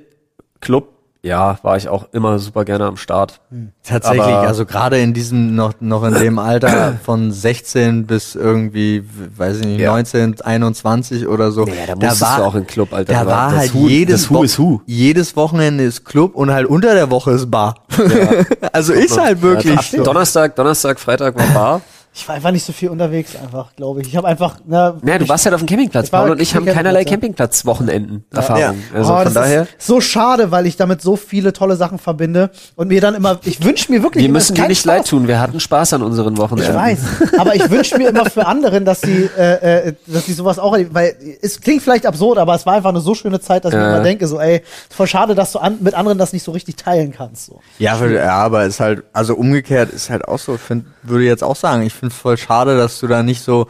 Club, 0.61 0.89
ja, 1.23 1.57
war 1.63 1.75
ich 1.77 1.89
auch 1.89 2.07
immer 2.13 2.39
super 2.39 2.63
gerne 2.65 2.85
am 2.85 2.97
Start. 2.97 3.41
Tatsächlich, 3.83 4.21
Aber- 4.21 4.47
also 4.47 4.65
gerade 4.65 4.99
in 4.99 5.13
diesem 5.13 5.55
noch 5.55 5.73
noch 5.79 6.03
in 6.03 6.13
dem 6.13 6.39
Alter 6.39 6.97
von 7.03 7.31
16 7.31 8.05
bis 8.05 8.35
irgendwie, 8.35 9.03
weiß 9.35 9.59
ich 9.59 9.65
nicht, 9.65 9.79
Ja. 9.79 9.91
19, 9.91 10.41
21 10.41 11.27
oder 11.27 11.51
so. 11.51 11.65
Naja, 11.65 11.87
da 11.87 11.95
musstest 11.95 12.21
du 12.37 12.43
auch 12.43 12.55
in 12.55 12.67
Club, 12.67 12.93
Alter. 12.93 13.13
Da 13.13 13.19
Da 13.21 13.25
war 13.25 13.35
war 13.51 13.57
halt 13.57 13.73
Hu- 13.73 13.87
jedes 13.87 14.29
Who 14.29 14.43
Who. 14.57 14.81
jedes 14.85 15.35
Wochenende 15.35 15.83
ist 15.83 16.05
Club 16.05 16.35
und 16.35 16.51
halt 16.51 16.67
unter 16.67 16.93
der 16.93 17.09
Woche 17.11 17.31
ist 17.31 17.49
Bar. 17.51 17.75
also 18.71 18.93
ist 18.93 19.19
halt 19.19 19.41
wirklich 19.41 19.91
Ja, 19.91 19.97
so. 19.99 20.03
Donnerstag, 20.03 20.55
Donnerstag, 20.55 20.99
Freitag 20.99 21.35
war 21.37 21.47
Bar. 21.53 21.81
Ich 22.19 22.27
war 22.27 22.33
einfach 22.33 22.49
nicht 22.51 22.65
so 22.65 22.73
viel 22.73 22.89
unterwegs, 22.89 23.35
einfach, 23.35 23.75
glaube 23.75 24.01
ich. 24.01 24.07
Ich 24.07 24.15
habe 24.17 24.27
einfach, 24.27 24.55
na, 24.65 24.95
Naja, 25.03 25.19
du 25.19 25.25
ich- 25.25 25.29
warst 25.29 25.45
halt 25.45 25.53
auf 25.53 25.61
dem 25.61 25.67
Campingplatz. 25.67 26.05
Ich 26.05 26.11
Paul 26.11 26.31
und 26.31 26.41
ich 26.41 26.55
haben 26.55 26.65
keinerlei. 26.65 27.05
Campingplatz-Wochenenden-Erfahrung. 27.05 28.59
Ja. 28.61 28.73
Also 28.93 29.13
oh, 29.13 29.21
von 29.23 29.33
daher, 29.33 29.61
ist 29.77 29.85
so 29.87 30.01
schade, 30.01 30.49
weil 30.51 30.65
ich 30.65 30.77
damit 30.77 31.01
so 31.01 31.15
viele 31.15 31.53
tolle 31.53 31.75
Sachen 31.75 31.99
verbinde 31.99 32.49
und 32.75 32.87
mir 32.87 33.01
dann 33.01 33.13
immer, 33.15 33.39
ich 33.43 33.63
wünsche 33.63 33.91
mir 33.91 34.01
wirklich, 34.03 34.23
wir 34.23 34.31
müssen 34.31 34.55
dir 34.55 34.67
nicht 34.67 34.79
Spaß. 34.79 34.85
leid 34.85 35.07
tun. 35.07 35.27
Wir 35.27 35.39
hatten 35.39 35.59
Spaß 35.59 35.93
an 35.93 36.01
unseren 36.01 36.33
Ich 36.33 36.39
Wochenenden. 36.39 36.73
weiß, 36.75 36.99
aber 37.37 37.55
ich 37.55 37.69
wünsche 37.69 37.97
mir 37.97 38.09
immer 38.09 38.25
für 38.29 38.45
anderen, 38.47 38.83
dass 38.85 39.01
sie, 39.01 39.29
äh, 39.37 39.87
äh, 39.89 39.93
dass 40.07 40.25
sie 40.25 40.33
sowas 40.33 40.57
auch, 40.59 40.75
weil 40.91 41.15
es 41.41 41.61
klingt 41.61 41.83
vielleicht 41.83 42.05
absurd, 42.05 42.37
aber 42.39 42.55
es 42.55 42.65
war 42.65 42.73
einfach 42.73 42.89
eine 42.89 42.99
so 43.01 43.13
schöne 43.13 43.39
Zeit, 43.39 43.63
dass 43.65 43.73
ich 43.73 43.77
mir 43.79 43.85
immer 43.87 44.01
denke, 44.03 44.27
so, 44.27 44.39
ey, 44.39 44.57
ist 44.57 44.93
voll 44.95 45.07
schade, 45.07 45.35
dass 45.35 45.51
du 45.51 45.59
an, 45.59 45.77
mit 45.81 45.93
anderen 45.93 46.17
das 46.17 46.33
nicht 46.33 46.43
so 46.43 46.51
richtig 46.51 46.77
teilen 46.77 47.11
kannst. 47.11 47.45
So. 47.45 47.59
Ja, 47.79 47.95
für, 47.95 48.11
ja, 48.13 48.33
aber 48.37 48.65
ist 48.65 48.79
halt, 48.79 49.03
also 49.13 49.35
umgekehrt 49.35 49.91
ist 49.91 50.09
halt 50.09 50.27
auch 50.27 50.39
so, 50.39 50.55
ich 50.55 50.61
find, 50.61 50.85
würde 51.03 51.25
jetzt 51.25 51.43
auch 51.43 51.55
sagen, 51.55 51.83
ich 51.83 51.93
finde 51.93 52.06
es 52.07 52.15
voll 52.15 52.37
schade, 52.37 52.77
dass 52.77 52.99
du 52.99 53.07
da 53.07 53.23
nicht 53.23 53.41
so 53.41 53.67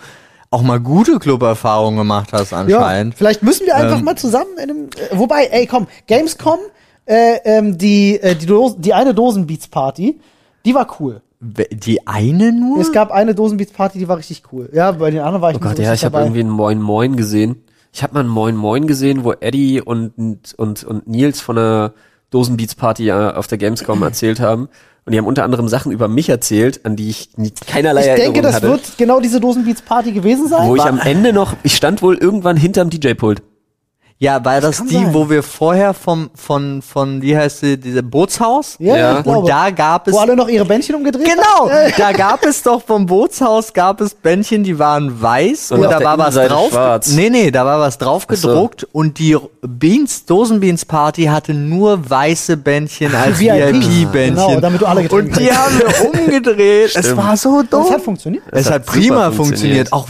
auch 0.50 0.62
mal 0.62 0.80
gute 0.80 1.20
Club-Erfahrungen 1.20 1.98
gemacht 1.98 2.30
hast 2.32 2.52
Ja, 2.52 2.60
anscheinend. 2.60 3.16
vielleicht 3.16 3.44
müssen 3.44 3.66
wir 3.66 3.76
einfach 3.76 4.00
Ähm. 4.00 4.06
mal 4.06 4.16
zusammen 4.18 4.52
in 4.58 4.70
einem, 4.70 4.84
äh, 4.86 5.18
wobei, 5.18 5.46
ey, 5.52 5.68
komm, 5.68 5.88
Gamescom, 6.08 6.60
äh, 7.06 7.38
ähm, 7.44 7.78
die, 7.78 8.20
äh, 8.22 8.36
die, 8.36 8.46
Dos 8.46 8.76
die 8.78 8.94
eine 8.94 9.14
Dosenbeats-Party, 9.14 10.20
die 10.66 10.74
war 10.76 10.88
cool. 11.00 11.22
Die 11.40 12.08
eine 12.08 12.52
nur? 12.52 12.80
Es 12.80 12.92
gab 12.92 13.12
eine 13.12 13.36
Dosenbeats-Party, 13.36 14.00
die 14.00 14.08
war 14.08 14.18
richtig 14.18 14.44
cool. 14.52 14.70
Ja, 14.74 14.92
bei 14.94 15.12
den 15.12 15.20
anderen 15.20 15.42
war 15.42 15.52
ich 15.52 15.58
Oh 15.58 15.60
nicht 15.60 15.68
Gott, 15.68 15.78
so 15.78 15.84
ja, 15.84 15.94
ich 15.94 16.04
habe 16.04 16.18
irgendwie 16.20 16.40
einen 16.40 16.50
Moin 16.50 16.82
Moin 16.82 17.16
gesehen. 17.16 17.62
Ich 17.94 18.04
habe 18.04 18.14
mal 18.16 18.22
einen 18.22 18.30
Moin 18.30 18.56
Moin 18.56 18.88
gesehen, 18.88 19.24
wo 19.24 19.34
Eddie 19.34 19.82
und, 19.82 20.14
und, 20.58 20.84
und 20.84 21.08
Nils 21.08 21.40
von 21.42 21.56
der 21.58 21.94
Dosenbeats 22.32 22.76
Party 22.76 23.10
äh, 23.10 23.14
auf 23.34 23.48
der 23.48 23.58
Gamescom 23.58 24.02
erzählt 24.04 24.40
haben. 24.40 24.68
Und 25.08 25.14
die 25.14 25.20
haben 25.20 25.26
unter 25.26 25.46
anderem 25.46 25.70
Sachen 25.70 25.94
über 25.94 26.10
mich 26.10 26.28
erzählt, 26.28 26.86
an 26.86 26.98
die 26.98 27.10
ich 27.10 27.30
nie, 27.38 27.54
keinerlei 27.66 28.02
Ich 28.02 28.08
Erinnerung 28.08 28.34
denke, 28.34 28.46
das 28.46 28.56
hatte. 28.56 28.68
wird 28.68 28.98
genau 28.98 29.22
diese 29.22 29.40
Dosenbeats-Party 29.40 30.12
gewesen 30.12 30.50
sein. 30.50 30.68
wo 30.68 30.76
ich 30.76 30.82
am 30.82 31.00
Ende 31.00 31.32
noch, 31.32 31.56
ich 31.64 31.78
stand 31.78 32.02
wohl 32.02 32.18
irgendwann 32.18 32.58
hinterm 32.58 32.90
DJ-Pult. 32.90 33.42
Ja, 34.20 34.44
war 34.44 34.60
das, 34.62 34.78
kann 34.80 34.88
die, 34.88 34.96
sein. 34.96 35.14
wo 35.14 35.30
wir 35.30 35.44
vorher 35.44 35.94
vom, 35.94 36.32
von, 36.34 36.82
von, 36.82 37.22
wie 37.22 37.38
heißt 37.38 37.60
sie, 37.60 37.78
diese 37.80 38.02
Bootshaus? 38.02 38.76
ja, 38.80 38.98
Ja. 38.98 39.20
Und 39.20 39.48
da 39.48 39.70
gab 39.70 40.08
es, 40.08 40.14
wo 40.16 40.18
alle 40.18 40.36
noch 40.36 40.48
ihre 40.48 40.66
Bändchen 40.66 40.96
umgedreht 40.96 41.24
genau, 41.24 41.70
haben. 41.70 41.94
da 41.96 42.12
gab 42.14 42.44
es 42.44 42.64
doch 42.64 42.82
vom 42.84 43.06
Bootshaus 43.06 43.72
gab 43.74 44.02
es 44.02 44.16
Bändchen, 44.16 44.64
die 44.64 44.80
waren 44.80 45.22
weiß 45.22 45.72
Und 45.72 45.82
und, 45.82 45.92
da 45.92 46.04
war 46.04 46.18
was 46.18 46.34
drauf. 46.34 46.72
schwarz. 46.72 47.10
Nee, 47.12 47.30
nee, 47.30 47.52
da 47.52 47.64
war 47.64 47.80
was 47.80 48.00
drauf 48.00 48.26
so. 48.28 48.48
gedruckt 48.48 48.88
und 48.92 49.20
die 49.20 49.38
Beans, 49.62 50.26
Dosenbeans 50.26 50.86
Party 50.86 51.26
hatte 51.26 51.54
nur 51.54 52.10
weiße 52.10 52.58
Bändchen 52.58 53.14
als 53.14 53.38
VIP. 53.40 53.52
VIP-Bändchen. 53.84 54.48
Genau, 54.48 54.60
damit 54.60 54.82
du 54.82 54.88
alle 54.88 55.04
Getränke 55.04 55.28
Und 55.30 55.40
die 55.40 55.52
haben 55.52 55.78
wir 55.78 56.12
umgedreht. 56.24 56.96
es 56.96 57.16
war 57.16 57.38
so 57.38 57.62
dumm. 57.62 57.84
Das 57.84 57.92
hat 57.92 58.02
funktioniert. 58.02 58.44
Es 58.52 58.66
hat 58.66 58.74
hat 58.74 58.86
super 58.88 58.98
prima 59.00 59.32
funktioniert. 59.32 59.90
funktioniert. 59.90 59.94
Auch 59.94 60.08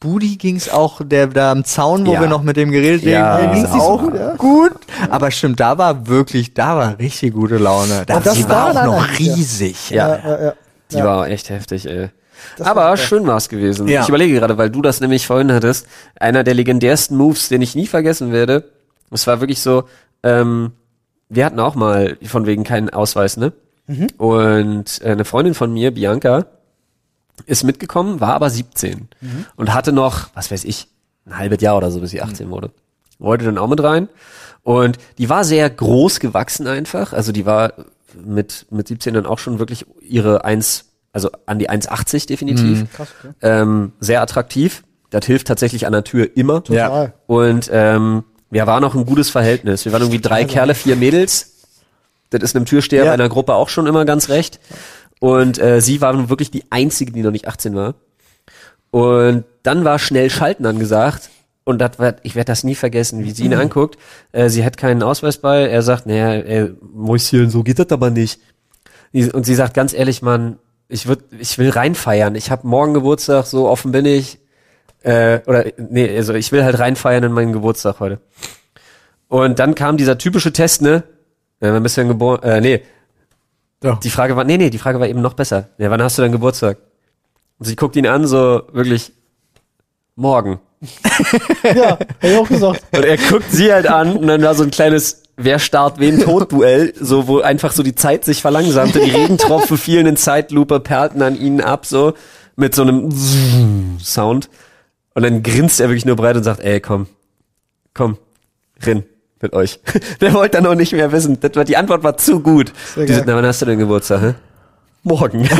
Budi 0.00 0.36
ging's 0.36 0.68
auch, 0.70 1.02
der 1.04 1.26
da 1.26 1.52
am 1.52 1.64
Zaun, 1.64 2.06
wo 2.06 2.14
Ja. 2.14 2.22
wir 2.22 2.28
noch 2.28 2.42
mit 2.42 2.56
dem 2.56 2.70
geredet 2.70 3.02
Ja. 3.04 3.34
haben, 3.34 3.44
Ja, 3.44 3.52
ging's 3.52 3.70
ging's 3.70 3.84
auch 3.84 4.00
gut, 4.02 4.14
ja? 4.14 4.34
gut. 4.36 4.72
Aber 5.10 5.30
stimmt, 5.30 5.60
da 5.60 5.76
war 5.76 6.06
wirklich, 6.08 6.54
da 6.54 6.76
war 6.76 6.98
richtig 6.98 7.34
gute 7.34 7.58
Laune. 7.58 8.04
Da, 8.06 8.20
die 8.20 8.48
war 8.48 8.74
war 8.74 8.80
auch 8.82 8.86
noch 8.96 9.06
ja. 9.08 9.14
riesig. 9.18 9.90
Ja. 9.90 10.16
ja, 10.16 10.42
ja. 10.44 10.54
Die 10.90 10.96
Ja. 10.96 11.04
war 11.04 11.28
echt 11.28 11.50
heftig, 11.50 11.86
ey. 11.86 12.08
Das 12.56 12.66
Aber 12.66 12.80
war 12.82 12.96
schön 12.96 13.26
war 13.26 13.36
es 13.36 13.50
gewesen. 13.50 13.86
Ja. 13.88 14.02
Ich 14.02 14.08
überlege 14.08 14.34
gerade, 14.34 14.56
weil 14.56 14.70
du 14.70 14.80
das 14.80 15.00
nämlich 15.00 15.26
vorhin 15.26 15.52
hattest, 15.52 15.86
einer 16.18 16.42
der 16.44 16.54
legendärsten 16.54 17.16
Moves, 17.16 17.48
den 17.50 17.60
ich 17.60 17.74
nie 17.74 17.86
vergessen 17.86 18.32
werde. 18.32 18.64
Es 19.10 19.26
war 19.26 19.40
wirklich 19.40 19.60
so, 19.60 19.84
ähm, 20.22 20.72
wir 21.28 21.44
hatten 21.44 21.60
auch 21.60 21.74
mal 21.74 22.16
von 22.24 22.46
wegen 22.46 22.64
keinen 22.64 22.88
Ausweis, 22.88 23.36
ne? 23.36 23.52
Mhm. 23.86 24.06
Und 24.16 25.00
äh, 25.04 25.10
eine 25.10 25.24
Freundin 25.26 25.52
von 25.54 25.72
mir, 25.72 25.90
Bianca, 25.92 26.46
ist 27.46 27.64
mitgekommen, 27.64 28.20
war 28.20 28.34
aber 28.34 28.50
17 28.50 29.08
Mhm. 29.20 29.46
und 29.56 29.74
hatte 29.74 29.92
noch, 29.92 30.28
was 30.34 30.50
weiß 30.50 30.64
ich, 30.64 30.88
ein 31.26 31.36
halbes 31.38 31.60
Jahr 31.60 31.76
oder 31.76 31.90
so, 31.90 32.00
bis 32.00 32.10
sie 32.10 32.22
18 32.22 32.50
wurde. 32.50 32.70
Wollte 33.18 33.44
dann 33.44 33.58
auch 33.58 33.68
mit 33.68 33.82
rein. 33.82 34.08
Und 34.62 34.98
die 35.18 35.28
war 35.28 35.44
sehr 35.44 35.68
groß 35.70 36.20
gewachsen 36.20 36.66
einfach. 36.66 37.12
Also 37.12 37.32
die 37.32 37.46
war 37.46 37.72
mit, 38.24 38.66
mit 38.70 38.88
17 38.88 39.14
dann 39.14 39.26
auch 39.26 39.38
schon 39.38 39.58
wirklich 39.58 39.84
ihre 40.00 40.44
1, 40.44 40.86
also 41.12 41.30
an 41.46 41.58
die 41.58 41.68
1,80 41.70 42.26
definitiv. 42.26 42.86
Krass, 42.92 43.08
okay. 43.22 43.34
Ähm, 43.42 43.92
sehr 44.00 44.22
attraktiv. 44.22 44.82
Das 45.10 45.26
hilft 45.26 45.46
tatsächlich 45.48 45.86
an 45.86 45.92
der 45.92 46.04
Tür 46.04 46.28
immer. 46.36 46.62
Total. 46.62 47.12
Und 47.26 47.68
ähm, 47.72 48.24
wir 48.50 48.66
waren 48.66 48.82
auch 48.84 48.94
ein 48.94 49.04
gutes 49.06 49.30
Verhältnis. 49.30 49.84
Wir 49.84 49.92
waren 49.92 50.02
irgendwie 50.02 50.20
drei 50.20 50.44
Kerle, 50.44 50.74
vier 50.74 50.96
Mädels. 50.96 51.52
Das 52.30 52.42
ist 52.42 52.54
einem 52.54 52.64
Türsteher 52.64 53.04
Ja. 53.04 53.10
bei 53.10 53.14
einer 53.14 53.28
Gruppe 53.28 53.54
auch 53.54 53.68
schon 53.68 53.86
immer 53.86 54.04
ganz 54.04 54.28
recht. 54.28 54.60
Und 55.20 55.58
äh, 55.60 55.80
sie 55.80 56.00
war 56.00 56.12
nun 56.12 56.28
wirklich 56.28 56.50
die 56.50 56.64
einzige, 56.70 57.12
die 57.12 57.22
noch 57.22 57.30
nicht 57.30 57.46
18 57.46 57.76
war. 57.76 57.94
Und 58.90 59.44
dann 59.62 59.84
war 59.84 59.98
schnell 59.98 60.30
Schalten 60.30 60.66
angesagt. 60.66 61.30
Und 61.64 61.78
das 61.78 61.98
war, 61.98 62.16
ich 62.22 62.34
werde 62.34 62.46
das 62.46 62.64
nie 62.64 62.74
vergessen, 62.74 63.22
wie 63.22 63.30
sie 63.30 63.44
ihn 63.44 63.54
anguckt. 63.54 63.96
Äh, 64.32 64.48
sie 64.48 64.64
hat 64.64 64.76
keinen 64.76 65.02
Ausweis 65.02 65.38
bei. 65.38 65.68
Er 65.68 65.82
sagt, 65.82 66.06
naja, 66.06 66.34
äh, 66.34 66.70
Mäuschen, 66.80 67.50
so 67.50 67.62
geht 67.62 67.78
das 67.78 67.90
aber 67.90 68.10
nicht. 68.10 68.40
Und 69.12 69.44
sie 69.44 69.54
sagt 69.54 69.74
ganz 69.74 69.92
ehrlich, 69.92 70.22
Mann, 70.22 70.58
ich 70.88 71.06
würd, 71.06 71.20
ich 71.38 71.58
will 71.58 71.70
reinfeiern. 71.70 72.34
Ich 72.34 72.50
habe 72.50 72.66
morgen 72.66 72.94
Geburtstag, 72.94 73.46
so 73.46 73.68
offen 73.68 73.92
bin 73.92 74.06
ich. 74.06 74.38
Äh, 75.02 75.40
oder 75.46 75.66
nee, 75.76 76.16
also 76.16 76.34
ich 76.34 76.50
will 76.50 76.64
halt 76.64 76.78
reinfeiern 76.78 77.24
in 77.24 77.32
meinen 77.32 77.52
Geburtstag 77.52 78.00
heute. 78.00 78.20
Und 79.28 79.58
dann 79.58 79.74
kam 79.74 79.96
dieser 79.96 80.18
typische 80.18 80.52
Test, 80.52 80.82
ne? 80.82 81.04
Ja, 81.60 81.72
wann 81.72 81.82
bist 81.82 81.96
du 81.96 82.00
denn 82.00 82.08
geboren? 82.08 82.42
Äh, 82.42 82.60
nee. 82.60 82.82
Ja. 83.82 83.98
Die 84.02 84.10
Frage 84.10 84.36
war, 84.36 84.44
nee, 84.44 84.58
nee, 84.58 84.70
die 84.70 84.78
Frage 84.78 85.00
war 85.00 85.08
eben 85.08 85.22
noch 85.22 85.34
besser. 85.34 85.68
Ja, 85.78 85.90
wann 85.90 86.02
hast 86.02 86.18
du 86.18 86.22
deinen 86.22 86.32
Geburtstag? 86.32 86.78
Und 87.58 87.66
sie 87.66 87.76
guckt 87.76 87.96
ihn 87.96 88.06
an, 88.06 88.26
so 88.26 88.62
wirklich 88.72 89.12
morgen. 90.16 90.60
Ja, 91.62 91.98
hab 91.98 92.24
ich 92.24 92.36
auch 92.36 92.48
gesagt. 92.48 92.82
Und 92.92 93.04
er 93.04 93.18
guckt 93.18 93.50
sie 93.50 93.70
halt 93.70 93.86
an 93.86 94.16
und 94.16 94.26
dann 94.26 94.42
war 94.42 94.54
so 94.54 94.62
ein 94.62 94.70
kleines 94.70 95.22
Wer 95.36 95.58
starrt 95.58 95.98
wen 95.98 96.20
Tod-Duell, 96.20 96.92
so 97.00 97.26
wo 97.26 97.40
einfach 97.40 97.72
so 97.72 97.82
die 97.82 97.94
Zeit 97.94 98.26
sich 98.26 98.42
verlangsamte, 98.42 99.00
die 99.00 99.10
Regentropfen 99.10 99.78
fielen 99.78 100.06
in 100.06 100.16
Zeitlupe, 100.18 100.80
perlten 100.80 101.22
an 101.22 101.34
ihnen 101.38 101.62
ab, 101.62 101.86
so 101.86 102.12
mit 102.56 102.74
so 102.74 102.82
einem 102.82 103.10
Sound. 103.98 104.50
Und 105.14 105.22
dann 105.22 105.42
grinst 105.42 105.80
er 105.80 105.88
wirklich 105.88 106.04
nur 106.04 106.16
breit 106.16 106.36
und 106.36 106.44
sagt, 106.44 106.60
ey, 106.60 106.80
komm, 106.80 107.06
komm, 107.94 108.18
rin 108.84 109.04
mit 109.40 109.52
euch. 109.52 109.80
Der 110.20 110.32
wollte 110.34 110.56
dann 110.58 110.66
auch 110.66 110.74
nicht 110.74 110.92
mehr 110.92 111.10
wissen. 111.12 111.38
Das 111.40 111.54
war, 111.54 111.64
die 111.64 111.76
Antwort 111.76 112.02
war 112.02 112.16
zu 112.16 112.40
gut. 112.40 112.72
Die 112.96 113.12
sagt, 113.12 113.26
na, 113.26 113.34
wann 113.36 113.46
hast 113.46 113.62
du 113.62 113.66
denn 113.66 113.78
Geburtstag? 113.78 114.20
Hä? 114.22 114.34
Morgen. 115.02 115.48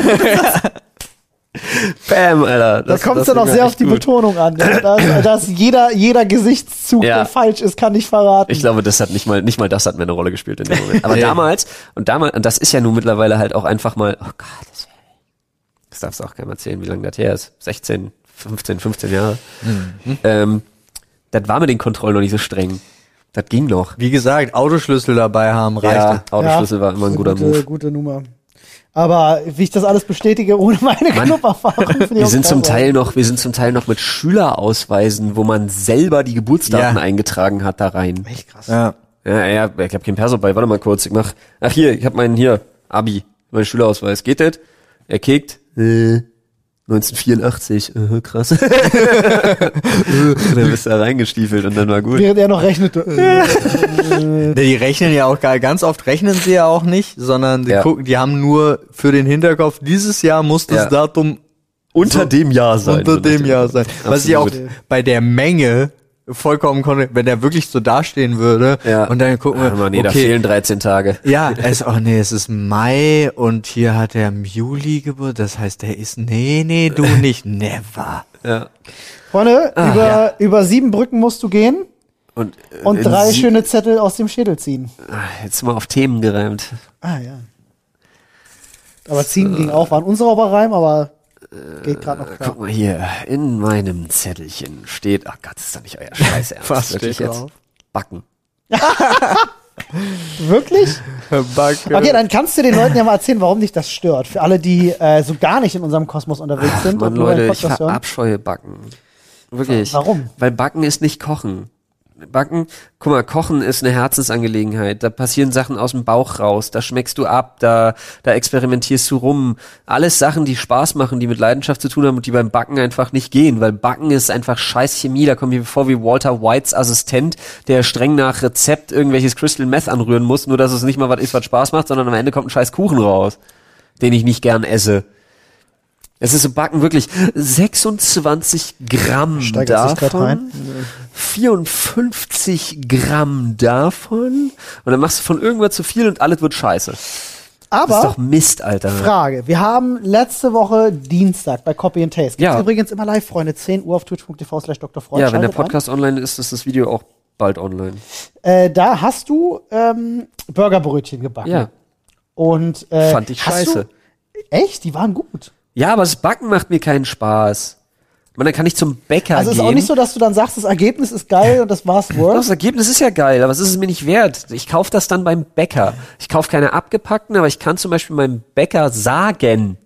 Bam, 2.09 2.45
Alter. 2.45 2.83
Da 2.85 2.99
kommt 2.99 3.17
es 3.21 3.27
das 3.27 3.35
dann 3.35 3.39
auch 3.39 3.53
sehr 3.53 3.67
auf 3.67 3.75
die 3.75 3.83
gut. 3.85 3.95
Betonung 3.95 4.39
an. 4.39 4.57
Ja? 4.57 4.81
Da, 4.81 4.97
ist- 4.97 5.27
da 5.27 5.35
ist 5.35 5.49
jeder, 5.49 5.93
jeder 5.93 6.25
Gesichtszug, 6.25 7.03
Ja. 7.03 7.17
der 7.17 7.27
falsch 7.27 7.61
ist, 7.61 7.77
kann 7.77 7.95
ich 7.97 8.07
verraten. 8.07 8.53
Ich 8.53 8.61
glaube, 8.61 8.83
das 8.85 9.01
hat 9.01 9.11
nicht 9.11 9.27
mal, 9.27 9.43
nicht 9.43 9.59
mal 9.59 9.69
das 9.69 9.87
hat 9.87 9.97
mir 9.97 10.05
eine 10.05 10.13
Rolle 10.13 10.31
gespielt 10.31 10.61
in 10.61 10.67
dem 10.67 10.79
Moment. 10.79 11.05
Aber 11.05 11.15
Nee. 11.17 11.21
damals, 11.23 11.67
und 11.97 12.09
damals, 12.09 12.37
und 12.37 12.47
das 12.47 12.57
ist 12.59 12.71
ja 12.73 12.81
nun 12.81 12.95
mittlerweile 12.95 13.39
halt 13.39 13.55
auch 13.57 13.65
einfach 13.65 13.97
mal, 13.97 14.17
oh 14.21 14.27
Gott, 14.39 14.69
das, 14.71 14.89
das 15.91 16.01
darfst 16.01 16.21
du 16.21 16.25
auch 16.25 16.35
keinem 16.37 16.51
erzählen, 16.51 16.81
wie 16.83 16.87
lange 16.87 17.09
das 17.09 17.19
her 17.19 17.33
ist. 17.35 17.53
16, 17.59 18.13
15, 18.37 18.79
15 18.79 19.13
Jahre. 19.13 19.39
Ähm, 20.23 20.63
das 21.33 21.49
war 21.49 21.59
mit 21.59 21.69
den 21.69 21.79
Kontrollen 21.79 22.15
noch 22.15 22.21
nicht 22.21 22.31
so 22.31 22.39
streng. 22.39 22.81
Das 23.33 23.45
ging 23.49 23.67
noch. 23.67 23.95
Wie 23.97 24.11
gesagt, 24.11 24.55
Autoschlüssel 24.55 25.15
dabei 25.15 25.53
haben 25.53 25.79
reicht. 25.79 25.95
Ja, 25.95 26.25
Autoschlüssel 26.31 26.79
Ja, 26.79 26.85
war 26.85 26.95
immer 26.95 27.07
ein 27.07 27.15
guter 27.17 27.35
gute, 27.35 27.45
Move. 27.45 27.63
Gute 27.65 27.91
Nummer. 27.91 28.23
Aber 28.93 29.41
wie 29.47 29.63
ich 29.63 29.71
das 29.71 29.85
alles 29.85 30.05
bestätige, 30.05 30.59
ohne 30.59 30.77
meine 30.81 31.11
Club-Erfahrung, 31.13 31.87
finde 31.87 32.03
ich 32.15 32.21
Wir 32.21 32.27
sind 32.27 32.45
zum. 32.45 32.63
Teil 32.65 32.93
noch, 32.93 33.15
wir 33.15 33.25
sind 33.25 33.39
zum 33.39 33.53
Teil 33.53 33.71
noch 33.71 33.87
mit 33.87 34.01
Schülerausweisen, 34.01 35.37
wo 35.37 35.45
man 35.45 35.69
selber 35.69 36.25
die 36.25 36.35
Geburtsdaten 36.35 36.97
Ja. 36.97 37.03
eingetragen 37.03 37.63
hat, 37.65 37.81
da 37.81 37.89
rein. 37.89 38.25
Echt 38.29 38.49
krass. 38.49 38.67
Ja. 38.67 38.95
Ja, 39.25 39.47
ja, 39.47 39.71
ich 39.79 39.95
hab 39.95 40.03
kein 40.03 40.15
Perso 40.17 40.39
bei. 40.39 40.55
Warte 40.55 40.67
mal 40.67 40.79
kurz. 40.79 41.07
Ich 41.07 41.13
mach. 41.13 41.35
Ach 41.61 41.71
hier, 41.71 41.93
ich 41.93 42.05
hab 42.07 42.15
meinen 42.15 42.37
hier 42.37 42.63
Abi. 42.89 43.23
mein 43.51 43.65
Schülerausweis. 43.65 44.25
Geht 44.25 44.41
das? 44.41 44.53
Er 45.07 45.19
kickt. 45.19 45.61
Äh, 45.77 46.23
1984, 46.91 47.95
äh, 47.95 48.21
krass. 48.21 48.49
dann 50.55 50.71
bist 50.71 50.87
du 50.87 50.91
da 50.91 50.99
reingestiefelt 50.99 51.65
und 51.65 51.77
dann 51.77 51.89
war 51.89 52.03
gut. 52.03 52.19
Während 52.19 52.39
er 52.39 52.49
noch 52.49 52.63
rechnete. 52.63 53.01
Äh, 53.07 54.55
Die 54.55 54.75
rechnen 54.75 55.13
ja 55.15 55.27
auch 55.27 55.39
gar, 55.41 55.59
ganz 55.61 55.83
oft 55.83 56.07
rechnen 56.07 56.35
sie 56.35 56.53
ja 56.55 56.67
auch 56.67 56.83
nicht, 56.83 57.15
sondern 57.17 57.65
die 57.65 57.71
Ja. 57.73 57.83
gucken, 57.83 58.05
die 58.05 58.19
haben 58.19 58.41
nur 58.41 58.81
für 58.91 59.13
den 59.13 59.27
Hinterkopf, 59.27 59.79
dieses 59.81 60.23
Jahr 60.23 60.43
muss 60.43 60.67
das 60.67 60.85
Ja. 60.85 60.89
Datum 60.91 61.39
Unter 61.93 62.27
dem 62.27 62.51
Jahr 62.51 62.79
sein. 62.79 62.99
unter 62.99 63.21
dem 63.21 63.45
Jahr 63.45 63.69
sein. 63.69 63.87
Was 64.05 64.25
ich 64.27 64.37
auch 64.37 64.47
Absolut. 64.47 64.69
bei 64.89 65.03
der 65.03 65.21
Menge 65.21 65.93
vollkommen 66.33 66.83
konnte, 66.83 67.09
wenn 67.13 67.27
der 67.27 67.43
wirklich 67.43 67.69
so 67.69 67.81
dastehen 67.81 68.39
würde 68.39 68.79
Ja. 68.85 69.05
und 69.05 69.19
dann 69.19 69.39
gucken 69.39 69.63
wir, 69.63 69.71
Mann, 69.73 69.93
nee, 69.93 70.03
da 70.03 70.11
okay, 70.11 70.23
fehlen 70.27 70.43
13 70.43 70.81
Tage. 70.81 71.19
ja, 71.25 71.51
es, 71.53 71.87
oh 71.87 71.99
nee, 72.01 72.19
es 72.19 72.33
ist 72.33 72.49
Mai 72.49 73.31
und 73.35 73.67
hier 73.67 73.97
hat 73.97 74.15
er 74.15 74.29
im 74.29 74.45
Juli 74.45 75.01
Geburt, 75.01 75.39
das 75.39 75.59
heißt, 75.59 75.83
der 75.83 75.97
ist, 75.99 76.19
nee, 76.19 76.65
nee, 76.67 76.91
du 76.91 77.03
nicht, 77.21 77.45
never. 77.47 78.25
Ja. 78.45 78.69
Freunde, 79.31 79.73
Ah, 79.77 79.93
über, 79.93 80.07
ja. 80.07 80.33
über 80.39 80.65
sieben 80.65 80.91
Brücken 80.91 81.21
musst 81.21 81.43
du 81.43 81.49
gehen 81.49 81.85
Und, 82.35 82.57
äh, 82.73 82.85
und 82.85 83.03
drei 83.05 83.27
sie- 83.31 83.41
schöne 83.41 83.63
Zettel 83.65 83.99
aus 83.99 84.17
dem 84.17 84.29
Schädel 84.29 84.59
ziehen. 84.59 84.91
Ah, 85.11 85.19
Jetzt 85.45 85.63
mal 85.63 85.73
auf 85.75 85.87
Themen 85.87 86.21
gereimt. 86.21 86.65
Ah, 87.01 87.19
ja. 87.19 87.39
Aber 89.09 89.25
ziehen 89.25 89.57
ging 89.57 89.71
auch, 89.71 89.91
war 89.91 89.99
ein 89.99 90.05
unsauberer 90.05 90.53
Reim, 90.53 90.73
aber 90.73 91.11
geht 91.83 92.01
gerade 92.01 92.23
noch 92.23 92.37
klar. 92.37 92.51
Guck 92.51 92.61
mal 92.61 92.69
hier, 92.69 93.07
in 93.27 93.59
meinem 93.59 94.09
Zettelchen 94.09 94.83
steht, 94.87 95.27
ach 95.27 95.37
Gott, 95.43 95.57
ist 95.57 95.75
doch 95.75 95.83
nicht 95.83 95.99
euer 95.99 96.15
Scheiß 96.15 96.53
ernst. 96.53 96.71
Was 96.71 96.89
steht 96.91 97.19
jetzt? 97.19 97.21
drauf? 97.21 97.51
Backen. 97.93 98.23
Wirklich? 100.39 100.97
Backe. 101.57 101.95
Okay, 101.95 102.13
dann 102.13 102.29
kannst 102.29 102.57
du 102.59 102.63
den 102.63 102.75
Leuten 102.75 102.97
ja 102.97 103.05
mal 103.05 103.15
erzählen, 103.15 103.41
warum 103.41 103.61
dich 103.61 103.73
das 103.73 103.91
stört. 103.91 104.29
Für 104.29 104.43
alle, 104.43 104.59
die 104.59 104.91
äh, 104.91 105.23
so 105.23 105.35
gar 105.35 105.61
nicht 105.61 105.75
in 105.75 105.83
unserem 105.83 106.07
Kosmos 106.07 106.41
unterwegs 106.41 106.83
sind 106.83 107.01
Mann, 107.01 107.13
und 107.13 107.19
Leute, 107.19 107.49
ich 107.51 107.61
verabscheue 107.61 108.39
Backen. 108.39 108.79
Wirklich. 109.51 109.93
Warum? 109.95 110.31
Weil 110.39 110.53
Backen 110.53 110.83
ist 110.83 111.03
nicht 111.03 111.21
Kochen. 111.21 111.71
Backen, 112.27 112.67
guck 112.99 113.13
mal, 113.13 113.23
Kochen 113.23 113.63
ist 113.63 113.83
eine 113.83 113.93
Herzensangelegenheit. 113.93 115.03
Da 115.03 115.11
passieren 115.11 115.53
Sachen 115.53 115.79
aus 115.79 115.93
dem 115.93 116.05
Bauch 116.05 116.39
raus. 116.39 116.71
Da 116.71 116.83
schmeckst 116.83 117.19
du 117.19 117.27
ab, 117.27 117.57
da, 117.61 117.95
da 118.23 118.33
experimentierst 118.33 119.11
du 119.11 119.17
rum. 119.17 119.57
Alles 119.87 120.19
Sachen, 120.19 120.45
die 120.45 120.57
Spaß 120.57 120.95
machen, 120.95 121.21
die 121.21 121.27
mit 121.27 121.39
Leidenschaft 121.39 121.81
zu 121.81 121.89
tun 121.89 122.07
haben 122.07 122.17
und 122.17 122.27
die 122.27 122.31
beim 122.31 122.51
Backen 122.51 122.79
einfach 122.79 123.13
nicht 123.13 123.31
gehen. 123.31 123.61
Weil 123.61 123.73
Backen 123.73 124.11
ist 124.11 124.31
einfach 124.31 124.59
scheiß 124.59 124.97
Chemie. 124.97 125.27
Da 125.27 125.35
kommt 125.35 125.53
mir 125.53 125.65
vor 125.65 125.89
wie 125.89 126.01
Walter 126.03 126.43
Whites 126.43 126.75
Assistent, 126.75 127.37
der 127.69 127.83
streng 127.83 128.15
nach 128.15 128.43
Rezept 128.43 128.93
irgendwelches 128.93 129.37
Crystal 129.37 129.67
Meth 129.67 129.89
anrühren 129.89 130.25
muss. 130.25 130.47
Nur, 130.47 130.59
dass 130.59 130.73
es 130.73 130.83
nicht 130.83 130.99
mal 130.99 131.09
was 131.09 131.21
ist, 131.21 131.35
was 131.35 131.45
Spaß 131.45 131.73
macht, 131.73 131.89
sondern 131.89 132.09
am 132.09 132.15
Ende 132.15 132.33
kommt 132.33 132.47
ein 132.47 132.51
scheiß 132.51 132.73
Kuchen 132.73 132.99
raus, 132.99 133.39
den 134.03 134.13
ich 134.13 134.25
nicht 134.25 134.43
gern 134.43 134.65
esse. 134.65 135.05
Es 136.23 136.35
ist 136.35 136.43
so 136.43 136.51
Backen 136.51 136.83
wirklich 136.83 137.09
26 137.35 138.75
Gramm 138.87 139.41
Steigert 139.41 140.03
davon, 140.03 140.21
rein. 140.23 140.53
54 141.13 142.87
Gramm 142.87 143.57
davon 143.57 144.53
und 144.85 144.91
dann 144.93 145.01
machst 145.01 145.19
du 145.21 145.23
von 145.23 145.41
irgendwas 145.41 145.75
zu 145.75 145.83
viel 145.83 146.07
und 146.07 146.21
alles 146.21 146.43
wird 146.43 146.53
scheiße. 146.55 146.91
Das 146.93 147.01
ist 147.01 147.67
Aber 147.71 148.03
doch 148.03 148.19
Mist, 148.19 148.61
Alter. 148.63 148.91
Frage, 148.91 149.47
wir 149.47 149.61
haben 149.61 149.99
letzte 150.03 150.53
Woche 150.53 150.93
Dienstag 150.93 151.65
bei 151.65 151.73
Copy 151.73 152.03
and 152.03 152.13
Taste. 152.13 152.37
Gibt's 152.37 152.43
Ja. 152.55 152.61
übrigens 152.61 152.91
immer 152.91 153.07
live, 153.07 153.25
Freunde, 153.25 153.55
10 153.55 153.85
Uhr 153.85 153.97
auf 153.97 154.05
twitch.tv 154.05 154.61
slash 154.61 154.79
Dr. 154.79 155.01
Freud. 155.03 155.23
ja, 155.23 155.33
wenn 155.33 155.41
der 155.41 155.49
Schaltet 155.49 155.59
an. 155.59 155.65
Podcast 155.65 155.89
online 155.89 156.21
ist, 156.21 156.39
ist 156.39 156.53
das 156.53 156.67
Video 156.67 156.91
auch 156.93 157.03
bald 157.39 157.57
online. 157.59 157.95
Äh, 158.43 158.71
da 158.71 159.01
hast 159.01 159.29
du 159.31 159.61
ähm, 159.71 160.27
Burgerbrötchen 160.53 161.21
gebacken. 161.23 161.51
Ja. 161.51 161.71
Und 162.35 162.91
äh, 162.93 163.13
Fand 163.13 163.31
ich 163.31 163.41
scheiße. 163.41 163.85
Du, 164.35 164.41
echt? 164.51 164.85
Die 164.85 164.93
waren 164.93 165.15
gut. 165.15 165.53
Ja, 165.75 165.93
aber 165.93 166.03
das 166.03 166.17
Backen 166.17 166.49
macht 166.49 166.71
mir 166.71 166.81
keinen 166.81 167.05
Spaß. 167.05 167.77
Man, 168.37 168.45
dann 168.45 168.55
kann 168.55 168.67
ich 168.67 168.77
zum 168.77 168.97
Bäcker 168.97 169.37
Also 169.37 169.51
es 169.51 169.57
gehen. 169.57 169.65
ist 169.65 169.69
auch 169.71 169.75
nicht 169.75 169.87
so, 169.87 169.95
dass 169.95 170.15
du 170.15 170.21
dann 170.21 170.35
sagst, 170.35 170.57
das 170.57 170.65
Ergebnis 170.65 171.13
ist 171.13 171.29
geil 171.29 171.61
und 171.61 171.71
das 171.71 171.87
war's 171.87 172.17
worth. 172.17 172.37
Das 172.37 172.49
Ergebnis 172.49 172.89
ist 172.89 173.01
ja 173.01 173.11
geil, 173.11 173.43
aber 173.43 173.53
es 173.53 173.59
ist 173.59 173.69
es 173.71 173.77
mir 173.77 173.87
nicht 173.87 174.07
wert. 174.07 174.47
Ich 174.51 174.67
kaufe 174.67 174.91
das 174.91 175.09
dann 175.09 175.25
beim 175.25 175.45
Bäcker. 175.45 175.95
Ich 176.19 176.29
kaufe 176.29 176.49
keine 176.51 176.73
abgepackten, 176.73 177.37
aber 177.37 177.49
ich 177.49 177.59
kann 177.59 177.77
zum 177.77 177.91
Beispiel 177.91 178.17
meinem 178.17 178.43
Bäcker 178.55 178.91
sagen, 178.91 179.77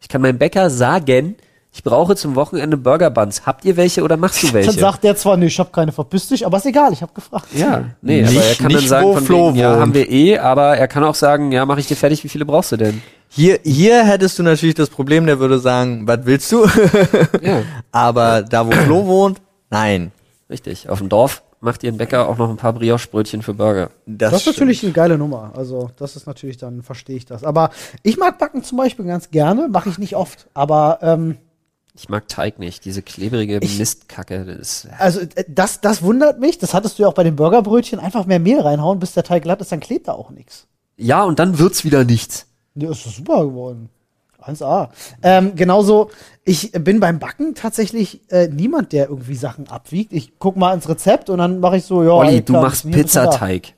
ich 0.00 0.08
kann 0.08 0.20
meinem 0.20 0.38
Bäcker 0.38 0.70
sagen, 0.70 1.36
ich 1.74 1.82
brauche 1.82 2.14
zum 2.16 2.34
Wochenende 2.34 2.76
Burger 2.76 3.08
Buns. 3.08 3.46
Habt 3.46 3.64
ihr 3.64 3.76
welche 3.78 4.02
oder 4.02 4.16
machst 4.18 4.42
du 4.42 4.52
welche? 4.52 4.70
Dann 4.70 4.78
sagt 4.78 5.04
der 5.04 5.16
zwar, 5.16 5.36
nee, 5.38 5.46
ich 5.46 5.58
habe 5.58 5.70
keine, 5.72 5.90
verpiss 5.90 6.28
dich, 6.28 6.44
aber 6.44 6.58
ist 6.58 6.66
egal, 6.66 6.92
ich 6.92 7.00
habe 7.00 7.12
gefragt. 7.14 7.46
ja, 7.54 7.84
nee, 8.02 8.20
Nicht- 8.22 8.36
aber 8.36 8.44
er 8.46 8.54
kann 8.56 8.72
dann 8.72 8.86
sagen, 8.86 9.06
wo 9.06 9.14
von 9.14 9.24
Flo 9.24 9.48
wegen, 9.48 9.56
ja, 9.58 9.76
haben 9.78 9.94
wir 9.94 10.10
eh, 10.10 10.38
aber 10.38 10.76
er 10.76 10.86
kann 10.86 11.02
auch 11.02 11.14
sagen, 11.14 11.50
ja, 11.50 11.64
mache 11.64 11.80
ich 11.80 11.86
dir 11.86 11.96
fertig, 11.96 12.22
wie 12.24 12.28
viele 12.28 12.44
brauchst 12.44 12.72
du 12.72 12.76
denn? 12.76 13.02
Hier, 13.30 13.58
hier 13.64 14.04
hättest 14.04 14.38
du 14.38 14.42
natürlich 14.42 14.74
das 14.74 14.90
Problem, 14.90 15.24
der 15.24 15.38
würde 15.38 15.58
sagen, 15.58 16.06
was 16.06 16.20
willst 16.24 16.52
du? 16.52 16.66
Ja, 17.42 17.62
Aber 17.90 18.42
da, 18.42 18.66
wo 18.66 18.70
Flo 18.72 19.06
wohnt, 19.06 19.40
nein. 19.70 20.12
richtig. 20.50 20.90
Auf 20.90 20.98
dem 20.98 21.08
Dorf 21.08 21.42
macht 21.62 21.82
ihr 21.84 21.90
ein 21.92 21.96
Bäcker 21.96 22.28
auch 22.28 22.36
noch 22.36 22.50
ein 22.50 22.56
paar 22.58 22.74
Brioche-Brötchen 22.74 23.40
für 23.40 23.54
Burger. 23.54 23.88
Das, 24.04 24.34
ist 24.34 24.46
natürlich 24.46 24.82
eine 24.82 24.92
geile 24.92 25.16
Nummer. 25.16 25.52
Also, 25.56 25.90
das 25.96 26.16
ist 26.16 26.26
natürlich, 26.26 26.58
dann 26.58 26.82
verstehe 26.82 27.16
ich 27.16 27.24
das. 27.24 27.44
Aber 27.44 27.70
ich 28.02 28.18
mag 28.18 28.38
Backen 28.38 28.62
zum 28.62 28.76
Beispiel 28.76 29.06
ganz 29.06 29.30
gerne, 29.30 29.68
mache 29.68 29.88
ich 29.88 29.96
nicht 29.98 30.16
oft. 30.16 30.48
Aber 30.52 30.98
ähm, 31.00 31.38
Ich 31.94 32.08
mag 32.08 32.26
Teig 32.26 32.58
nicht, 32.58 32.84
diese 32.86 33.02
klebrige 33.02 33.60
Mistkacke. 33.60 34.44
Das 34.46 34.84
ist, 34.84 34.88
also 34.98 35.20
äh, 35.20 35.44
das, 35.48 35.80
das 35.82 36.02
wundert 36.02 36.40
mich. 36.40 36.58
Das 36.58 36.72
hattest 36.72 36.98
du 36.98 37.02
ja 37.02 37.08
auch 37.08 37.14
bei 37.14 37.22
den 37.24 37.36
Burgerbrötchen. 37.36 37.98
Einfach 38.00 38.24
mehr 38.24 38.38
Mehl 38.40 38.60
reinhauen, 38.60 38.98
bis 38.98 39.12
der 39.12 39.24
Teig 39.24 39.42
glatt 39.42 39.60
ist, 39.60 39.72
dann 39.72 39.80
klebt 39.80 40.08
da 40.08 40.12
auch 40.12 40.30
nichts. 40.30 40.66
ja, 40.96 41.22
und 41.22 41.38
dann 41.38 41.58
wird's 41.58 41.84
wieder 41.84 42.04
nichts. 42.04 42.46
Ja, 42.74 42.90
ist 42.90 43.04
super 43.04 43.44
geworden. 43.44 43.90
1A. 44.42 44.88
Ähm, 45.22 45.54
genauso, 45.54 46.10
ich 46.44 46.72
bin 46.72 46.98
beim 46.98 47.18
Backen 47.20 47.54
tatsächlich 47.54 48.22
äh, 48.32 48.48
niemand, 48.48 48.92
der 48.92 49.08
irgendwie 49.08 49.36
Sachen 49.36 49.68
abwiegt. 49.68 50.12
Ich 50.12 50.38
guck 50.40 50.56
mal 50.56 50.74
ins 50.74 50.88
Rezept 50.88 51.30
und 51.30 51.38
dann 51.38 51.60
mache 51.60 51.76
ich 51.76 51.84
so, 51.84 52.02
ja. 52.02 52.10
Olli, 52.10 52.42
du 52.42 52.54
machst. 52.54 52.90
Pizzateig. 52.90 53.74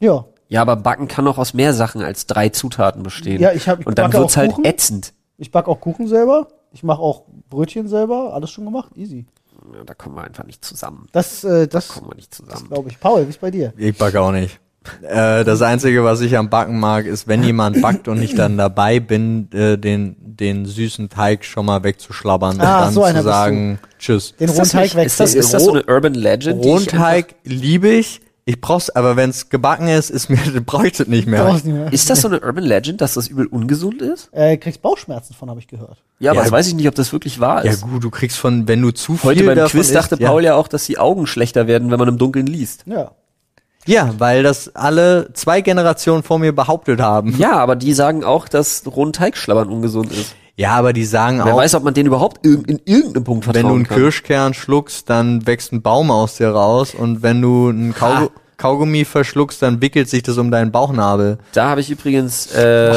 Ja. 0.00 0.24
Ja, 0.48 0.62
aber 0.62 0.74
Backen 0.76 1.06
kann 1.06 1.28
auch 1.28 1.38
aus 1.38 1.54
mehr 1.54 1.72
Sachen 1.72 2.02
als 2.02 2.26
drei 2.26 2.48
Zutaten 2.48 3.02
bestehen. 3.04 3.40
Ja, 3.40 3.52
ich 3.52 3.68
hab- 3.68 3.80
ich 3.80 3.86
Und 3.86 3.96
dann 3.98 4.10
backe 4.10 4.22
wird's 4.22 4.36
halt 4.36 4.54
ätzend. 4.64 5.12
Ich 5.38 5.50
back 5.52 5.68
auch 5.68 5.80
Kuchen 5.80 6.08
selber. 6.08 6.48
Ich 6.72 6.82
mache 6.82 7.00
auch 7.00 7.24
Brötchen 7.50 7.88
selber. 7.88 8.32
Alles 8.34 8.50
schon 8.50 8.64
gemacht. 8.64 8.90
Easy. 8.96 9.26
Ja, 9.76 9.84
da 9.84 9.94
kommen 9.94 10.16
wir 10.16 10.24
einfach 10.24 10.44
nicht 10.44 10.64
zusammen. 10.64 11.06
Das, 11.12 11.44
äh, 11.44 11.68
das, 11.68 11.88
Kommen 11.88 12.08
wir 12.10 12.16
nicht 12.16 12.34
zusammen. 12.34 12.66
glaube 12.68 12.88
ich. 12.90 12.98
Paul, 12.98 13.24
wie 13.26 13.30
ist 13.30 13.40
bei 13.40 13.50
dir? 13.50 13.72
Ich 13.76 13.96
backe 13.96 14.20
auch 14.20 14.32
nicht. 14.32 14.58
Äh, 15.02 15.44
das 15.44 15.62
Einzige, 15.62 16.02
was 16.02 16.20
ich 16.22 16.36
am 16.36 16.50
Backen 16.50 16.80
mag, 16.80 17.06
ist, 17.06 17.28
wenn 17.28 17.44
jemand 17.44 17.80
backt 17.80 18.08
und 18.08 18.20
ich 18.20 18.34
dann 18.34 18.56
dabei 18.56 18.98
bin, 18.98 19.48
äh, 19.52 19.78
den, 19.78 20.16
den 20.18 20.66
süßen 20.66 21.08
Teig 21.08 21.44
schon 21.44 21.66
mal 21.66 21.84
wegzuschlabbern 21.84 22.60
Ah, 22.60 22.88
und 22.88 22.96
dann 22.96 23.14
so 23.14 23.18
zu 23.18 23.22
sagen, 23.22 23.78
tschüss. 23.98 24.34
Den 24.36 24.46
Ist 24.48 24.54
rohen 24.54 24.58
das, 24.58 24.70
Teig 24.70 24.94
nicht, 24.96 25.06
ist, 25.06 25.20
das, 25.20 25.34
ist 25.34 25.54
das 25.54 25.64
so 25.64 25.72
eine 25.72 25.84
Urban 25.84 26.14
Legend? 26.14 26.64
die 26.64 26.68
ich 26.68 26.74
Rohen 26.74 26.86
Teig 26.86 27.36
liebe 27.44 27.90
ich. 27.90 28.20
Ich 28.44 28.60
brauch's, 28.60 28.90
aber 28.90 29.14
wenn's 29.16 29.50
gebacken 29.50 29.86
ist, 29.86 30.10
ist 30.10 30.28
mir, 30.28 30.36
brauche 30.66 30.88
ich 30.88 30.94
das 30.94 31.06
nicht 31.06 31.28
mehr. 31.28 31.44
Brauchst 31.44 31.64
nicht 31.64 31.74
mehr. 31.74 31.92
Ist 31.92 32.10
das 32.10 32.22
so 32.22 32.28
eine 32.28 32.40
Urban 32.40 32.64
Legend, 32.64 33.00
dass 33.00 33.14
das 33.14 33.28
übel 33.28 33.46
ungesund 33.46 34.02
ist? 34.02 34.30
Äh, 34.32 34.56
kriegst 34.56 34.82
Bauchschmerzen 34.82 35.34
von, 35.34 35.48
habe 35.48 35.60
ich 35.60 35.68
gehört. 35.68 36.02
Ja, 36.18 36.32
aber 36.32 36.38
Ja. 36.40 36.42
das 36.44 36.52
weiß 36.52 36.66
ich 36.66 36.74
nicht, 36.74 36.88
ob 36.88 36.94
das 36.96 37.12
wirklich 37.12 37.38
wahr 37.38 37.64
Ja 37.64 37.70
ist. 37.70 37.82
gut, 37.82 38.02
du 38.02 38.10
kriegst 38.10 38.36
von, 38.38 38.66
wenn 38.66 38.82
du 38.82 38.90
zu 38.90 39.16
viel 39.16 39.30
Heute 39.30 39.44
beim 39.44 39.56
davon 39.56 39.70
Quiz 39.80 39.92
dachte 39.92 40.16
isst, 40.16 40.24
Paul 40.24 40.42
ja 40.44 40.56
auch, 40.56 40.66
dass 40.66 40.84
die 40.86 40.98
Augen 40.98 41.26
schlechter 41.28 41.68
werden, 41.68 41.90
wenn 41.92 41.98
man 42.00 42.08
im 42.08 42.18
Dunkeln 42.18 42.46
liest. 42.46 42.82
Ja. 42.86 43.12
Ja. 43.86 44.06
ja, 44.06 44.14
weil 44.18 44.42
das 44.42 44.74
alle 44.74 45.32
zwei 45.34 45.60
Generationen 45.60 46.22
vor 46.24 46.38
mir 46.40 46.52
behauptet 46.52 47.00
haben. 47.00 47.36
Ja, 47.38 47.52
aber 47.54 47.76
die 47.76 47.94
sagen 47.94 48.24
auch, 48.24 48.48
dass 48.48 48.82
rohen 48.86 49.12
Teig 49.12 49.36
schlabbern 49.36 49.68
ungesund 49.68 50.10
ist. 50.12 50.34
Ja, 50.56 50.74
aber 50.74 50.92
die 50.92 51.04
sagen 51.04 51.40
Wer 51.44 51.54
auch, 51.54 51.58
weiß, 51.58 51.74
ob 51.76 51.84
man 51.84 51.94
denen 51.94 52.08
überhaupt 52.08 52.46
in 52.46 52.80
irgendeinem 52.84 53.24
Punkt 53.24 53.46
wenn 53.46 53.54
vertrauen 53.54 53.70
du 53.70 53.76
einen 53.76 53.86
kann. 53.86 53.96
Kirschkern 53.98 54.54
schluckst, 54.54 55.08
dann 55.08 55.46
wächst 55.46 55.72
ein 55.72 55.82
Baum 55.82 56.10
aus 56.10 56.36
dir 56.36 56.50
raus 56.50 56.94
und 56.94 57.22
wenn 57.22 57.40
du 57.40 57.68
einen 57.68 57.94
Kaug 57.94 58.30
Kaugummi 58.62 59.04
verschluckst, 59.04 59.60
dann 59.60 59.82
wickelt 59.82 60.08
sich 60.08 60.22
das 60.22 60.38
um 60.38 60.52
deinen 60.52 60.70
Bauchnabel. 60.70 61.38
Da 61.52 61.70
habe 61.70 61.80
ich 61.80 61.90
übrigens, 61.90 62.54
äh, 62.54 62.96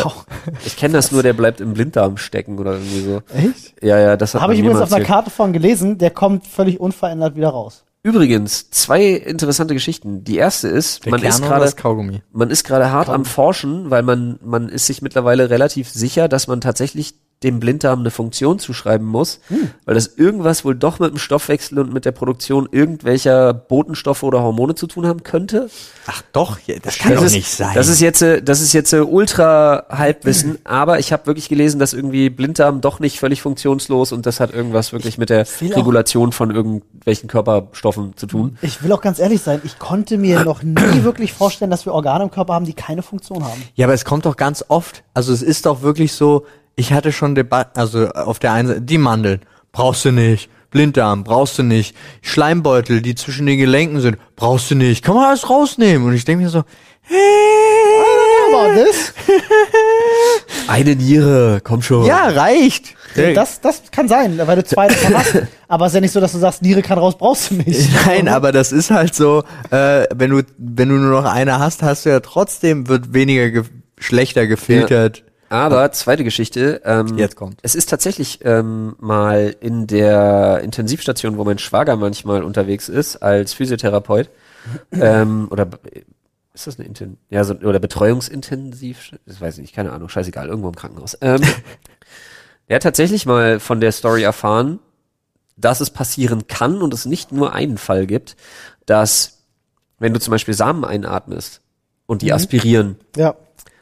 ich 0.63 0.77
kenne 0.77 0.93
das 0.93 1.11
nur, 1.11 1.23
der 1.23 1.33
bleibt 1.33 1.59
im 1.59 1.73
Blinddarm 1.73 2.17
stecken 2.17 2.59
oder 2.59 2.73
irgendwie 2.73 3.01
so. 3.01 3.21
Echt? 3.33 3.73
Ja, 3.81 3.97
ja, 3.97 4.15
das 4.15 4.35
hat 4.35 4.41
Habe 4.41 4.53
ich 4.53 4.61
mir 4.61 4.69
übrigens 4.69 4.83
auf 4.83 4.93
einer. 4.93 5.05
Karte 5.05 5.31
von 5.31 5.53
gelesen. 5.53 5.97
Der 5.97 6.11
kommt 6.11 6.45
völlig 6.45 6.79
unverändert 6.79 7.35
wieder 7.35 7.49
raus. 7.49 7.83
Übrigens, 8.03 8.69
zwei 8.69 9.07
interessante 9.07 9.73
Geschichten. 9.73 10.23
Die 10.23 10.37
erste 10.37 10.67
ist, 10.67 11.03
man 11.09 11.23
ist 11.23 11.39
oder 11.39 11.47
gerade, 11.47 11.65
das 11.65 11.75
Kaugummi. 11.75 12.21
man 12.31 12.51
ist 12.51 12.63
gerade 12.63 12.91
hart 12.91 13.09
am 13.09 13.25
Forschen, 13.25 13.89
weil 13.89 14.03
man, 14.03 14.37
man 14.43 14.69
ist 14.69 14.85
sich 14.85 15.01
mittlerweile 15.01 15.49
relativ 15.49 15.89
sicher, 15.89 16.27
dass 16.27 16.45
man 16.45 16.61
tatsächlich 16.61 17.15
dem 17.43 17.59
Blinddarm 17.59 17.99
eine 17.99 18.11
Funktion 18.11 18.59
zuschreiben 18.59 19.05
muss, 19.05 19.39
Hm. 19.49 19.69
weil 19.85 19.95
das 19.95 20.07
irgendwas 20.07 20.65
wohl 20.65 20.75
doch 20.75 20.99
mit 20.99 21.11
dem 21.11 21.17
Stoffwechsel 21.17 21.79
und 21.79 21.93
mit 21.93 22.05
der 22.05 22.11
Produktion 22.11 22.67
irgendwelcher 22.71 23.53
Botenstoffe 23.53 24.23
oder 24.23 24.41
Hormone 24.41 24.75
zu 24.75 24.87
tun 24.87 25.05
haben 25.05 25.23
könnte. 25.23 25.69
Ach 26.07 26.21
doch, 26.31 26.57
das 26.81 26.97
kann 26.97 27.11
das 27.11 27.19
doch 27.19 27.25
ist, 27.27 27.33
nicht 27.33 27.49
sein. 27.49 27.73
Das 27.75 27.87
ist 27.87 27.99
jetzt, 27.99 28.21
äh, 28.21 28.41
das 28.41 28.61
ist 28.61 28.73
jetzt 28.73 28.93
äh, 28.93 29.01
ultra 29.01 29.85
Halbwissen, 29.89 30.59
aber 30.63 30.99
ich 30.99 31.11
habe 31.11 31.27
wirklich 31.27 31.49
gelesen, 31.49 31.77
dass 31.79 31.93
irgendwie 31.93 32.29
Blinddarm 32.29 32.81
doch 32.81 32.99
nicht 32.99 33.19
völlig 33.19 33.41
funktionslos 33.41 34.11
und 34.11 34.25
das 34.25 34.39
hat 34.39 34.53
irgendwas 34.53 34.93
wirklich 34.93 35.17
mit 35.17 35.29
der 35.29 35.45
Regulation 35.61 36.31
von 36.31 36.51
irgendwelchen 36.51 37.27
Körperstoffen 37.27 38.15
zu 38.15 38.27
tun. 38.27 38.57
Ich 38.61 38.81
will 38.81 38.91
auch 38.91 39.01
ganz 39.01 39.19
ehrlich 39.19 39.41
sein, 39.41 39.61
ich 39.63 39.77
konnte 39.77 40.17
mir 40.17 40.43
noch 40.43 40.63
nie 40.63 41.03
wirklich 41.03 41.33
vorstellen, 41.33 41.69
dass 41.71 41.85
wir 41.85 41.93
Organe 41.93 42.23
im 42.23 42.31
Körper 42.31 42.53
haben, 42.53 42.65
die 42.65 42.73
keine 42.73 43.03
Funktion 43.03 43.43
haben. 43.43 43.61
Ja, 43.75 43.85
aber 43.87 43.93
es 43.93 44.05
kommt 44.05 44.25
doch 44.25 44.37
ganz 44.37 44.63
oft. 44.67 45.03
Also 45.13 45.33
es 45.33 45.41
ist 45.41 45.65
doch 45.65 45.81
wirklich 45.81 46.13
so, 46.13 46.45
ich 46.75 46.93
hatte 46.93 47.11
schon 47.11 47.35
Debatten, 47.35 47.79
also 47.79 48.09
auf 48.09 48.39
der 48.39 48.53
einen 48.53 48.67
Seite, 48.67 48.81
die 48.81 48.97
Mandeln, 48.97 49.41
brauchst 49.71 50.05
du 50.05 50.11
nicht. 50.11 50.49
Blinddarm, 50.71 51.23
brauchst 51.23 51.57
du 51.57 51.63
nicht. 51.63 51.95
Schleimbeutel, 52.21 53.01
die 53.01 53.15
zwischen 53.15 53.45
den 53.45 53.57
Gelenken 53.57 54.01
sind, 54.01 54.17
brauchst 54.35 54.69
du 54.71 54.75
nicht. 54.75 55.05
Kann 55.05 55.15
man 55.15 55.25
alles 55.25 55.49
rausnehmen. 55.49 56.05
Und 56.05 56.13
ich 56.15 56.25
denke 56.25 56.43
mir 56.43 56.49
so, 56.49 56.63
Aber 58.51 58.73
das, 58.73 59.13
Eine 60.67 60.95
Niere, 60.95 61.61
komm 61.63 61.81
schon. 61.81 62.05
ja, 62.05 62.27
reicht. 62.27 62.95
das, 63.15 63.61
das 63.61 63.83
kann 63.91 64.09
sein, 64.09 64.37
weil 64.43 64.57
du 64.57 64.65
zwei 64.65 64.87
davon 64.87 65.17
hast. 65.17 65.37
Aber 65.67 65.85
es 65.85 65.91
ist 65.91 65.95
ja 65.95 66.01
nicht 66.01 66.11
so, 66.11 66.19
dass 66.19 66.33
du 66.33 66.39
sagst, 66.39 66.61
Niere 66.61 66.81
kann 66.81 66.97
raus, 66.97 67.17
brauchst 67.17 67.51
du 67.51 67.55
nicht. 67.55 67.89
Nein, 68.05 68.27
aber 68.35 68.51
das 68.51 68.71
ist 68.71 68.91
halt 68.91 69.15
so, 69.15 69.43
äh, 69.71 70.05
wenn 70.13 70.29
du, 70.29 70.43
wenn 70.57 70.89
du 70.89 70.95
nur 70.95 71.21
noch 71.21 71.25
eine 71.31 71.57
hast, 71.57 71.81
hast 71.81 72.05
du 72.05 72.09
ja 72.09 72.19
trotzdem, 72.19 72.87
wird 72.87 73.13
weniger 73.13 73.49
ge 73.49 73.63
schlechter 73.97 74.45
gefiltert. 74.45 75.23
Aber 75.49 75.91
zweite 75.91 76.23
Geschichte. 76.23 76.81
Ähm, 76.85 77.17
Jetzt 77.17 77.35
kommt. 77.35 77.59
Es 77.61 77.75
ist 77.75 77.89
tatsächlich 77.89 78.39
ähm, 78.43 78.95
mal 78.99 79.55
in 79.59 79.87
der 79.87 80.61
Intensivstation, 80.63 81.37
wo 81.37 81.43
mein 81.43 81.59
Schwager 81.59 81.95
manchmal 81.95 82.43
unterwegs 82.43 82.89
ist 82.89 83.17
als 83.17 83.53
Physiotherapeut 83.53 84.29
ähm, 84.91 85.47
oder 85.51 85.67
ist 86.53 86.67
das 86.67 86.79
eine 86.79 86.87
Inten 86.87 87.17
ja 87.29 87.43
so 87.43 87.53
oder 87.55 87.79
Betreuungsintensiv? 87.79 89.11
Das 89.25 89.39
weiß 89.41 89.55
ich 89.55 89.61
nicht, 89.61 89.75
keine 89.75 89.91
Ahnung, 89.91 90.09
scheißegal, 90.09 90.47
irgendwo 90.47 90.69
im 90.69 90.75
Krankenhaus. 90.75 91.17
Ähm, 91.21 91.41
der 92.69 92.75
hat 92.75 92.83
tatsächlich 92.83 93.25
mal 93.25 93.59
von 93.59 93.79
der 93.81 93.91
Story 93.91 94.23
erfahren, 94.23 94.79
dass 95.57 95.79
es 95.81 95.89
passieren 95.89 96.47
kann 96.47 96.81
und 96.81 96.93
es 96.93 97.05
nicht 97.05 97.31
nur 97.31 97.53
einen 97.53 97.77
Fall 97.77 98.07
gibt, 98.07 98.35
dass 98.85 99.43
wenn 99.99 100.13
du 100.13 100.19
zum 100.19 100.31
Beispiel 100.31 100.53
Samen 100.53 100.83
einatmest 100.83 101.61
und 102.07 102.21
die 102.21 102.33
aspirieren, 102.33 102.97
Ja. 103.15 103.35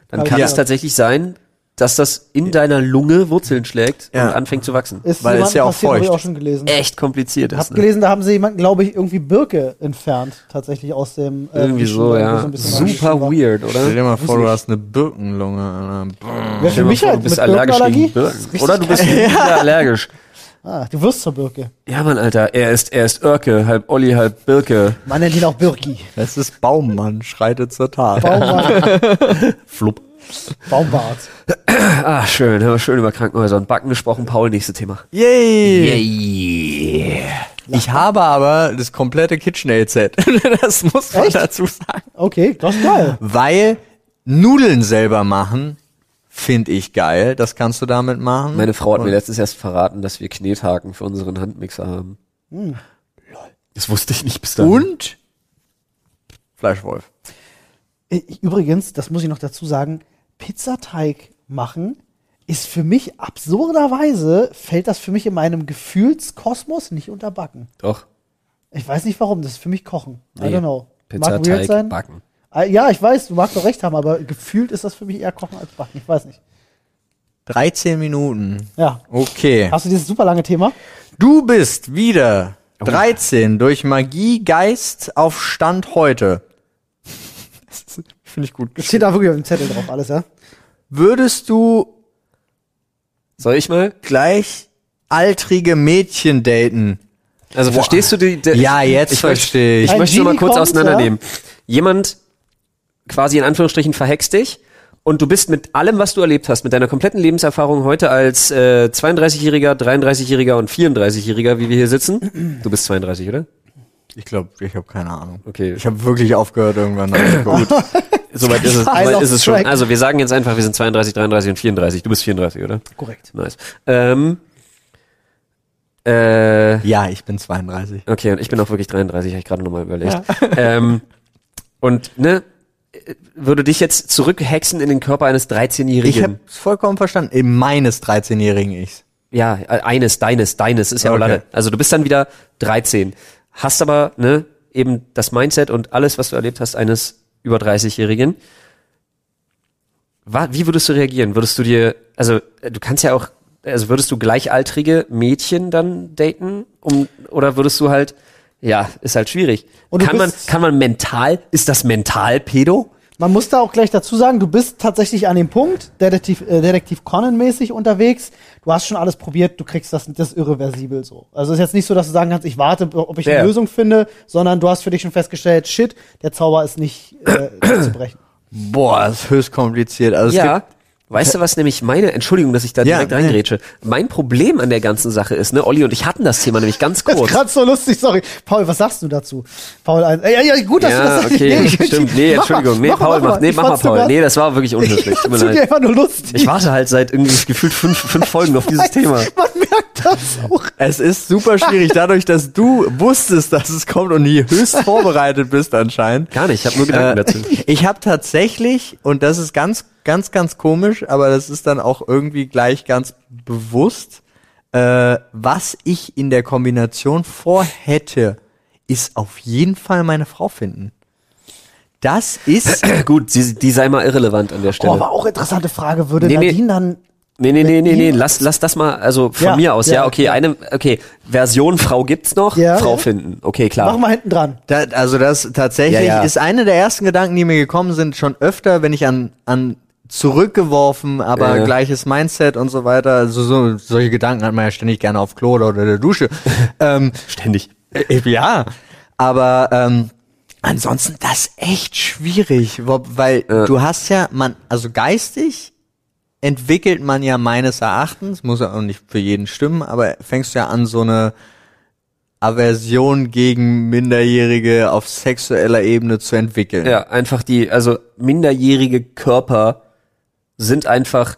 dann 0.08 0.24
kann 0.24 0.38
ich 0.38 0.44
es 0.44 0.54
tatsächlich 0.54 0.94
sein, 0.94 1.36
dass 1.76 1.96
das 1.96 2.30
in 2.32 2.52
deiner 2.52 2.80
Lunge 2.80 3.30
Wurzeln 3.30 3.64
schlägt 3.64 4.10
Ja. 4.14 4.28
und 4.28 4.34
anfängt 4.34 4.62
zu 4.64 4.72
wachsen. 4.72 5.00
Ist 5.02 5.24
Weil 5.24 5.42
es 5.42 5.54
ja 5.54 5.64
auch 5.64 5.68
passiert, 5.72 5.90
hab 5.92 5.98
ich 6.00 6.06
feucht. 6.06 6.14
auch 6.14 6.18
schon 6.20 6.34
gelesen. 6.34 6.66
Echt 6.68 6.96
kompliziert 6.96 7.52
Hab 7.52 7.60
ist. 7.62 7.70
Ne? 7.72 7.76
gelesen, 7.76 8.00
da 8.00 8.10
haben 8.10 8.22
sie 8.22 8.30
jemanden, 8.32 8.58
glaube 8.58 8.84
ich, 8.84 8.94
irgendwie 8.94 9.18
Birke 9.18 9.74
entfernt, 9.80 10.34
tatsächlich 10.52 10.92
aus 10.92 11.16
dem 11.16 11.48
äh, 11.52 11.62
Irgendwie 11.62 11.86
so, 11.86 12.16
ja. 12.16 12.48
so 12.54 12.86
Super 12.86 13.20
weird, 13.20 13.62
Stell 13.68 13.86
dir 13.86 13.92
oder? 13.92 14.02
mal 14.04 14.16
vor, 14.16 14.38
du 14.38 14.48
hast 14.48 14.68
eine 14.68 14.76
Birkenlunge. 14.76 15.60
Alter. 15.62 16.16
Wer 16.60 16.70
für 16.70 16.70
Stell 16.70 16.84
dir 16.84 16.88
mich 16.88 17.02
mal 17.02 17.06
vor, 17.06 17.08
halt 17.10 17.18
du 17.18 17.22
bist 17.24 17.36
mit 17.36 17.40
allergisch 17.40 17.76
Birkenallergie? 17.78 18.00
gegen 18.02 18.12
Birken. 18.14 18.60
Oder 18.62 18.78
du 18.78 18.86
bist 18.86 19.06
wieder 19.06 19.58
allergisch. 19.60 20.08
Ah, 20.66 20.86
du 20.90 21.02
wirst 21.02 21.20
zur 21.22 21.32
Birke. 21.34 21.70
Ja, 21.86 22.02
Mann, 22.04 22.16
Alter, 22.16 22.54
er 22.54 22.70
ist, 22.70 22.90
er 22.92 23.04
ist 23.04 23.22
Örke, 23.22 23.66
halb 23.66 23.84
Olli, 23.90 24.12
halb 24.12 24.46
Birke. 24.46 24.94
Man 25.04 25.20
nennt 25.20 25.36
ihn 25.36 25.44
auch 25.44 25.52
Birki. 25.54 25.98
Das 26.16 26.38
ist 26.38 26.60
Baummann, 26.62 27.20
schreitet 27.20 27.72
zur 27.72 27.90
Tat. 27.90 28.22
Baumbart. 28.22 29.56
Flupp. 29.66 30.00
Baumbart. 30.70 31.18
Ah, 31.66 32.26
schön, 32.26 32.62
haben 32.62 32.70
wir 32.72 32.78
schön 32.78 32.98
über 32.98 33.12
Krankenhäuser 33.12 33.56
und 33.56 33.68
Backen 33.68 33.88
gesprochen. 33.88 34.26
Paul, 34.26 34.50
nächstes 34.50 34.74
Thema. 34.76 35.00
Yay! 35.10 35.84
Yay. 35.86 37.22
Ich 37.68 37.90
habe 37.90 38.20
aber 38.20 38.74
das 38.76 38.92
komplette 38.92 39.38
KitchenAid-Set. 39.38 40.16
das 40.60 40.82
muss 40.84 41.14
man 41.14 41.24
Echt? 41.24 41.34
dazu 41.36 41.66
sagen. 41.66 42.02
Okay, 42.12 42.56
das 42.58 42.74
ist 42.76 42.82
geil. 42.82 43.16
Weil 43.20 43.78
Nudeln 44.24 44.82
selber 44.82 45.24
machen, 45.24 45.78
finde 46.28 46.72
ich 46.72 46.92
geil. 46.92 47.34
Das 47.36 47.54
kannst 47.56 47.80
du 47.80 47.86
damit 47.86 48.20
machen. 48.20 48.56
Meine 48.56 48.74
Frau 48.74 48.94
hat 48.94 49.02
mir 49.02 49.10
letztens 49.10 49.38
erst 49.38 49.56
verraten, 49.56 50.02
dass 50.02 50.20
wir 50.20 50.28
Knethaken 50.28 50.92
für 50.92 51.04
unseren 51.04 51.40
Handmixer 51.40 51.86
haben. 51.86 52.18
Das 53.74 53.88
wusste 53.88 54.12
ich 54.12 54.24
nicht 54.24 54.40
bis 54.42 54.54
dahin. 54.56 54.72
Und 54.72 55.16
Fleischwolf. 56.56 57.10
Ich- 58.10 58.42
Übrigens, 58.42 58.92
das 58.92 59.10
muss 59.10 59.22
ich 59.22 59.28
noch 59.28 59.38
dazu 59.38 59.64
sagen, 59.66 60.00
Pizzateig 60.44 61.30
machen 61.48 61.96
ist 62.46 62.66
für 62.66 62.84
mich 62.84 63.18
absurderweise, 63.18 64.50
fällt 64.52 64.88
das 64.88 64.98
für 64.98 65.10
mich 65.10 65.24
in 65.24 65.32
meinem 65.32 65.64
Gefühlskosmos 65.64 66.90
nicht 66.90 67.08
unter 67.08 67.30
Backen. 67.30 67.68
Doch. 67.78 68.04
Ich 68.70 68.86
weiß 68.86 69.06
nicht 69.06 69.18
warum, 69.20 69.40
das 69.40 69.52
ist 69.52 69.58
für 69.58 69.70
mich 69.70 69.86
Kochen. 69.86 70.20
I 70.38 70.42
Nee. 70.42 70.56
don't 70.56 70.58
know. 70.60 70.86
Pizzateig 71.08 71.66
sein. 71.66 71.88
backen. 71.88 72.20
Ah, 72.50 72.64
Ja, 72.64 72.90
ich 72.90 73.00
weiß, 73.00 73.28
du 73.28 73.34
magst 73.34 73.56
doch 73.56 73.64
recht 73.64 73.82
haben, 73.82 73.96
aber 73.96 74.18
gefühlt 74.18 74.70
ist 74.70 74.84
das 74.84 74.94
für 74.94 75.06
mich 75.06 75.20
eher 75.20 75.32
Kochen 75.32 75.56
als 75.56 75.70
Backen. 75.70 75.96
Ich 75.96 76.06
weiß 76.06 76.26
nicht. 76.26 76.42
13 77.46 77.98
Minuten. 77.98 78.68
Ja. 78.76 79.00
Okay. 79.10 79.70
Hast 79.70 79.86
du 79.86 79.88
dieses 79.88 80.06
super 80.06 80.26
lange 80.26 80.42
Thema? 80.42 80.72
Du 81.18 81.46
bist 81.46 81.94
wieder 81.94 82.58
13 82.80 83.58
durch 83.58 83.82
Magie, 83.84 84.44
Geist 84.44 85.16
auf 85.16 85.42
Stand 85.42 85.94
heute. 85.94 86.42
Finde 88.34 88.48
ich 88.48 88.52
gut. 88.52 88.70
Steht 88.80 89.02
da 89.02 89.12
wirklich 89.12 89.30
auf 89.30 89.36
dem 89.36 89.44
Zettel 89.44 89.68
drauf 89.68 89.88
alles, 89.88 90.08
ja? 90.08 90.24
Würdest 90.90 91.48
du 91.48 91.94
Soll 93.36 93.54
ich 93.54 93.68
mal? 93.68 93.92
gleichaltrige 94.02 95.76
Mädchen 95.76 96.42
daten? 96.42 96.98
Also 97.54 97.70
verstehst 97.70 98.10
du 98.10 98.16
die? 98.16 98.38
die 98.38 98.50
Ja, 98.50 98.82
jetzt 98.82 99.12
ich 99.12 99.20
verstehe 99.20 99.84
ich. 99.84 99.92
Ich 99.92 99.96
möchte 99.96 100.16
nur 100.16 100.24
mal 100.24 100.34
kurz 100.34 100.54
kommt, 100.54 100.62
auseinandernehmen. 100.62 101.20
Jemand 101.66 102.16
quasi 103.08 103.38
in 103.38 103.44
Anführungsstrichen 103.44 103.92
verhext 103.92 104.32
dich 104.32 104.58
und 105.04 105.22
du 105.22 105.28
bist 105.28 105.48
mit 105.48 105.72
allem, 105.76 105.98
was 105.98 106.14
du 106.14 106.20
erlebt 106.20 106.48
hast, 106.48 106.64
mit 106.64 106.72
deiner 106.72 106.88
kompletten 106.88 107.20
Lebenserfahrung 107.20 107.84
heute 107.84 108.10
als 108.10 108.50
äh, 108.50 108.90
32-Jähriger, 108.92 109.74
33-Jähriger 109.74 110.54
und 110.54 110.68
34-Jähriger, 110.68 111.58
wie 111.58 111.68
wir 111.68 111.76
hier 111.76 111.88
sitzen. 111.88 112.58
Du 112.64 112.68
bist 112.68 112.86
32, 112.86 113.28
oder? 113.28 113.46
Ich 114.16 114.24
glaube, 114.24 114.48
ich 114.58 114.74
habe 114.74 114.86
keine 114.86 115.10
Ahnung. 115.10 115.40
Okay. 115.46 115.74
Ich 115.74 115.86
habe 115.86 116.02
wirklich 116.02 116.34
aufgehört 116.34 116.76
irgendwann. 116.76 117.12
Gut. 117.44 117.68
Soweit 118.34 118.64
ist 118.64 118.74
es, 118.74 118.84
soweit 118.84 119.22
ist 119.22 119.30
es 119.30 119.44
schon. 119.44 119.66
Also 119.66 119.88
wir 119.88 119.96
sagen 119.96 120.18
jetzt 120.18 120.32
einfach, 120.32 120.56
wir 120.56 120.62
sind 120.62 120.74
32, 120.74 121.14
33 121.14 121.50
und 121.50 121.58
34. 121.58 122.02
Du 122.02 122.10
bist 122.10 122.22
34, 122.24 122.62
oder? 122.62 122.80
Korrekt. 122.96 123.32
Nice. 123.34 123.56
Ähm, 123.86 124.38
äh, 126.06 126.86
Ja, 126.86 127.08
ich 127.08 127.24
bin 127.24 127.38
32. 127.38 128.02
Okay, 128.06 128.32
und 128.32 128.40
ich 128.40 128.48
bin 128.48 128.60
auch 128.60 128.68
wirklich 128.70 128.88
33, 128.88 129.32
habe 129.32 129.38
ich 129.38 129.44
gerade 129.44 129.62
nochmal 129.62 129.82
überlegt. 129.82 130.20
Ähm, 130.56 131.00
und, 131.80 132.16
ne, 132.18 132.42
würde 133.34 133.64
dich 133.64 133.80
jetzt 133.80 134.10
zurückhexen 134.10 134.80
in 134.80 134.88
den 134.88 135.00
Körper 135.00 135.26
eines 135.26 135.44
Ich 135.44 135.50
13-Jährigen. 135.50 136.22
habe 136.22 136.40
vollkommen 136.46 136.96
verstanden. 136.96 137.34
In 137.36 137.56
meines 137.56 138.02
13-jährigen 138.02 138.72
Ichs. 138.72 139.04
Ja, 139.30 139.58
äh, 139.68 139.80
eines, 139.80 140.18
deines, 140.18 140.56
deines, 140.56 140.92
ist 140.92 141.02
ja 141.02 141.10
auch 141.10 141.16
Okay. 141.16 141.28
Latte. 141.28 141.42
Also 141.52 141.70
du 141.70 141.76
bist 141.76 141.92
dann 141.92 142.04
wieder 142.04 142.28
13. 142.60 143.14
Hast 143.52 143.82
aber, 143.82 144.12
ne, 144.16 144.44
eben 144.72 145.02
das 145.14 145.32
Mindset 145.32 145.70
und 145.70 145.92
alles, 145.92 146.18
was 146.18 146.30
du 146.30 146.36
erlebt 146.36 146.60
hast, 146.60 146.76
eines 146.76 147.23
über 147.44 147.58
30-Jährigen. 147.58 148.34
Wa- 150.24 150.48
Wie 150.50 150.66
würdest 150.66 150.88
du 150.88 150.94
reagieren? 150.94 151.34
Würdest 151.36 151.58
du 151.58 151.62
dir, 151.62 151.94
also 152.16 152.40
äh, 152.62 152.70
du 152.70 152.80
kannst 152.80 153.04
ja 153.04 153.14
auch, 153.14 153.28
also 153.62 153.88
würdest 153.88 154.10
du 154.10 154.18
gleichaltrige 154.18 155.06
Mädchen 155.08 155.70
dann 155.70 156.16
daten? 156.16 156.66
Um, 156.80 157.08
oder 157.30 157.56
würdest 157.56 157.78
du 157.80 157.90
halt, 157.90 158.14
ja, 158.60 158.90
ist 159.02 159.16
halt 159.16 159.28
schwierig. 159.28 159.66
Und 159.90 160.02
kann 160.02 160.16
man, 160.16 160.32
kann 160.46 160.60
man 160.62 160.78
mental, 160.78 161.38
ist 161.50 161.68
das 161.68 161.84
mental 161.84 162.40
Pedo? 162.40 162.90
Man 163.18 163.32
muss 163.32 163.48
da 163.48 163.60
auch 163.60 163.70
gleich 163.70 163.90
dazu 163.92 164.16
sagen, 164.16 164.40
du 164.40 164.48
bist 164.48 164.80
tatsächlich 164.80 165.28
an 165.28 165.36
dem 165.36 165.48
Punkt, 165.48 165.92
Detektiv, 166.00 166.40
äh, 166.48 166.60
Detektiv 166.60 167.04
Conan-mäßig 167.04 167.70
unterwegs. 167.70 168.32
Du 168.64 168.72
hast 168.72 168.88
schon 168.88 168.96
alles 168.96 169.14
probiert, 169.14 169.60
du 169.60 169.64
kriegst 169.64 169.92
das, 169.92 170.06
das 170.08 170.32
irreversibel 170.32 171.04
so. 171.04 171.26
Also 171.32 171.52
es 171.52 171.58
ist 171.58 171.62
jetzt 171.62 171.74
nicht 171.74 171.86
so, 171.86 171.94
dass 171.94 172.06
du 172.08 172.12
sagen 172.12 172.30
kannst, 172.30 172.44
ich 172.44 172.58
warte, 172.58 172.88
ob 172.92 173.16
ich 173.18 173.26
Ja. 173.26 173.34
eine 173.38 173.46
Lösung 173.46 173.68
finde, 173.68 174.08
sondern 174.26 174.58
du 174.58 174.68
hast 174.68 174.82
für 174.82 174.90
dich 174.90 175.02
schon 175.02 175.12
festgestellt, 175.12 175.68
shit, 175.68 175.94
der 176.22 176.32
Zauber 176.32 176.64
ist 176.64 176.76
nicht 176.76 177.14
äh, 177.24 177.82
zu 177.82 177.90
brechen. 177.92 178.18
Boah, 178.50 179.06
das 179.06 179.22
ist 179.24 179.30
höchst 179.30 179.52
kompliziert. 179.52 180.14
Also 180.14 180.28
es 180.30 180.34
ja. 180.34 180.58
gibt, 180.58 180.73
Weißt 181.14 181.34
du, 181.34 181.40
was 181.40 181.56
nämlich 181.56 181.80
meine, 181.80 182.12
Entschuldigung, 182.12 182.52
dass 182.52 182.64
ich 182.64 182.72
da 182.72 182.82
Ja, 182.82 182.96
direkt 182.96 183.10
nee. 183.12 183.16
reingrätsche. 183.16 183.58
Mein 183.82 184.08
Problem 184.08 184.60
an 184.60 184.68
der 184.68 184.80
ganzen 184.80 185.10
Sache 185.10 185.34
ist, 185.34 185.52
ne, 185.52 185.66
Olli 185.66 185.84
und 185.84 185.92
ich 185.92 186.04
hatten 186.06 186.24
das 186.24 186.42
Thema 186.42 186.60
nämlich 186.60 186.78
ganz 186.78 187.02
Das 187.04 187.14
ist 187.14 187.20
kurz. 187.20 187.30
gerade 187.30 187.48
so 187.50 187.64
lustig, 187.64 187.98
sorry. 188.00 188.20
Paul, 188.44 188.66
was 188.68 188.78
sagst 188.78 189.00
du 189.02 189.08
dazu? 189.08 189.44
Paul, 189.84 190.02
ja, 190.02 190.40
ja, 190.42 190.62
gut, 190.64 190.82
dass 190.82 190.92
du 190.92 190.98
das 190.98 191.06
Ja, 191.08 191.20
sagst. 191.22 191.34
okay, 191.34 191.60
ich- 191.64 191.80
ich- 191.80 191.86
stimmt. 191.86 192.14
Nee, 192.16 192.32
Entschuldigung. 192.34 192.80
Nee, 192.80 192.88
mach 192.88 192.98
Paul 192.98 193.20
mach 193.20 193.40
nee, 193.40 193.52
mach 193.52 193.62
mal 193.62 193.76
Paul. 193.78 194.06
Nee, 194.06 194.20
das 194.20 194.36
war 194.36 194.54
wirklich 194.54 194.74
unhöflich. 194.74 195.06
Ich 195.14 195.18
Tut 195.22 195.30
mir 195.30 195.38
leid. 195.38 195.60
einfach 195.60 195.80
nur 195.80 195.94
lustig. 195.94 196.32
Ich 196.34 196.46
warte 196.46 196.70
halt 196.72 196.88
seit 196.88 197.12
irgendwie 197.12 197.32
gefühlt 197.46 197.72
fünf, 197.72 197.96
fünf 197.98 198.28
Folgen 198.28 198.56
auf 198.56 198.66
dieses 198.66 198.90
Thema. 198.90 199.18
Man 199.36 199.48
merkt 199.56 200.04
das 200.04 200.18
auch. 200.50 200.62
es 200.76 201.00
ist 201.00 201.28
super 201.28 201.58
schwierig, 201.58 201.92
dadurch, 201.94 202.24
dass 202.24 202.52
du 202.52 202.86
wusstest, 202.98 203.52
dass 203.52 203.70
es 203.70 203.86
kommt 203.86 204.12
und 204.12 204.22
nie 204.22 204.44
höchst 204.48 204.78
vorbereitet 204.82 205.50
bist 205.50 205.74
anscheinend. 205.74 206.30
Gar 206.32 206.48
nicht, 206.48 206.60
ich 206.60 206.66
habe 206.66 206.76
nur 206.76 206.86
Gedanken 206.86 207.18
Äh, 207.18 207.24
dazu. 207.24 207.38
ich 207.66 207.86
habe 207.86 208.00
tatsächlich, 208.00 208.98
und 209.02 209.22
das 209.22 209.38
ist 209.38 209.54
ganz 209.54 209.84
ganz, 210.04 210.30
ganz 210.30 210.58
komisch, 210.58 211.08
aber 211.08 211.28
das 211.30 211.50
ist 211.50 211.66
dann 211.66 211.80
auch 211.80 212.02
irgendwie 212.06 212.46
gleich 212.46 212.84
ganz 212.84 213.14
bewusst. 213.44 214.22
Äh, 214.72 215.18
was 215.32 215.78
ich 215.84 216.16
in 216.16 216.30
der 216.30 216.42
Kombination 216.42 217.24
vorhätte, 217.24 218.36
ist 218.86 219.16
auf 219.16 219.38
jeden 219.38 219.76
Fall 219.76 220.02
meine 220.04 220.26
Frau 220.26 220.48
finden. 220.48 220.92
Das 222.00 222.38
ist 222.46 222.82
Gut, 223.06 223.34
die, 223.34 223.54
die 223.54 223.70
sei 223.70 223.88
mal 223.88 224.04
irrelevant 224.04 224.52
an 224.52 224.62
der 224.62 224.70
Oh, 224.70 224.72
Stelle. 224.72 224.92
aber 224.92 225.10
auch 225.10 225.26
interessante 225.26 225.68
Frage. 225.68 226.10
Würde 226.10 226.26
Nee, 226.26 226.36
nee. 226.36 226.46
Nadine 226.46 226.68
dann 226.68 226.96
Nee, 227.36 227.50
nee, 227.50 227.64
nee, 227.64 227.82
nee, 227.82 227.96
nee, 227.96 228.10
lass, 228.12 228.38
lass 228.40 228.60
das 228.60 228.76
mal, 228.76 228.94
also 228.94 229.32
von 229.32 229.44
Ja, 229.48 229.56
mir 229.56 229.74
aus, 229.74 229.88
ja, 229.88 229.94
ja, 229.94 230.06
okay, 230.06 230.24
ja. 230.26 230.32
eine, 230.32 230.54
okay, 230.70 231.00
Version 231.28 231.78
Frau 231.78 232.04
gibt's 232.04 232.36
noch, 232.36 232.56
Ja, 232.56 232.76
Frau 232.78 232.96
finden, 232.96 233.38
okay, 233.42 233.68
klar. 233.68 233.90
Mach 233.90 233.98
mal 233.98 234.10
hinten 234.12 234.30
dran. 234.30 234.58
Da, 234.68 234.84
also 234.92 235.18
das 235.18 235.50
tatsächlich 235.52 235.98
Ja, 235.98 236.18
ja. 236.18 236.22
ist 236.22 236.38
eine 236.38 236.64
der 236.64 236.76
ersten 236.76 237.04
Gedanken, 237.04 237.34
die 237.34 237.44
mir 237.44 237.56
gekommen 237.56 237.92
sind, 237.92 238.14
schon 238.14 238.36
öfter, 238.38 238.82
wenn 238.82 238.92
ich 238.92 239.04
an, 239.08 239.32
an 239.46 239.74
zurückgeworfen, 240.08 241.20
aber 241.20 241.56
Ja. 241.58 241.64
gleiches 241.64 242.06
Mindset 242.06 242.56
und 242.56 242.68
so 242.70 242.84
weiter. 242.84 243.14
Also 243.16 243.42
so, 243.42 243.78
solche 243.78 244.10
Gedanken 244.10 244.44
hat 244.44 244.52
man 244.54 244.64
ja 244.66 244.70
ständig 244.70 245.00
gerne 245.00 245.18
auf 245.20 245.34
Klo 245.34 245.52
oder 245.54 245.68
unter 245.68 245.84
der 245.84 245.98
Dusche. 245.98 246.28
ähm, 246.80 247.12
Ständig. 247.28 247.70
äh, 247.92 248.20
ja, 248.28 248.64
aber 249.16 249.68
ähm, 249.72 250.10
ansonsten 250.62 251.16
das 251.20 251.46
ist 251.46 251.52
echt 251.56 251.96
schwierig, 251.96 252.82
weil 252.84 253.44
Ja. 253.48 253.64
du 253.66 253.80
hast 253.80 254.08
ja, 254.08 254.28
man, 254.30 254.56
also 254.68 254.90
geistig 254.90 255.72
entwickelt 256.40 257.02
man 257.02 257.22
ja 257.22 257.38
meines 257.38 257.80
Erachtens, 257.80 258.42
muss 258.42 258.60
ja 258.60 258.74
auch 258.74 258.82
nicht 258.82 259.00
für 259.06 259.18
jeden 259.18 259.46
stimmen, 259.46 259.82
aber 259.82 260.16
fängst 260.20 260.54
du 260.54 260.58
ja 260.58 260.66
an, 260.66 260.84
so 260.84 261.00
eine 261.00 261.32
Aversion 262.40 263.30
gegen 263.30 263.88
Minderjährige 263.88 264.90
auf 264.92 265.08
sexueller 265.08 265.82
Ebene 265.82 266.18
zu 266.18 266.36
entwickeln. 266.36 266.84
Ja, 266.86 267.08
einfach 267.08 267.42
die, 267.42 267.70
also 267.70 267.98
minderjährige 268.18 269.02
Körper 269.02 269.83
sind 270.56 270.86
einfach 270.86 271.36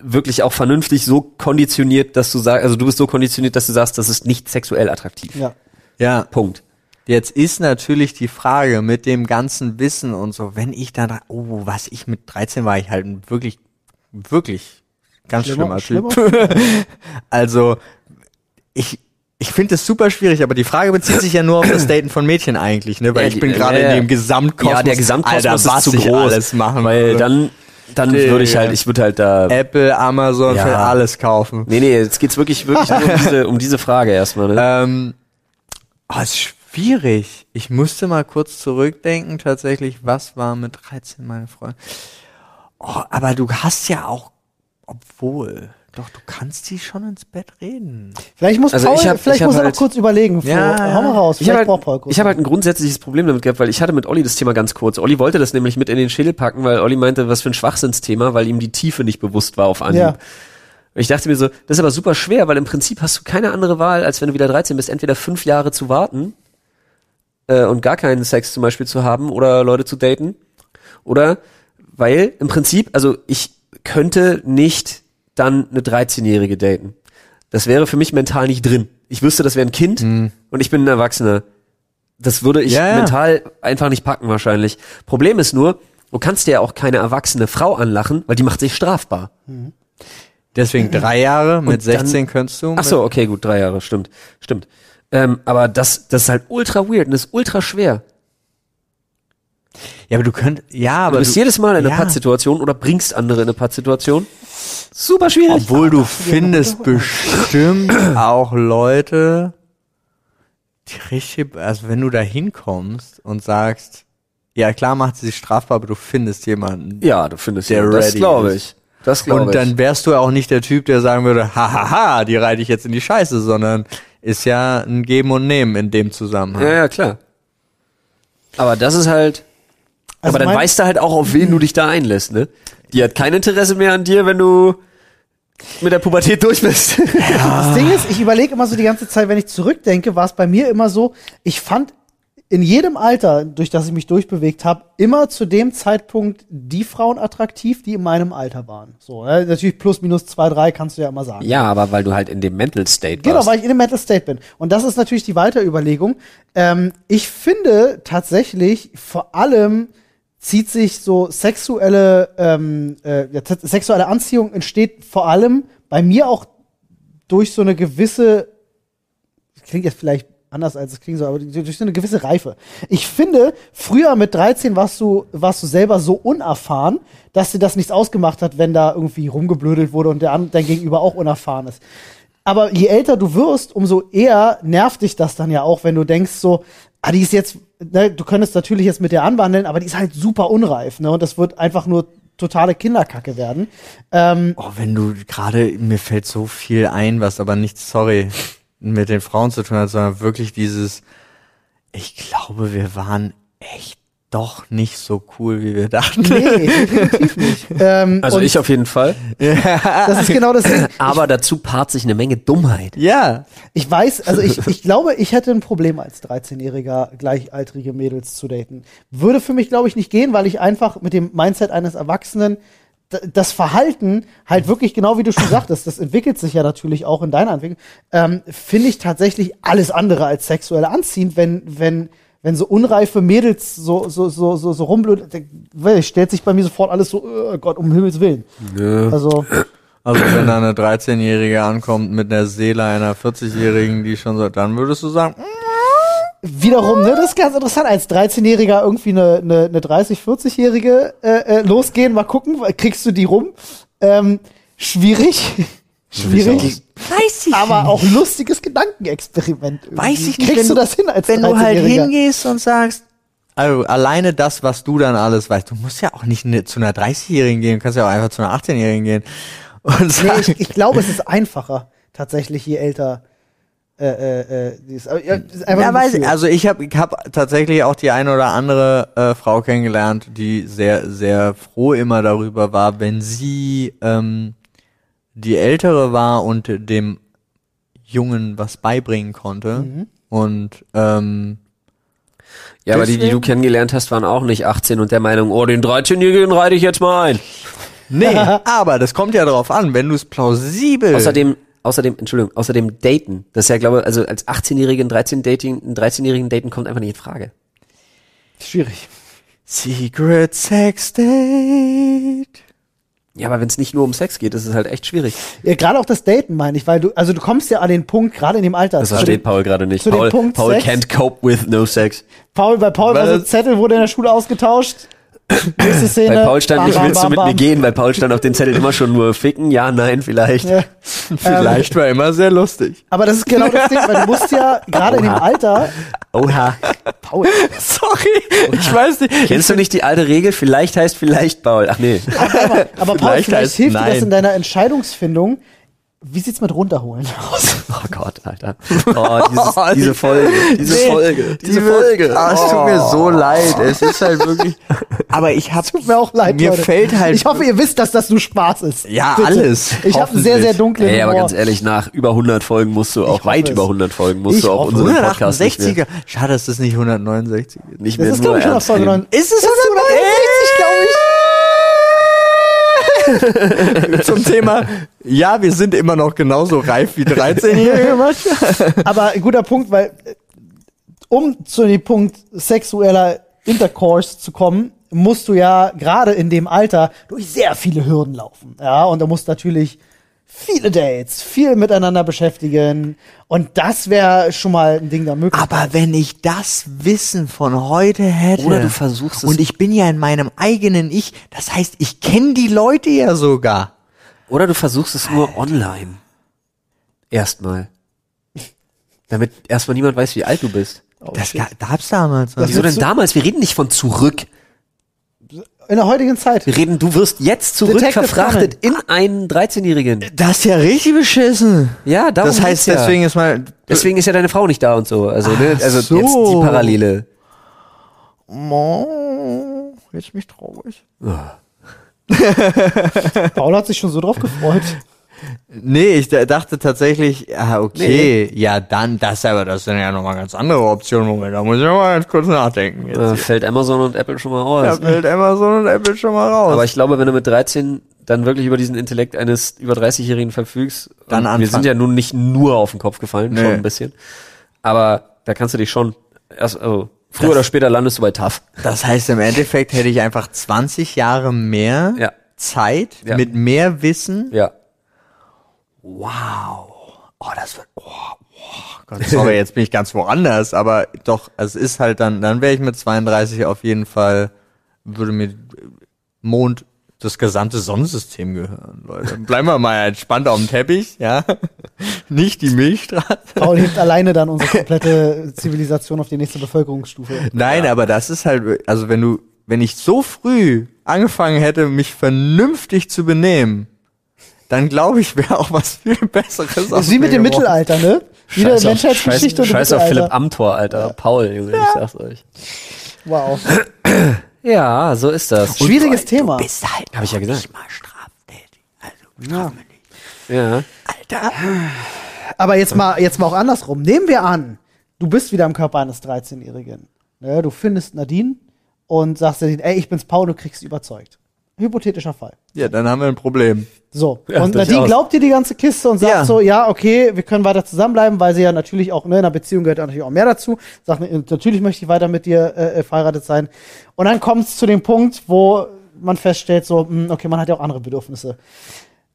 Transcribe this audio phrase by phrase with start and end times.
[0.00, 3.72] wirklich auch vernünftig so konditioniert, dass du sagst, also du bist so konditioniert, dass du
[3.72, 5.34] sagst, das ist nicht sexuell attraktiv.
[5.36, 5.54] Ja.
[5.98, 6.22] ja.
[6.24, 6.62] Punkt.
[7.06, 11.22] Jetzt ist natürlich die Frage mit dem ganzen Wissen und so, wenn ich da, dra-
[11.28, 13.58] oh, was ich mit 13 war, ich halt ein wirklich,
[14.12, 14.82] wirklich
[15.28, 16.50] ganz schlimmer, Schlimmer- Typ.
[17.30, 17.76] also,
[18.74, 18.98] ich,
[19.38, 22.10] ich finde es super schwierig, aber die Frage bezieht sich ja nur auf das Daten
[22.10, 23.14] von Mädchen eigentlich, ne?
[23.14, 23.90] Weil Ja, ich bin gerade ja.
[23.90, 24.72] in dem Gesamtkosmos.
[24.78, 27.48] ja, der Gesamtkosmos Alter, ist was zu groß, alles machen weil dann,
[27.94, 30.62] dann würde ich halt, ich würde halt da, Apple, Amazon, Ja.
[30.66, 31.64] für alles kaufen.
[31.68, 34.56] nee, nee, jetzt geht's wirklich, wirklich nur um diese, um diese Frage erstmal, ne?
[34.60, 35.14] Ähm,
[36.08, 37.46] oh, ist schwierig.
[37.52, 41.78] Ich musste mal kurz zurückdenken, tatsächlich, was war mit 13 meine Freundin?
[42.78, 44.30] Oh, aber du hast ja auch,
[44.86, 48.14] obwohl, doch, du kannst die schon ins Bett reden.
[48.36, 50.42] Vielleicht muss Also Paul, ich hab- vielleicht muss er halt- noch kurz überlegen.
[50.42, 50.50] Flo.
[50.50, 50.94] Ja.
[50.94, 51.40] Hau mal raus.
[51.40, 52.12] Ich Vielleicht habe braucht Paul halt, kurz.
[52.14, 54.52] ich hab halt ein grundsätzliches Problem damit gehabt, weil ich hatte mit Olli das Thema
[54.54, 54.98] ganz kurz.
[54.98, 57.54] Olli wollte das nämlich mit in den Schädel packen, weil Olli meinte, was für ein
[57.54, 60.00] Schwachsinnsthema, weil ihm die Tiefe nicht bewusst war auf Anhieb.
[60.00, 60.16] Ja.
[60.94, 63.52] Ich dachte mir so, das ist aber super schwer, weil im Prinzip hast du keine
[63.52, 66.34] andere Wahl, als wenn du wieder 13 bist, entweder fünf Jahre zu warten
[67.46, 70.34] äh, und gar keinen Sex zum Beispiel zu haben oder Leute zu daten.
[71.04, 71.38] Oder
[71.96, 73.52] weil im Prinzip, also ich
[73.84, 75.02] könnte nicht
[75.38, 76.94] dann eine 13-Jährige daten.
[77.50, 78.88] Das wäre für mich mental nicht drin.
[79.08, 81.42] Ich wüsste, das wäre ein Kind und ich bin ein Erwachsener.
[82.18, 82.96] Das würde ich Ja, ja.
[82.96, 84.76] mental einfach nicht packen wahrscheinlich.
[85.06, 85.78] Problem ist nur,
[86.10, 89.30] du kannst dir ja auch keine erwachsene Frau anlachen, weil die macht sich strafbar.
[90.56, 92.74] Deswegen drei Jahre, mit dann- 16 könntest du.
[92.76, 94.10] Ach so, okay, gut, drei Jahre, stimmt,
[94.40, 94.66] stimmt.
[95.12, 98.02] Ähm, aber das, das ist halt ultra weird und ist ultra schwer.
[100.08, 101.96] Ja, aber du könnt, ja, Du aber bist jedes Mal in einer ja.
[101.96, 104.26] Pattsituation oder bringst andere in eine Pattsituation.
[104.92, 105.62] Super schwierig.
[105.62, 109.52] Obwohl du findest bestimmt auch Leute,
[110.88, 114.04] die richtig, also wenn du da hinkommst und sagst,
[114.54, 117.00] ja klar macht sie sich strafbar, aber du findest jemanden.
[117.06, 118.54] ja, du findest Der ja, das glaube ist.
[118.56, 118.74] ich.
[119.04, 119.52] Das glaube Und ich.
[119.54, 122.84] dann wärst du auch nicht der Typ, der sagen würde, hahaha, die reite ich jetzt
[122.84, 123.84] in die Scheiße, sondern
[124.20, 126.62] ist ja ein Geben und Nehmen in dem Zusammenhang.
[126.64, 127.18] ja, ja, klar.
[128.56, 129.44] Aber das ist halt,
[130.20, 132.48] Also aber dann weißt du halt auch, auf wen du dich da einlässt, ne?
[132.92, 134.74] Die hat kein Interesse mehr an dir, wenn du
[135.80, 137.00] mit der Pubertät durch bist.
[137.28, 140.32] Das Ding ist, ich überlege immer so die ganze Zeit, wenn ich zurückdenke, war es
[140.32, 141.92] bei mir immer so, ich fand
[142.50, 147.18] in jedem Alter, durch das ich mich durchbewegt habe, immer zu dem Zeitpunkt die Frauen
[147.18, 148.94] attraktiv, die in meinem Alter waren.
[148.98, 149.44] So, ne?
[149.44, 151.44] natürlich plus minus zwei, drei kannst du ja immer sagen.
[151.44, 153.48] Ja, aber weil du halt in dem Mental State Genau, warst.
[153.48, 154.38] weil ich in dem Mental State bin.
[154.56, 156.16] Und das ist natürlich die Weiterüberlegung.
[156.54, 159.88] Ähm, ich finde tatsächlich, vor allem
[160.38, 163.26] zieht sich so sexuelle, ähm, äh,
[163.62, 166.46] sexuelle Anziehung entsteht vor allem bei mir auch
[167.26, 168.48] durch so eine gewisse,
[169.64, 172.56] klingt jetzt vielleicht anders als es klingt so, aber durch so eine gewisse Reife.
[172.88, 177.00] Ich finde, früher mit 13 warst du, warst du selber so unerfahren,
[177.32, 181.00] dass dir das nichts ausgemacht hat, wenn da irgendwie rumgeblödelt wurde und der dein Gegenüber
[181.00, 181.82] auch unerfahren ist.
[182.44, 186.04] Aber je älter du wirst, umso eher nervt dich das dann ja auch, wenn du
[186.04, 186.64] denkst so,
[187.02, 189.96] ah, die ist jetzt, ne, du könntest natürlich jetzt mit der anwandeln, aber die ist
[189.96, 193.68] halt super unreif, ne, und das wird einfach nur totale Kinderkacke werden.
[194.12, 198.28] Ähm, Oh, wenn du gerade, mir fällt so viel ein, was aber nicht, sorry,
[198.80, 201.02] mit den Frauen zu tun hat, sondern wirklich dieses,
[201.92, 203.98] ich glaube, wir waren echt
[204.30, 206.20] doch nicht so cool, wie wir dachten.
[206.20, 207.66] nee, definitiv nicht.
[207.78, 209.14] Ähm, Also ich auf jeden Fall.
[209.38, 210.86] das ist genau das Ding.
[210.98, 212.96] Aber dazu paart sich eine Menge Dummheit.
[212.96, 213.46] Ja.
[213.72, 218.48] Ich weiß, also ich, ich glaube, ich hätte ein Problem als 13-jähriger gleichaltrige Mädels zu
[218.48, 218.82] daten.
[219.10, 222.58] Würde für mich, glaube ich, nicht gehen, weil ich einfach mit dem Mindset eines Erwachsenen
[223.32, 227.22] das Verhalten halt wirklich genau wie du schon sagtest, das entwickelt sich ja natürlich auch
[227.22, 227.78] in deiner Entwicklung,
[228.12, 232.10] ähm, finde ich tatsächlich alles andere als sexuell anziehend, wenn, wenn
[232.42, 236.64] wenn so unreife Mädels so, so, so, so, so rumblöd, dann stellt sich bei mir
[236.64, 238.44] sofort alles so, oh Gott, um Himmels Willen.
[238.78, 239.08] Ja.
[239.08, 239.44] Also,
[240.04, 244.74] Also wenn da eine 13-Jährige ankommt mit der Seele einer 40-Jährigen, die schon so, dann
[244.76, 245.34] würdest du sagen,
[246.40, 251.58] wiederum, ne, das ist ganz interessant, als 13-Jähriger irgendwie eine, eine, eine 30-, 40-Jährige äh,
[251.58, 253.50] äh, losgehen, mal gucken, kriegst du die rum?
[254.00, 254.40] Ähm,
[254.78, 255.66] schwierig.
[256.10, 256.82] Schwierig.
[256.96, 259.84] weiß ich Aber auch lustiges Gedankenexperiment.
[259.84, 259.96] irgendwie.
[259.96, 262.02] Weiß ich nicht, Kriegst wenn du das hin als wenn du halt 13-Jähriger?
[262.02, 263.04] hingehst und sagst,
[263.54, 266.78] also alleine das, was du dann alles weißt, du musst ja auch nicht ne, zu
[266.78, 269.24] einer 30-Jährigen gehen, du kannst ja auch einfach zu einer 18-Jährigen gehen.
[269.82, 273.22] Und Nee, sagen, ich, ich glaube, es ist einfacher, tatsächlich, je älter
[274.00, 275.08] äh, äh, äh, die ist.
[275.08, 278.46] Aber, ja, ja, weiß ich, also ich habe ich hab tatsächlich auch die eine oder
[278.46, 284.54] andere äh, Frau kennengelernt, die sehr, sehr froh immer darüber war, wenn sie ähm,
[285.38, 287.20] die Ältere war und dem
[288.04, 289.80] Jungen was beibringen konnte.
[289.80, 290.06] Mhm.
[290.28, 291.58] Und ähm,
[292.84, 295.64] Ja, aber die, die du kennengelernt hast, waren auch nicht 18 und der Meinung, oh,
[295.66, 297.38] den 13-Jährigen reite ich jetzt mal ein.
[298.08, 298.26] nee,
[298.64, 303.44] aber das kommt ja darauf an, wenn du es plausibel Außerdem, außerdem, Entschuldigung, außerdem daten.
[303.52, 307.00] Das ist ja, glaube ich, also als 18-Jährigen, 13 Dating, einen 13-Jährigen daten kommt einfach
[307.00, 307.52] nicht in Frage.
[308.60, 309.08] Schwierig.
[309.64, 312.64] Secret Sex Date.
[313.38, 315.34] Ja, aber wenn es nicht nur um Sex geht, ist es halt echt schwierig.
[315.62, 318.06] Ja, gerade auch das Daten meine ich, weil du, also du kommst ja an den
[318.06, 319.00] Punkt, gerade in dem Alter.
[319.00, 320.02] Das versteht Paul gerade nicht.
[320.02, 320.84] zu Paul, Paul Sex?
[320.84, 322.24] can't cope with no sex.
[322.54, 323.44] Paul, bei Paul war so ein?
[323.44, 325.08] Zettel, wurde in der Schule ausgetauscht.
[325.78, 326.34] Nächste Szene.
[326.34, 327.48] Bei Paul stand bam, nicht, bam, willst du bam, mit bam.
[327.48, 327.80] mir gehen?
[327.80, 330.68] Bei Paul stand auf den Zettel immer schon nur ficken, ja, nein, vielleicht.
[330.68, 330.84] Ja.
[331.36, 333.04] Vielleicht war immer sehr lustig.
[333.10, 335.38] Aber das ist genau das Ding, weil du musst ja gerade in dem Oha.
[335.38, 335.88] Alter,
[336.32, 336.76] Oha.
[337.22, 337.46] Paul,
[337.78, 339.32] Sorry, ich weiß nicht.
[339.46, 340.52] Kennst du nicht die alte Regel?
[340.52, 341.88] Vielleicht heißt vielleicht Paul.
[341.90, 342.20] Ach nee.
[342.36, 344.22] aber, aber Paul, Vielleicht vielleicht heißt hilft dir das nein.
[344.22, 345.58] in deiner Entscheidungsfindung.
[346.20, 347.76] Wie sieht's mit runterholen aus?
[347.90, 348.74] Oh Gott, Alter.
[349.14, 350.50] Oh, dieses, Oh, diese die- Folge.
[350.76, 351.58] Diese Nee, Folge.
[351.62, 352.36] Diese die wird- Folge.
[352.36, 353.78] Ah, es tut mir so leid.
[353.78, 354.74] Es ist halt wirklich.
[355.28, 355.86] Aber ich hab.
[355.86, 356.82] Tut mir auch leid, Mir Leute.
[356.82, 357.36] fällt halt.
[357.36, 359.08] Ich hoffe, ihr wisst, dass das nur Spaß ist.
[359.08, 359.46] Ja, Bitte.
[359.48, 359.92] alles.
[360.02, 361.42] Ich habe einen sehr, sehr dunklen Ey, aber Humor.
[361.48, 363.70] ganz ehrlich, nach über 100 Folgen musst du auch, weit es.
[363.70, 365.94] über 100 Folgen musst Ich du auch hoffe unseren Podcast nicht 168er.
[365.96, 368.00] mehr, Schade, dass das nicht 169 ist.
[368.00, 369.26] nicht das mehr ist, nur glaube ich, schon auf ernst Folge nehmen.
[369.30, 369.40] 9.
[369.40, 370.47] Ist es 169?
[374.22, 374.86] Zum Thema,
[375.24, 378.94] ja, wir sind immer noch genauso reif wie 13-Jährige manchmal.
[379.04, 380.34] Aber ein guter Punkt, weil äh,
[381.28, 387.10] um zu dem Punkt sexueller Intercourse zu kommen, musst du ja gerade in dem Alter
[387.28, 388.76] durch sehr viele Hürden laufen.
[388.80, 389.98] Ja, und du musst natürlich
[390.58, 393.16] viele Dates, viel miteinander beschäftigen.
[393.46, 395.72] Und das wäre schon mal ein Ding der Möglichkeit.
[395.72, 398.64] Aber wenn ich das Wissen von heute hätte.
[398.64, 401.32] Oder du versuchst es- Und ich bin ja in meinem eigenen Ich.
[401.50, 403.92] Das heißt, ich kenne die Leute ja sogar.
[404.48, 406.14] Oder du versuchst es nur online.
[407.30, 407.88] Erstmal.
[409.28, 411.02] Damit erstmal niemand weiß, wie alt du bist.
[411.20, 412.52] Oh, Das gab's damals.
[412.56, 413.34] Wieso denn damals?
[413.34, 414.46] Wir reden nicht von zurück.
[415.88, 416.66] In der heutigen Zeit.
[416.66, 420.24] Wir reden, du wirst jetzt zurück Detective verfrachtet in einen 13-Jährigen.
[420.34, 421.88] Das ist ja richtig beschissen.
[422.04, 423.06] Ja, darum Das heißt, geht's ja.
[423.06, 423.64] deswegen ist mal.
[423.88, 425.28] Deswegen ist ja deine Frau nicht da und so.
[425.28, 426.16] Also, ne, also so.
[426.18, 427.26] jetzt die Parallele.
[428.46, 431.06] Oh, jetzt mich traurig.
[433.54, 434.82] Paul hat sich schon so drauf gefreut.
[435.68, 440.34] Nee, ich da- dachte tatsächlich, ah, okay, ja, dann, das aber, das sind ja nochmal
[440.34, 441.28] ganz andere Optionen.
[441.28, 443.06] Moment, da muss ich mal ganz kurz nachdenken.
[443.08, 443.36] Jetzt hier.
[443.36, 444.98] fällt Amazon und Apple schon mal raus.
[445.00, 446.72] Da fällt Amazon und Apple schon mal raus.
[446.72, 450.50] Aber ich glaube, wenn du mit 13 dann wirklich über diesen Intellekt eines über 30-Jährigen
[450.52, 451.70] verfügst, Dann und wir anfangen.
[451.70, 453.60] sind ja nun nicht nur auf den Kopf gefallen, Nee.
[453.62, 454.12] schon ein bisschen.
[454.82, 456.14] Aber da kannst du dich schon
[456.56, 458.62] erst, also früher Das- oder später landest du bei TAF.
[458.82, 462.32] das heißt, im Endeffekt hätte ich einfach 20 Jahre mehr Ja.
[462.56, 463.36] Zeit Ja.
[463.36, 464.50] mit mehr Wissen.
[464.52, 464.72] Ja.
[466.02, 466.98] Wow.
[467.40, 471.76] Oh, das wird, oh, oh Gott, sorry, jetzt bin ich ganz woanders, aber doch, es
[471.76, 474.50] ist halt dann, dann wäre ich mit 32 auf jeden Fall,
[475.04, 475.54] würde mir
[476.42, 476.84] Mond
[477.20, 479.38] das gesamte Sonnensystem gehören, Leute.
[479.38, 481.44] Bleiben wir mal entspannt auf dem Teppich, ja.
[482.28, 483.54] Nicht die Milchstraße.
[483.56, 487.50] Paul hebt alleine dann unsere komplette Zivilisation auf die nächste Bevölkerungsstufe.
[487.52, 492.14] Nein, aber das ist halt, also wenn du, wenn ich so früh angefangen hätte, mich
[492.14, 493.88] vernünftig zu benehmen,
[494.68, 496.88] dann glaube ich, wäre auch was viel Besseres.
[496.90, 497.60] Das ist wie mit dem geworden.
[497.62, 498.22] Mittelalter, ne?
[498.50, 500.34] Wieder Scheiß auf- Menschheitsgeschichte Scheiß, und Scheiß auf Philipp.
[500.34, 501.12] Amthor, Alter.
[501.14, 502.44] Paul, Junge, ich sag's euch.
[503.24, 503.60] Wow.
[504.62, 505.78] Ja, so ist das.
[505.78, 506.56] Schwieriges Thema.
[506.56, 507.58] Du bist halt Hab ich ja gesagt.
[507.58, 508.84] nicht mal straftätig.
[509.00, 510.48] Also, mich nicht.
[510.48, 510.82] Ja.
[511.06, 511.52] Alter.
[512.56, 514.02] Aber jetzt mal, jetzt mal auch andersrum.
[514.02, 514.78] Nehmen wir an,
[515.18, 517.08] du bist wieder im Körper eines 13-Jährigen.
[517.40, 518.56] Ne, du findest Nadine
[519.06, 521.38] und sagst Nadine, ey, ich bin's Paul, du kriegst sie überzeugt.
[521.78, 522.52] Hypothetischer Fall.
[522.74, 523.86] Ja, dann haben wir ein Problem.
[524.10, 524.40] So.
[524.48, 526.44] Ja, und Nadine glaubt dir die ganze Kiste und sagt Ja.
[526.44, 529.50] so, ja, okay, wir können weiter zusammenbleiben, weil sie ja natürlich auch, ne, in einer
[529.50, 530.78] Beziehung gehört ja natürlich auch mehr dazu.
[531.04, 531.20] Sagt,
[531.50, 533.68] natürlich möchte ich weiter mit dir äh, äh, verheiratet sein.
[534.16, 535.86] Und dann kommt es zu dem Punkt, wo
[536.20, 538.56] man feststellt, so, mh, okay, man hat ja auch andere Bedürfnisse.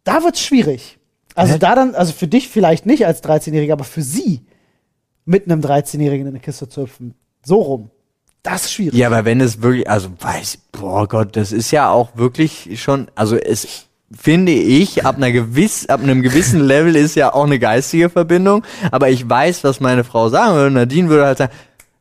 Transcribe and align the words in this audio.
Da 0.04 0.24
wird's 0.24 0.42
schwierig. 0.42 0.98
Also 1.36 1.54
Hä? 1.54 1.60
da 1.60 1.76
dann, 1.76 1.96
also 1.96 2.14
für 2.14 2.28
dich 2.28 2.50
vielleicht 2.50 2.86
nicht 2.86 3.06
als 3.06 3.24
13-Jähriger, 3.24 3.74
aber 3.74 3.86
für 3.86 4.02
sie 4.02 4.42
mit 5.26 5.46
einem 5.46 5.62
13-Jährigen 5.62 6.28
in 6.28 6.34
eine 6.34 6.40
Kiste 6.40 6.68
zu 6.68 6.82
hüpfen. 6.84 7.16
So 7.46 7.56
rum. 7.62 7.90
Das 8.44 8.66
ist 8.66 8.74
schwierig. 8.74 8.94
Ja, 8.94 9.08
aber 9.08 9.24
wenn 9.26 9.40
es 9.40 9.62
wirklich, 9.62 9.90
also 9.90 10.10
weiß, 10.20 10.60
boah 10.74 11.08
Gott, 11.08 11.36
das 11.36 11.52
ist 11.52 11.72
ja 11.72 11.90
auch 11.90 12.16
wirklich 12.16 12.82
schon, 12.82 13.08
also 13.16 13.38
es 13.38 13.88
finde 14.16 14.52
ich, 14.52 15.06
ab 15.06 15.16
einer 15.16 15.32
gewiss, 15.32 15.88
ab 15.88 16.02
einem 16.04 16.22
gewissen 16.22 16.60
Level 16.68 16.96
ist 16.96 17.16
ja 17.16 17.34
auch 17.34 17.46
eine 17.46 17.58
geistige 17.58 18.10
Verbindung, 18.10 18.64
aber 18.92 19.10
ich 19.10 19.28
weiß, 19.28 19.64
was 19.64 19.80
meine 19.80 20.04
Frau 20.04 20.30
sagen 20.30 20.56
würde. 20.56 20.72
Nadine 20.72 21.10
würde 21.10 21.26
halt 21.26 21.38
sagen, 21.38 21.54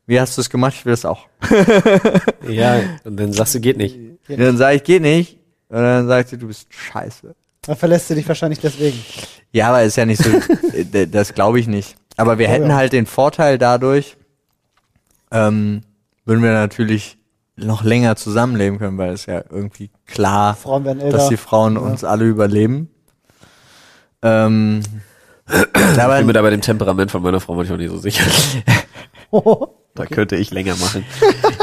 wie 0.06 0.20
hast 0.20 0.36
du 0.36 0.40
es 0.40 0.50
gemacht? 0.50 0.74
Ich 0.76 0.84
will 0.84 0.92
das 0.92 1.04
auch. 1.04 1.26
Ja, 2.48 2.80
und 3.04 3.16
dann 3.18 3.32
sagst 3.32 3.54
du, 3.54 3.60
geht 3.60 3.76
nicht. 3.76 3.96
Und 4.28 4.40
dann 4.40 4.56
sage 4.56 4.76
ich, 4.76 4.84
geht 4.84 5.02
nicht. 5.02 5.38
Und 5.68 5.78
dann 5.78 6.08
sagt 6.08 6.30
sie, 6.30 6.36
du 6.36 6.48
bist 6.48 6.66
scheiße. 6.70 7.34
Dann 7.62 7.76
verlässt 7.76 8.08
sie 8.08 8.16
dich 8.16 8.26
wahrscheinlich 8.26 8.58
deswegen. 8.58 8.98
Ja, 9.52 9.68
aber 9.68 9.84
ist 9.84 9.96
ja 9.96 10.04
nicht 10.04 10.22
so, 10.22 10.30
das 11.10 11.34
glaube 11.34 11.60
ich 11.60 11.68
nicht. 11.68 11.94
Aber 12.16 12.38
wir 12.38 12.48
hätten 12.48 12.70
ja. 12.70 12.76
halt 12.76 12.92
den 12.92 13.06
Vorteil 13.06 13.58
dadurch, 13.58 14.16
ähm, 15.30 15.82
würden 16.24 16.42
wir 16.42 16.52
natürlich 16.52 17.18
noch 17.56 17.84
länger 17.84 18.16
zusammenleben 18.16 18.78
können, 18.78 18.98
weil 18.98 19.12
es 19.12 19.26
ja 19.26 19.42
irgendwie 19.50 19.90
klar, 20.06 20.54
Frauen 20.56 20.84
werden 20.84 21.00
älter. 21.00 21.18
dass 21.18 21.28
die 21.28 21.36
Frauen 21.36 21.76
uns 21.76 22.02
alle 22.04 22.24
überleben. 22.24 22.88
Ähm, 24.22 24.80
Ich 25.50 25.72
bin 25.72 26.26
mir 26.26 26.32
da 26.32 26.42
bei 26.42 26.50
dem 26.50 26.60
Temperament 26.60 27.10
von 27.10 27.22
meiner 27.22 27.40
Frau 27.40 27.54
manchmal 27.54 27.78
nicht 27.78 27.90
so 27.90 27.98
sicher. 27.98 28.24
Da 29.94 30.06
könnte 30.06 30.36
ich 30.36 30.50
länger 30.50 30.76
machen. 30.76 31.04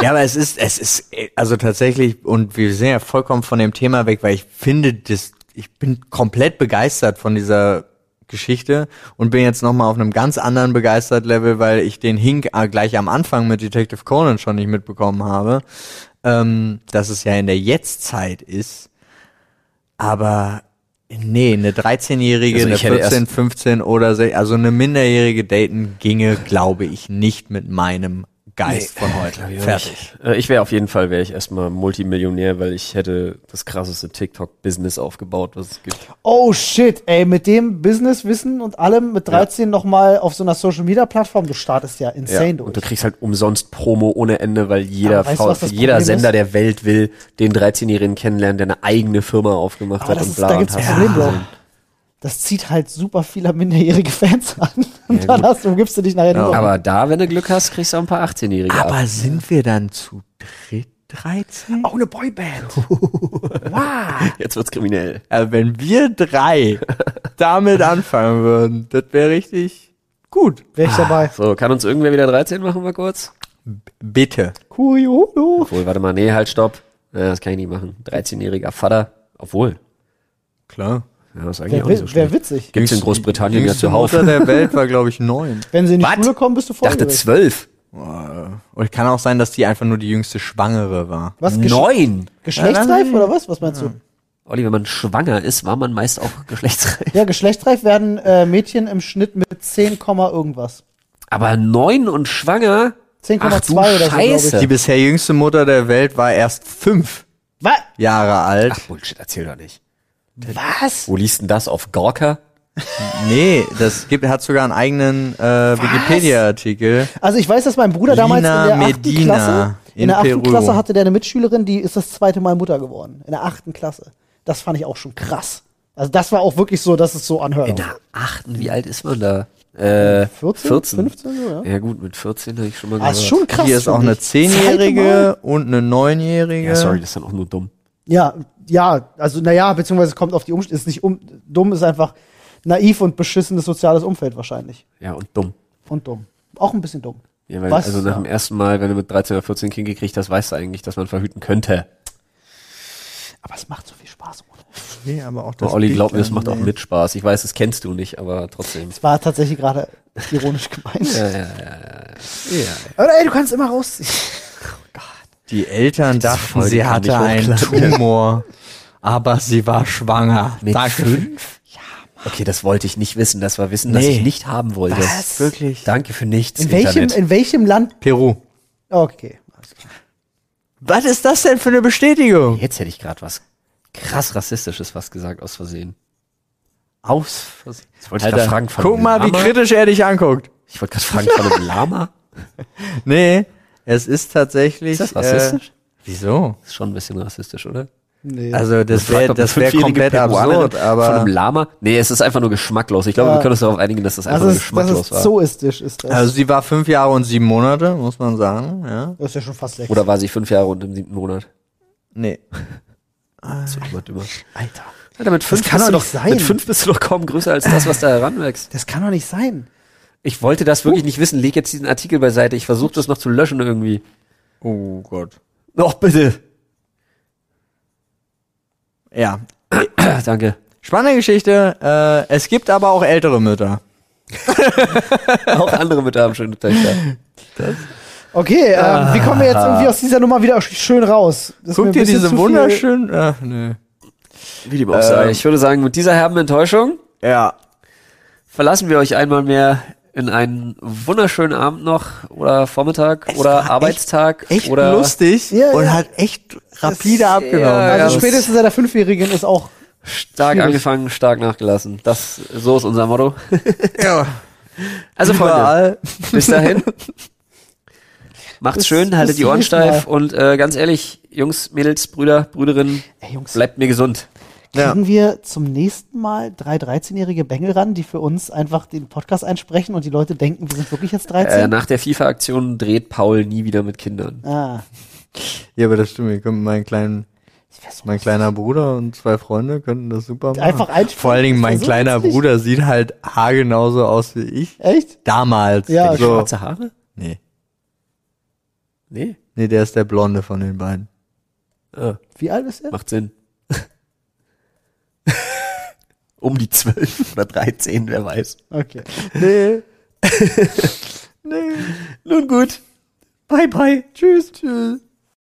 ja, 0.01 0.09
aber 0.11 0.21
es 0.21 0.35
ist, 0.35 0.57
es 0.57 0.77
ist, 0.77 1.11
also 1.35 1.55
tatsächlich, 1.57 2.23
und 2.25 2.57
wir 2.57 2.73
sind 2.73 2.87
ja 2.89 2.99
vollkommen 2.99 3.41
von 3.43 3.57
dem 3.59 3.73
Thema 3.73 4.05
weg, 4.05 4.21
weil 4.21 4.35
ich 4.35 4.43
finde, 4.43 4.93
das, 4.93 5.31
ich 5.53 5.71
bin 5.77 6.09
komplett 6.09 6.57
begeistert 6.59 7.17
von 7.17 7.33
dieser 7.35 7.85
Geschichte 8.29 8.87
und 9.17 9.29
bin 9.31 9.41
jetzt 9.41 9.61
nochmal 9.63 9.89
auf 9.91 9.97
einem 9.97 10.11
ganz 10.11 10.37
anderen 10.37 10.71
begeistert 10.71 11.25
Level, 11.25 11.59
weil 11.59 11.79
ich 11.79 11.99
den 11.99 12.15
Hink 12.15 12.47
äh, 12.53 12.69
gleich 12.69 12.97
am 12.97 13.09
Anfang 13.09 13.47
mit 13.47 13.61
Detective 13.61 14.03
Conan 14.05 14.37
schon 14.37 14.55
nicht 14.55 14.67
mitbekommen 14.67 15.23
habe, 15.23 15.59
ähm, 16.23 16.79
dass 16.91 17.09
es 17.09 17.23
ja 17.25 17.35
in 17.35 17.47
der 17.47 17.59
Jetztzeit 17.59 18.41
ist. 18.41 18.89
Aber 19.97 20.61
nee, 21.09 21.53
eine 21.53 21.71
13-Jährige, 21.71 22.55
Also 22.57 22.67
eine 22.67 22.75
ich 22.75 22.83
hätte 22.83 22.95
14, 22.99 23.23
erst- 23.23 23.31
15 23.33 23.81
oder 23.81 24.15
se- 24.15 24.35
also 24.37 24.53
eine 24.53 24.71
minderjährige 24.71 25.43
daten 25.43 25.95
ginge, 25.99 26.37
glaube 26.45 26.85
ich, 26.85 27.09
nicht 27.09 27.49
mit 27.49 27.69
meinem 27.69 28.25
Geist 28.55 28.97
von 28.99 29.09
heute. 29.21 29.41
Fertig. 29.59 30.13
Äh, 30.23 30.35
Ich 30.37 30.49
wäre 30.49 30.61
auf 30.61 30.71
jeden 30.71 30.87
Fall, 30.87 31.09
wäre 31.09 31.21
ich 31.21 31.33
erstmal 31.33 31.69
Multimillionär, 31.69 32.59
weil 32.59 32.73
ich 32.73 32.93
hätte 32.95 33.39
das 33.51 33.65
krasseste 33.65 34.09
TikTok-Business 34.09 34.99
aufgebaut, 34.99 35.51
was 35.55 35.71
es 35.71 35.83
gibt. 35.83 35.97
Oh 36.23 36.53
shit, 36.53 37.03
ey, 37.05 37.25
mit 37.25 37.47
dem 37.47 37.81
Businesswissen 37.81 38.61
und 38.61 38.77
allem 38.79 39.13
mit 39.13 39.27
13 39.27 39.69
noch 39.69 39.79
nochmal 39.79 40.19
auf 40.19 40.33
so 40.33 40.43
einer 40.43 40.55
Social 40.55 40.83
Media 40.83 41.05
Plattform, 41.05 41.47
du 41.47 41.53
startest 41.53 41.99
ja 41.99 42.09
insane 42.09 42.55
durch. 42.55 42.67
Und 42.67 42.77
du 42.77 42.81
kriegst 42.81 43.03
halt 43.03 43.15
umsonst 43.21 43.71
Promo 43.71 44.11
ohne 44.13 44.39
Ende, 44.39 44.69
weil 44.69 44.81
jeder, 44.81 45.25
weißt 45.25 45.37
Frau, 45.37 45.53
jeder 45.67 45.93
Problem 45.93 46.05
Sender 46.05 46.29
ist? 46.29 46.33
der 46.33 46.53
Welt 46.53 46.83
will 46.85 47.11
den 47.39 47.53
13-Jährigen 47.53 48.15
kennenlernen, 48.15 48.57
der 48.57 48.67
eine 48.67 48.83
eigene 48.83 49.21
Firma 49.21 49.53
aufgemacht 49.53 50.01
Aber 50.03 50.11
hat 50.15 50.21
und 50.21 50.27
ist, 50.27 50.35
bla 50.35 50.47
da 50.47 50.53
und 50.55 50.59
gibt's 50.59 50.75
ein 50.75 50.83
hast 50.83 50.89
du 50.97 51.05
Problem, 51.05 51.13
Bro. 51.13 51.33
Das 52.21 52.41
zieht 52.41 52.69
halt 52.69 52.89
super 52.89 53.23
viele 53.23 53.53
minderjährige 53.53 54.11
Fans 54.11 54.59
an. 54.59 54.69
Und 55.07 55.21
Ja, 55.21 55.25
dann 55.37 55.43
hast 55.43 55.63
du, 55.63 55.75
gibst 55.75 55.95
du 55.97 56.01
dich 56.01 56.15
nachher 56.15 56.33
nur. 56.33 56.55
Aber 56.55 56.77
da, 56.77 57.07
wenn 57.09 57.17
du 57.19 57.27
Glück 57.27 57.49
hast, 57.49 57.71
kriegst 57.71 57.93
du 57.93 57.97
auch 57.97 58.01
ein 58.01 58.07
paar 58.07 58.23
18-Jährige 58.27 58.75
Aber 58.75 58.95
ab. 58.95 59.05
sind 59.07 59.49
wir 59.49 59.63
dann 59.63 59.89
zu 59.89 60.21
dritt 60.69 60.87
13? 61.07 61.83
auch 61.85 61.95
eine 61.95 62.05
Boyband. 62.05 62.65
wow. 62.89 64.31
Jetzt 64.37 64.55
wird's 64.55 64.69
kriminell. 64.69 65.21
Also 65.29 65.51
wenn 65.51 65.79
wir 65.79 66.09
drei 66.09 66.79
damit 67.37 67.81
anfangen 67.81 68.43
würden, 68.43 68.87
das 68.89 69.05
wäre 69.11 69.29
richtig 69.29 69.93
gut. 70.29 70.63
Wäre 70.75 70.91
ich 70.91 70.97
dabei. 70.97 71.31
So, 71.35 71.55
kann 71.55 71.71
uns 71.71 71.83
irgendwer 71.83 72.11
wieder 72.11 72.27
13 72.27 72.61
machen, 72.61 72.83
mal 72.83 72.93
kurz? 72.93 73.33
Bitte. 73.99 74.53
Kuriolo. 74.69 75.59
Obwohl, 75.61 75.85
warte 75.85 75.99
mal, 75.99 76.13
nee, 76.13 76.31
halt, 76.31 76.49
stopp. 76.49 76.81
Ja, 77.13 77.29
das 77.29 77.39
kann 77.41 77.53
ich 77.53 77.57
nicht 77.57 77.69
machen. 77.69 77.95
13-jähriger 78.05 78.71
Vater. 78.71 79.11
Obwohl. 79.37 79.79
Klar. 80.67 81.03
Ja, 81.35 81.45
das 81.45 81.57
ist 81.57 81.61
eigentlich 81.61 81.73
Wäre 81.73 81.83
auch 81.85 81.89
nicht 81.89 81.99
so 81.99 82.05
wär 82.05 82.27
schlecht. 82.27 82.33
witzig. 82.33 82.71
Gibt's 82.73 82.91
in 82.91 82.99
Großbritannien 83.01 83.61
ja 83.61 83.67
Jüngste 83.67 83.87
zuhauf. 83.87 84.11
Mutter 84.11 84.25
der 84.25 84.47
Welt 84.47 84.73
war, 84.73 84.87
glaube 84.87 85.09
ich, 85.09 85.19
neun. 85.19 85.61
Wenn 85.71 85.87
sie 85.87 85.93
in 85.95 85.99
die 85.99 86.05
Was? 86.05 86.15
Schule 86.15 86.33
kommen, 86.33 86.55
bist 86.55 86.69
du 86.69 86.73
Ich 86.73 86.79
dachte 86.79 87.07
zwölf. 87.07 87.67
Und 87.91 88.91
kann 88.91 89.07
auch 89.07 89.19
sein, 89.19 89.39
dass 89.39 89.51
die 89.51 89.65
einfach 89.65 89.85
nur 89.85 89.97
die 89.97 90.09
jüngste 90.09 90.39
Schwangere 90.39 91.09
war. 91.09 91.35
Was? 91.39 91.59
Gesch 91.59 91.71
Neun. 91.71 92.29
Geschlechtsreif 92.43 93.11
oder 93.13 93.29
was? 93.29 93.49
Was 93.49 93.61
meinst 93.61 93.81
du? 93.81 93.91
Olli, 94.45 94.63
wenn 94.63 94.71
man 94.71 94.85
schwanger 94.85 95.43
ist, 95.43 95.63
war 95.63 95.75
man 95.75 95.93
meist 95.93 96.19
auch 96.19 96.29
geschlechtsreif. 96.47 97.13
Ja, 97.13 97.23
geschlechtsreif 97.23 97.83
werden 97.83 98.17
äh, 98.17 98.45
Mädchen 98.45 98.87
im 98.87 99.01
Schnitt 99.01 99.35
mit 99.35 99.63
10, 99.63 99.99
Komma 99.99 100.29
irgendwas. 100.29 100.83
Aber 101.29 101.55
neun 101.57 102.07
und 102.07 102.27
schwanger? 102.27 102.93
10,2 103.23 103.39
Ach 103.41 103.59
du 103.61 103.73
oder 103.73 103.89
so. 103.99 104.09
Scheiße. 104.09 104.59
Die 104.59 104.67
bisher 104.67 104.99
jüngste 104.99 105.33
Mutter 105.33 105.65
der 105.65 105.87
Welt 105.87 106.17
war 106.17 106.31
erst 106.31 106.67
fünf 106.67 107.25
Was? 107.59 107.73
Jahre 107.97 108.39
alt. 108.45 108.73
Ach, 108.75 108.79
Bullshit, 108.87 109.19
erzähl 109.19 109.45
doch 109.45 109.55
nicht. 109.55 109.81
Was? 110.53 111.07
Wo 111.07 111.15
liest 111.15 111.41
denn 111.41 111.47
das? 111.47 111.67
Auf 111.67 111.91
Gorka? 111.91 112.39
Nee, 113.27 113.65
das 113.77 114.07
gibt, 114.07 114.25
hat 114.25 114.41
sogar 114.41 114.63
einen 114.63 114.71
eigenen 114.71 115.33
äh, 115.37 115.41
Wikipedia-Artikel. 115.77 117.07
Also 117.19 117.37
ich 117.37 117.47
weiß, 117.49 117.65
dass 117.65 117.75
mein 117.77 117.91
Bruder 117.91 118.15
damals 118.15 118.41
Lina 118.43 118.61
in 118.63 118.67
der 118.79 118.87
achten 118.87 119.01
Medina 119.01 119.23
Klasse, 119.35 119.75
in, 119.95 120.01
in 120.03 120.07
der 120.07 120.17
achten 120.19 120.29
Peru. 120.29 120.41
Klasse 120.43 120.75
hatte 120.75 120.93
der 120.93 121.01
eine 121.01 121.11
Mitschülerin, 121.11 121.65
die 121.65 121.79
ist 121.79 121.95
das 121.97 122.11
zweite 122.11 122.39
Mal 122.39 122.55
Mutter 122.55 122.79
geworden. 122.79 123.21
In 123.25 123.31
der 123.31 123.43
achten 123.43 123.73
Klasse. 123.73 124.11
Das 124.45 124.61
fand 124.61 124.77
ich 124.77 124.85
auch 124.85 124.95
schon 124.95 125.13
krass. 125.15 125.63
Also 125.95 126.09
das 126.11 126.31
war 126.31 126.39
auch 126.39 126.55
wirklich 126.55 126.79
so, 126.81 126.95
dass 126.95 127.15
es 127.15 127.27
so 127.27 127.41
anhört. 127.41 127.67
In 127.69 127.75
der 127.75 127.97
achten, 128.13 128.57
wie 128.59 128.71
alt 128.71 128.85
ist 128.85 129.03
man 129.03 129.19
da? 129.19 129.47
Äh, 129.73 130.27
14, 130.27 130.69
14. 130.69 130.99
15 130.99 131.35
so, 131.35 131.49
ja. 131.63 131.71
Ja 131.73 131.79
gut, 131.79 132.01
mit 132.01 132.15
14 132.15 132.57
habe 132.57 132.67
ich 132.67 132.77
schon 132.79 132.89
mal 132.91 132.95
Ah, 132.97 132.99
gehört. 132.99 133.15
ist 133.15 133.25
schon 133.25 133.45
krass. 133.47 133.65
Hier 133.65 133.77
ist 133.77 133.87
auch 133.89 133.99
eine 133.99 134.13
ich. 134.13 134.19
Zweite 134.21 134.47
Mal. 134.47 134.53
Zehnjährige 134.55 135.35
und 135.41 135.67
eine 135.67 135.81
Neunjährige. 135.81 136.69
ja, 136.69 136.75
sorry, 136.75 136.99
das 137.01 137.09
ist 137.09 137.15
dann 137.17 137.23
auch 137.23 137.31
nur 137.33 137.45
dumm. 137.45 137.69
Ja, 138.05 138.33
ja, 138.69 139.09
also 139.17 139.41
naja, 139.41 139.73
beziehungsweise 139.73 140.09
es 140.09 140.15
kommt 140.15 140.33
auf 140.33 140.43
die 140.43 140.53
Umstände, 140.53 140.75
ist 140.75 140.87
nicht 140.87 141.03
um, 141.03 141.19
dumm, 141.47 141.73
ist 141.73 141.83
einfach 141.83 142.13
naiv 142.65 143.01
und 143.01 143.15
beschissenes 143.15 143.65
soziales 143.65 144.03
Umfeld 144.03 144.35
wahrscheinlich. 144.35 144.85
Ja, 144.99 145.13
und 145.13 145.27
dumm. 145.33 145.53
Und 145.87 146.07
dumm. 146.07 146.25
Auch 146.57 146.73
ein 146.73 146.81
bisschen 146.81 147.01
dumm. 147.01 147.15
Ja, 147.47 147.61
weil 147.61 147.71
Was? 147.71 147.87
also 147.87 148.01
nach 148.01 148.15
dem 148.15 148.25
ersten 148.25 148.55
Mal, 148.55 148.79
wenn 148.79 148.89
du 148.89 148.95
mit 148.95 149.09
13 149.09 149.37
oder 149.37 149.41
14 149.41 149.69
Kind 149.71 149.87
gekriegt 149.87 150.15
hast, 150.17 150.29
weißt 150.29 150.51
du 150.51 150.55
eigentlich, 150.55 150.83
dass 150.83 150.97
man 150.97 151.07
verhüten 151.07 151.39
könnte. 151.39 151.87
Aber 153.41 153.55
es 153.55 153.69
macht 153.69 153.87
so 153.87 153.95
viel 153.95 154.07
Spaß. 154.07 154.43
Oder? 154.51 154.59
Nee, 155.05 155.21
aber 155.21 155.45
auch 155.45 155.53
Aber 155.59 155.73
Olli, 155.73 155.93
glaub 155.93 156.11
mir, 156.11 156.19
das 156.19 156.27
Dicke, 156.27 156.35
macht 156.35 156.49
auch 156.49 156.55
nee. 156.55 156.63
mit 156.63 156.79
Spaß. 156.79 157.15
Ich 157.15 157.23
weiß, 157.23 157.41
das 157.41 157.53
kennst 157.53 157.85
du 157.85 157.93
nicht, 157.93 158.19
aber 158.19 158.49
trotzdem. 158.49 158.89
Es 158.89 159.01
war 159.01 159.19
tatsächlich 159.19 159.57
gerade 159.57 159.87
ironisch 160.31 160.69
gemeint. 160.69 161.11
Ja, 161.15 161.27
ja, 161.27 161.37
ja, 161.37 161.39
ja. 161.39 162.57
ja. 162.57 162.65
Aber 162.97 163.09
ey, 163.17 163.25
du 163.25 163.31
kannst 163.31 163.53
immer 163.53 163.69
rausziehen. 163.69 164.09
Die 165.51 165.67
Eltern 165.67 166.19
dachten, 166.19 166.61
sie 166.63 166.85
hatte 166.85 167.17
einen. 167.17 167.55
Tumor, 167.57 168.43
aber 169.01 169.39
sie 169.39 169.65
war 169.65 169.85
schwanger. 169.85 170.57
Mit 170.61 170.75
Danke. 170.75 171.03
fünf? 171.03 171.59
Ja. 171.65 171.79
Okay, 172.25 172.43
das 172.43 172.63
wollte 172.63 172.85
ich 172.87 172.97
nicht 172.97 173.15
wissen. 173.15 173.41
Das 173.41 173.57
war 173.59 173.71
Wissen, 173.71 173.93
das 173.93 174.03
Nee. 174.03 174.17
ich 174.17 174.21
nicht 174.23 174.47
haben 174.47 174.75
wollte. 174.75 174.97
Was? 174.99 175.39
Wirklich? 175.39 175.83
Danke 175.85 176.13
für 176.13 176.25
nichts, 176.25 176.59
In 176.61 176.71
welchem, 176.71 177.03
Internet. 177.03 177.15
in 177.15 177.29
welchem 177.29 177.65
Land? 177.65 177.99
Peru. 177.99 178.35
Okay. 178.89 179.39
Was 180.81 181.03
ist 181.05 181.25
das 181.25 181.41
denn 181.41 181.57
für 181.57 181.69
eine 181.69 181.81
Bestätigung? 181.81 182.57
Jetzt 182.59 182.79
hätte 182.79 182.87
ich 182.89 182.99
gerade 182.99 183.21
was 183.21 183.41
krass 183.93 184.35
Rassistisches 184.35 184.95
was 184.95 185.11
gesagt, 185.11 185.41
aus 185.41 185.55
Versehen. 185.57 185.95
Aus 187.01 187.39
Versehen. 187.63 187.87
Jetzt 187.95 188.11
wollte 188.11 188.27
ich 188.27 188.33
Alter, 188.33 188.47
fragen 188.49 188.69
von 188.69 188.83
guck 188.83 189.01
mal, 189.01 189.23
wie 189.25 189.31
kritisch 189.31 189.71
er 189.71 189.85
dich 189.85 190.05
anguckt. 190.05 190.49
Ich 190.67 190.79
wollte 190.81 190.93
gerade 190.99 191.05
fragen 191.05 191.27
von 191.35 191.51
einem 191.51 191.63
Lama. 191.67 192.09
Nee, 193.03 193.45
es 193.95 194.07
ist 194.07 194.33
tatsächlich. 194.33 194.93
Ist 194.93 195.01
das 195.01 195.15
rassistisch? 195.15 195.69
Äh, 195.69 195.71
wieso? 196.05 196.55
Ist 196.63 196.75
schon 196.75 196.89
ein 196.89 196.93
bisschen 196.93 197.17
rassistisch, 197.17 197.65
oder? 197.65 197.87
Nee. 198.21 198.53
Also 198.53 198.83
das 198.83 199.09
wäre 199.09 199.33
das 199.33 199.37
wäre 199.55 199.71
fünfjährige 199.71 199.81
komplett 199.81 200.15
absurd, 200.15 200.73
Von 200.73 200.81
aber 200.81 201.15
einem 201.15 201.27
Lama? 201.27 201.67
Nee, 201.79 201.97
es 201.97 202.11
ist 202.11 202.21
einfach 202.21 202.41
nur 202.41 202.49
geschmacklos. 202.49 203.07
Ich 203.07 203.13
glaube, 203.15 203.29
Ja. 203.29 203.35
wir 203.37 203.41
können 203.41 203.51
uns 203.53 203.61
darauf 203.61 203.77
einigen, 203.79 204.03
dass 204.03 204.17
das 204.17 204.27
einfach 204.27 204.39
das 204.39 204.45
nur 204.47 204.53
das 204.55 204.61
geschmacklos 204.63 204.99
ist 205.01 205.11
war. 205.11 205.21
zooistisch, 205.21 205.81
ist 205.81 206.03
das. 206.03 206.11
also 206.11 206.31
sie 206.33 206.49
war 206.49 206.61
fünf 206.61 206.89
Jahre 206.89 207.11
und 207.13 207.23
sieben 207.23 207.45
Monate, 207.45 207.95
muss 207.95 208.19
man 208.19 208.35
sagen. 208.35 208.83
Ja, 208.85 209.15
das 209.17 209.27
ist 209.29 209.35
ja 209.35 209.41
schon 209.41 209.53
fast 209.53 209.77
sechs. 209.77 209.89
Oder 209.89 210.05
war 210.05 210.17
sie 210.17 210.27
fünf 210.27 210.49
Jahre 210.51 210.65
und 210.67 210.83
im 210.83 210.93
siebten 210.95 211.13
Monat? 211.15 211.47
nee. 212.13 212.39
Das 213.41 213.75
wird 213.75 213.87
immer 213.91 214.01
dümmer. 214.01 214.23
Alter. 214.53 214.83
Alter, 215.17 215.31
mit 215.31 215.43
fünf, 215.45 215.63
kann 215.67 215.79
bist 215.79 215.87
doch 215.87 215.91
du 215.91 215.97
nicht 216.03 216.13
doch, 216.15 216.21
sein. 216.21 216.29
mit 216.31 216.41
fünf 216.41 216.65
bist 216.65 216.85
du 216.85 216.91
doch 216.91 216.99
kaum 216.99 217.25
größer 217.25 217.53
als 217.53 217.63
das, 217.63 217.87
was 217.87 217.99
da 218.01 218.09
heranwächst. 218.09 218.73
Das 218.73 218.85
kann 218.85 219.01
doch 219.01 219.09
nicht 219.11 219.25
sein. 219.25 219.67
Ich 220.21 220.41
wollte 220.41 220.65
das 220.65 220.83
wirklich 220.85 221.03
nicht 221.03 221.19
wissen. 221.19 221.39
Leg 221.39 221.55
jetzt 221.55 221.71
diesen 221.71 221.85
Artikel 221.87 222.19
beiseite. 222.19 222.55
Ich 222.55 222.65
versuche 222.65 222.93
das 222.93 223.07
noch 223.07 223.17
zu 223.17 223.29
löschen 223.29 223.59
irgendwie. 223.59 224.01
Oh 224.61 225.01
Gott. 225.01 225.39
Doch, 225.75 225.93
bitte. 225.95 226.39
Ja. 229.13 229.39
Danke. 230.25 230.55
Spannende 230.81 231.15
Geschichte. 231.15 231.75
Äh, 232.29 232.33
es 232.33 232.47
gibt 232.47 232.69
aber 232.69 232.89
auch 232.89 233.03
ältere 233.03 233.41
Mütter. 233.41 233.81
Auch 235.57 235.73
andere 235.73 236.03
Mütter 236.03 236.21
haben 236.23 236.35
schöne 236.35 236.57
Töchter. 236.57 236.89
Okay, 238.31 238.73
ähm, 238.73 239.13
wie 239.13 239.19
kommen 239.21 239.39
wir 239.39 239.47
jetzt 239.47 239.55
irgendwie 239.57 239.87
aus 239.87 239.99
dieser 239.99 240.19
Nummer 240.19 240.41
wieder 240.41 240.61
schön 240.61 241.03
raus? 241.03 241.53
Das 241.63 241.75
Guck 241.75 241.91
dir 241.93 242.05
diese 242.05 242.37
wunderschönen. 242.37 243.09
Ach, 243.13 243.35
nö. 243.41 243.73
Wie 244.65 244.77
dem 244.77 244.91
auch 244.93 245.01
sei. 245.01 245.31
Ich 245.31 245.43
würde 245.43 245.57
sagen, 245.57 245.81
mit 245.83 245.95
dieser 245.95 246.13
herben 246.13 246.37
Enttäuschung 246.37 246.99
Ja. 247.23 247.55
verlassen 248.47 248.87
wir 248.87 248.99
euch 248.99 249.15
einmal 249.15 249.41
mehr 249.41 249.81
in 250.19 250.29
einen 250.29 250.75
wunderschönen 250.81 251.53
Abend 251.53 251.83
noch 251.83 252.29
oder 252.29 252.67
Vormittag 252.67 253.27
oder 253.35 253.53
war 253.55 253.61
echt- 253.61 253.69
Arbeitstag 253.71 254.45
Echt 254.49 254.69
oder 254.69 254.91
lustig 254.93 255.51
Ja, 255.51 255.71
und 255.71 255.83
ja. 255.85 255.93
hat 255.93 256.07
echt 256.17 256.57
rapide 256.81 257.27
abgenommen. 257.27 257.61
ja, 257.61 257.91
Also 258.03 258.15
das- 258.15 258.23
spätestens 258.23 258.53
seit 258.55 258.63
der 258.63 258.71
Fünfjährigen 258.71 259.31
ist 259.31 259.43
auch 259.45 259.69
stark 260.03 260.53
Schwierig. 260.53 260.65
angefangen, 260.65 261.09
stark 261.09 261.39
nachgelassen. 261.39 261.99
Das 262.03 262.39
so 262.53 262.77
ist 262.77 262.83
unser 262.83 263.07
Motto. 263.07 263.33
ja. 264.03 264.25
Also 265.15 265.33
Freunde, 265.33 265.53
Überall. 265.55 265.97
bis 266.31 266.47
dahin. 266.47 266.83
Macht's 268.61 268.87
schön, 268.87 269.15
haltet 269.17 269.37
die 269.37 269.45
Ohren 269.45 269.61
steif 269.63 270.05
Mal. 270.05 270.11
und 270.13 270.33
äh, 270.33 270.57
ganz 270.57 270.75
ehrlich, 270.75 271.21
Jungs, 271.29 271.71
Mädels, 271.71 272.07
Brüder, 272.07 272.43
Brüderinnen, 272.51 273.03
Ey, 273.21 273.33
Jungs, 273.33 273.53
bleibt 273.53 273.77
mir 273.77 273.87
gesund. 273.87 274.27
Ja. 274.75 274.91
kriegen 274.91 275.07
wir 275.07 275.41
zum 275.41 275.63
nächsten 275.63 276.19
Mal 276.19 276.53
drei 276.55 276.75
13-jährige 276.77 277.43
Bengel 277.43 277.71
ran, 277.71 277.95
die 277.95 278.03
für 278.03 278.19
uns 278.19 278.51
einfach 278.51 278.85
den 278.85 279.07
Podcast 279.07 279.43
einsprechen 279.43 279.95
und 279.95 280.05
die 280.05 280.11
Leute 280.11 280.35
denken, 280.35 280.69
wir 280.69 280.75
sind 280.77 280.91
wirklich 280.91 281.11
jetzt 281.11 281.31
13? 281.31 281.59
Äh, 281.61 281.67
nach 281.67 281.85
der 281.87 281.97
FIFA-Aktion 281.97 282.77
dreht 282.77 283.09
Paul 283.09 283.45
nie 283.45 283.63
wieder 283.63 283.81
mit 283.81 283.97
Kindern. 283.97 284.41
ah, 284.45 284.81
Ja, 285.75 285.87
aber 285.87 285.97
das 285.97 286.11
stimmt. 286.11 286.29
Wir 286.29 286.39
können 286.39 286.63
meinen 286.63 286.83
kleinen, 286.85 287.25
mein 288.03 288.19
kleiner 288.19 288.51
Bruder 288.51 288.95
und 288.97 289.15
zwei 289.15 289.37
Freunde 289.39 289.81
könnten 289.81 290.09
das 290.11 290.25
super 290.27 290.49
machen. 290.49 290.59
Einfach 290.61 290.89
einsprechen, 290.89 291.19
Vor 291.19 291.31
allen 291.31 291.43
Dingen 291.43 291.59
mein 291.59 291.79
so 291.79 291.85
kleiner. 291.85 292.19
Bruder 292.19 292.59
sieht 292.59 292.83
halt 292.83 293.15
haargenauso 293.23 294.05
aus 294.05 294.35
wie 294.35 294.41
ich. 294.43 294.79
echt? 294.79 295.19
Damals. 295.27 295.87
Ja, 295.87 296.11
so. 296.15 296.25
Schwarze 296.25 296.61
Haare? 296.61 296.91
Nee. 297.15 297.39
Nee. 299.09 299.35
Nee, 299.55 299.67
der 299.67 299.81
ist 299.83 299.95
der 299.95 300.03
Blonde 300.03 300.43
von 300.43 300.59
den 300.59 300.77
beiden. 300.77 301.07
Ah, 301.95 302.15
Wie 302.37 302.51
alt 302.51 302.67
ist 302.67 302.81
er? 302.81 302.91
macht 302.91 303.09
Sinn. 303.09 303.31
Um 306.39 306.57
die 306.57 306.69
zwölf 306.69 307.31
oder 307.33 307.45
13, 307.45 308.07
wer 308.07 308.25
weiß. 308.25 308.57
Okay. 308.69 309.03
Nee. 311.41 311.71
Nun 312.25 312.47
gut. 312.47 312.81
Bye 313.47 313.67
bye. 313.67 314.03
Tschüss. 314.13 314.51
Tschüss. 314.51 314.99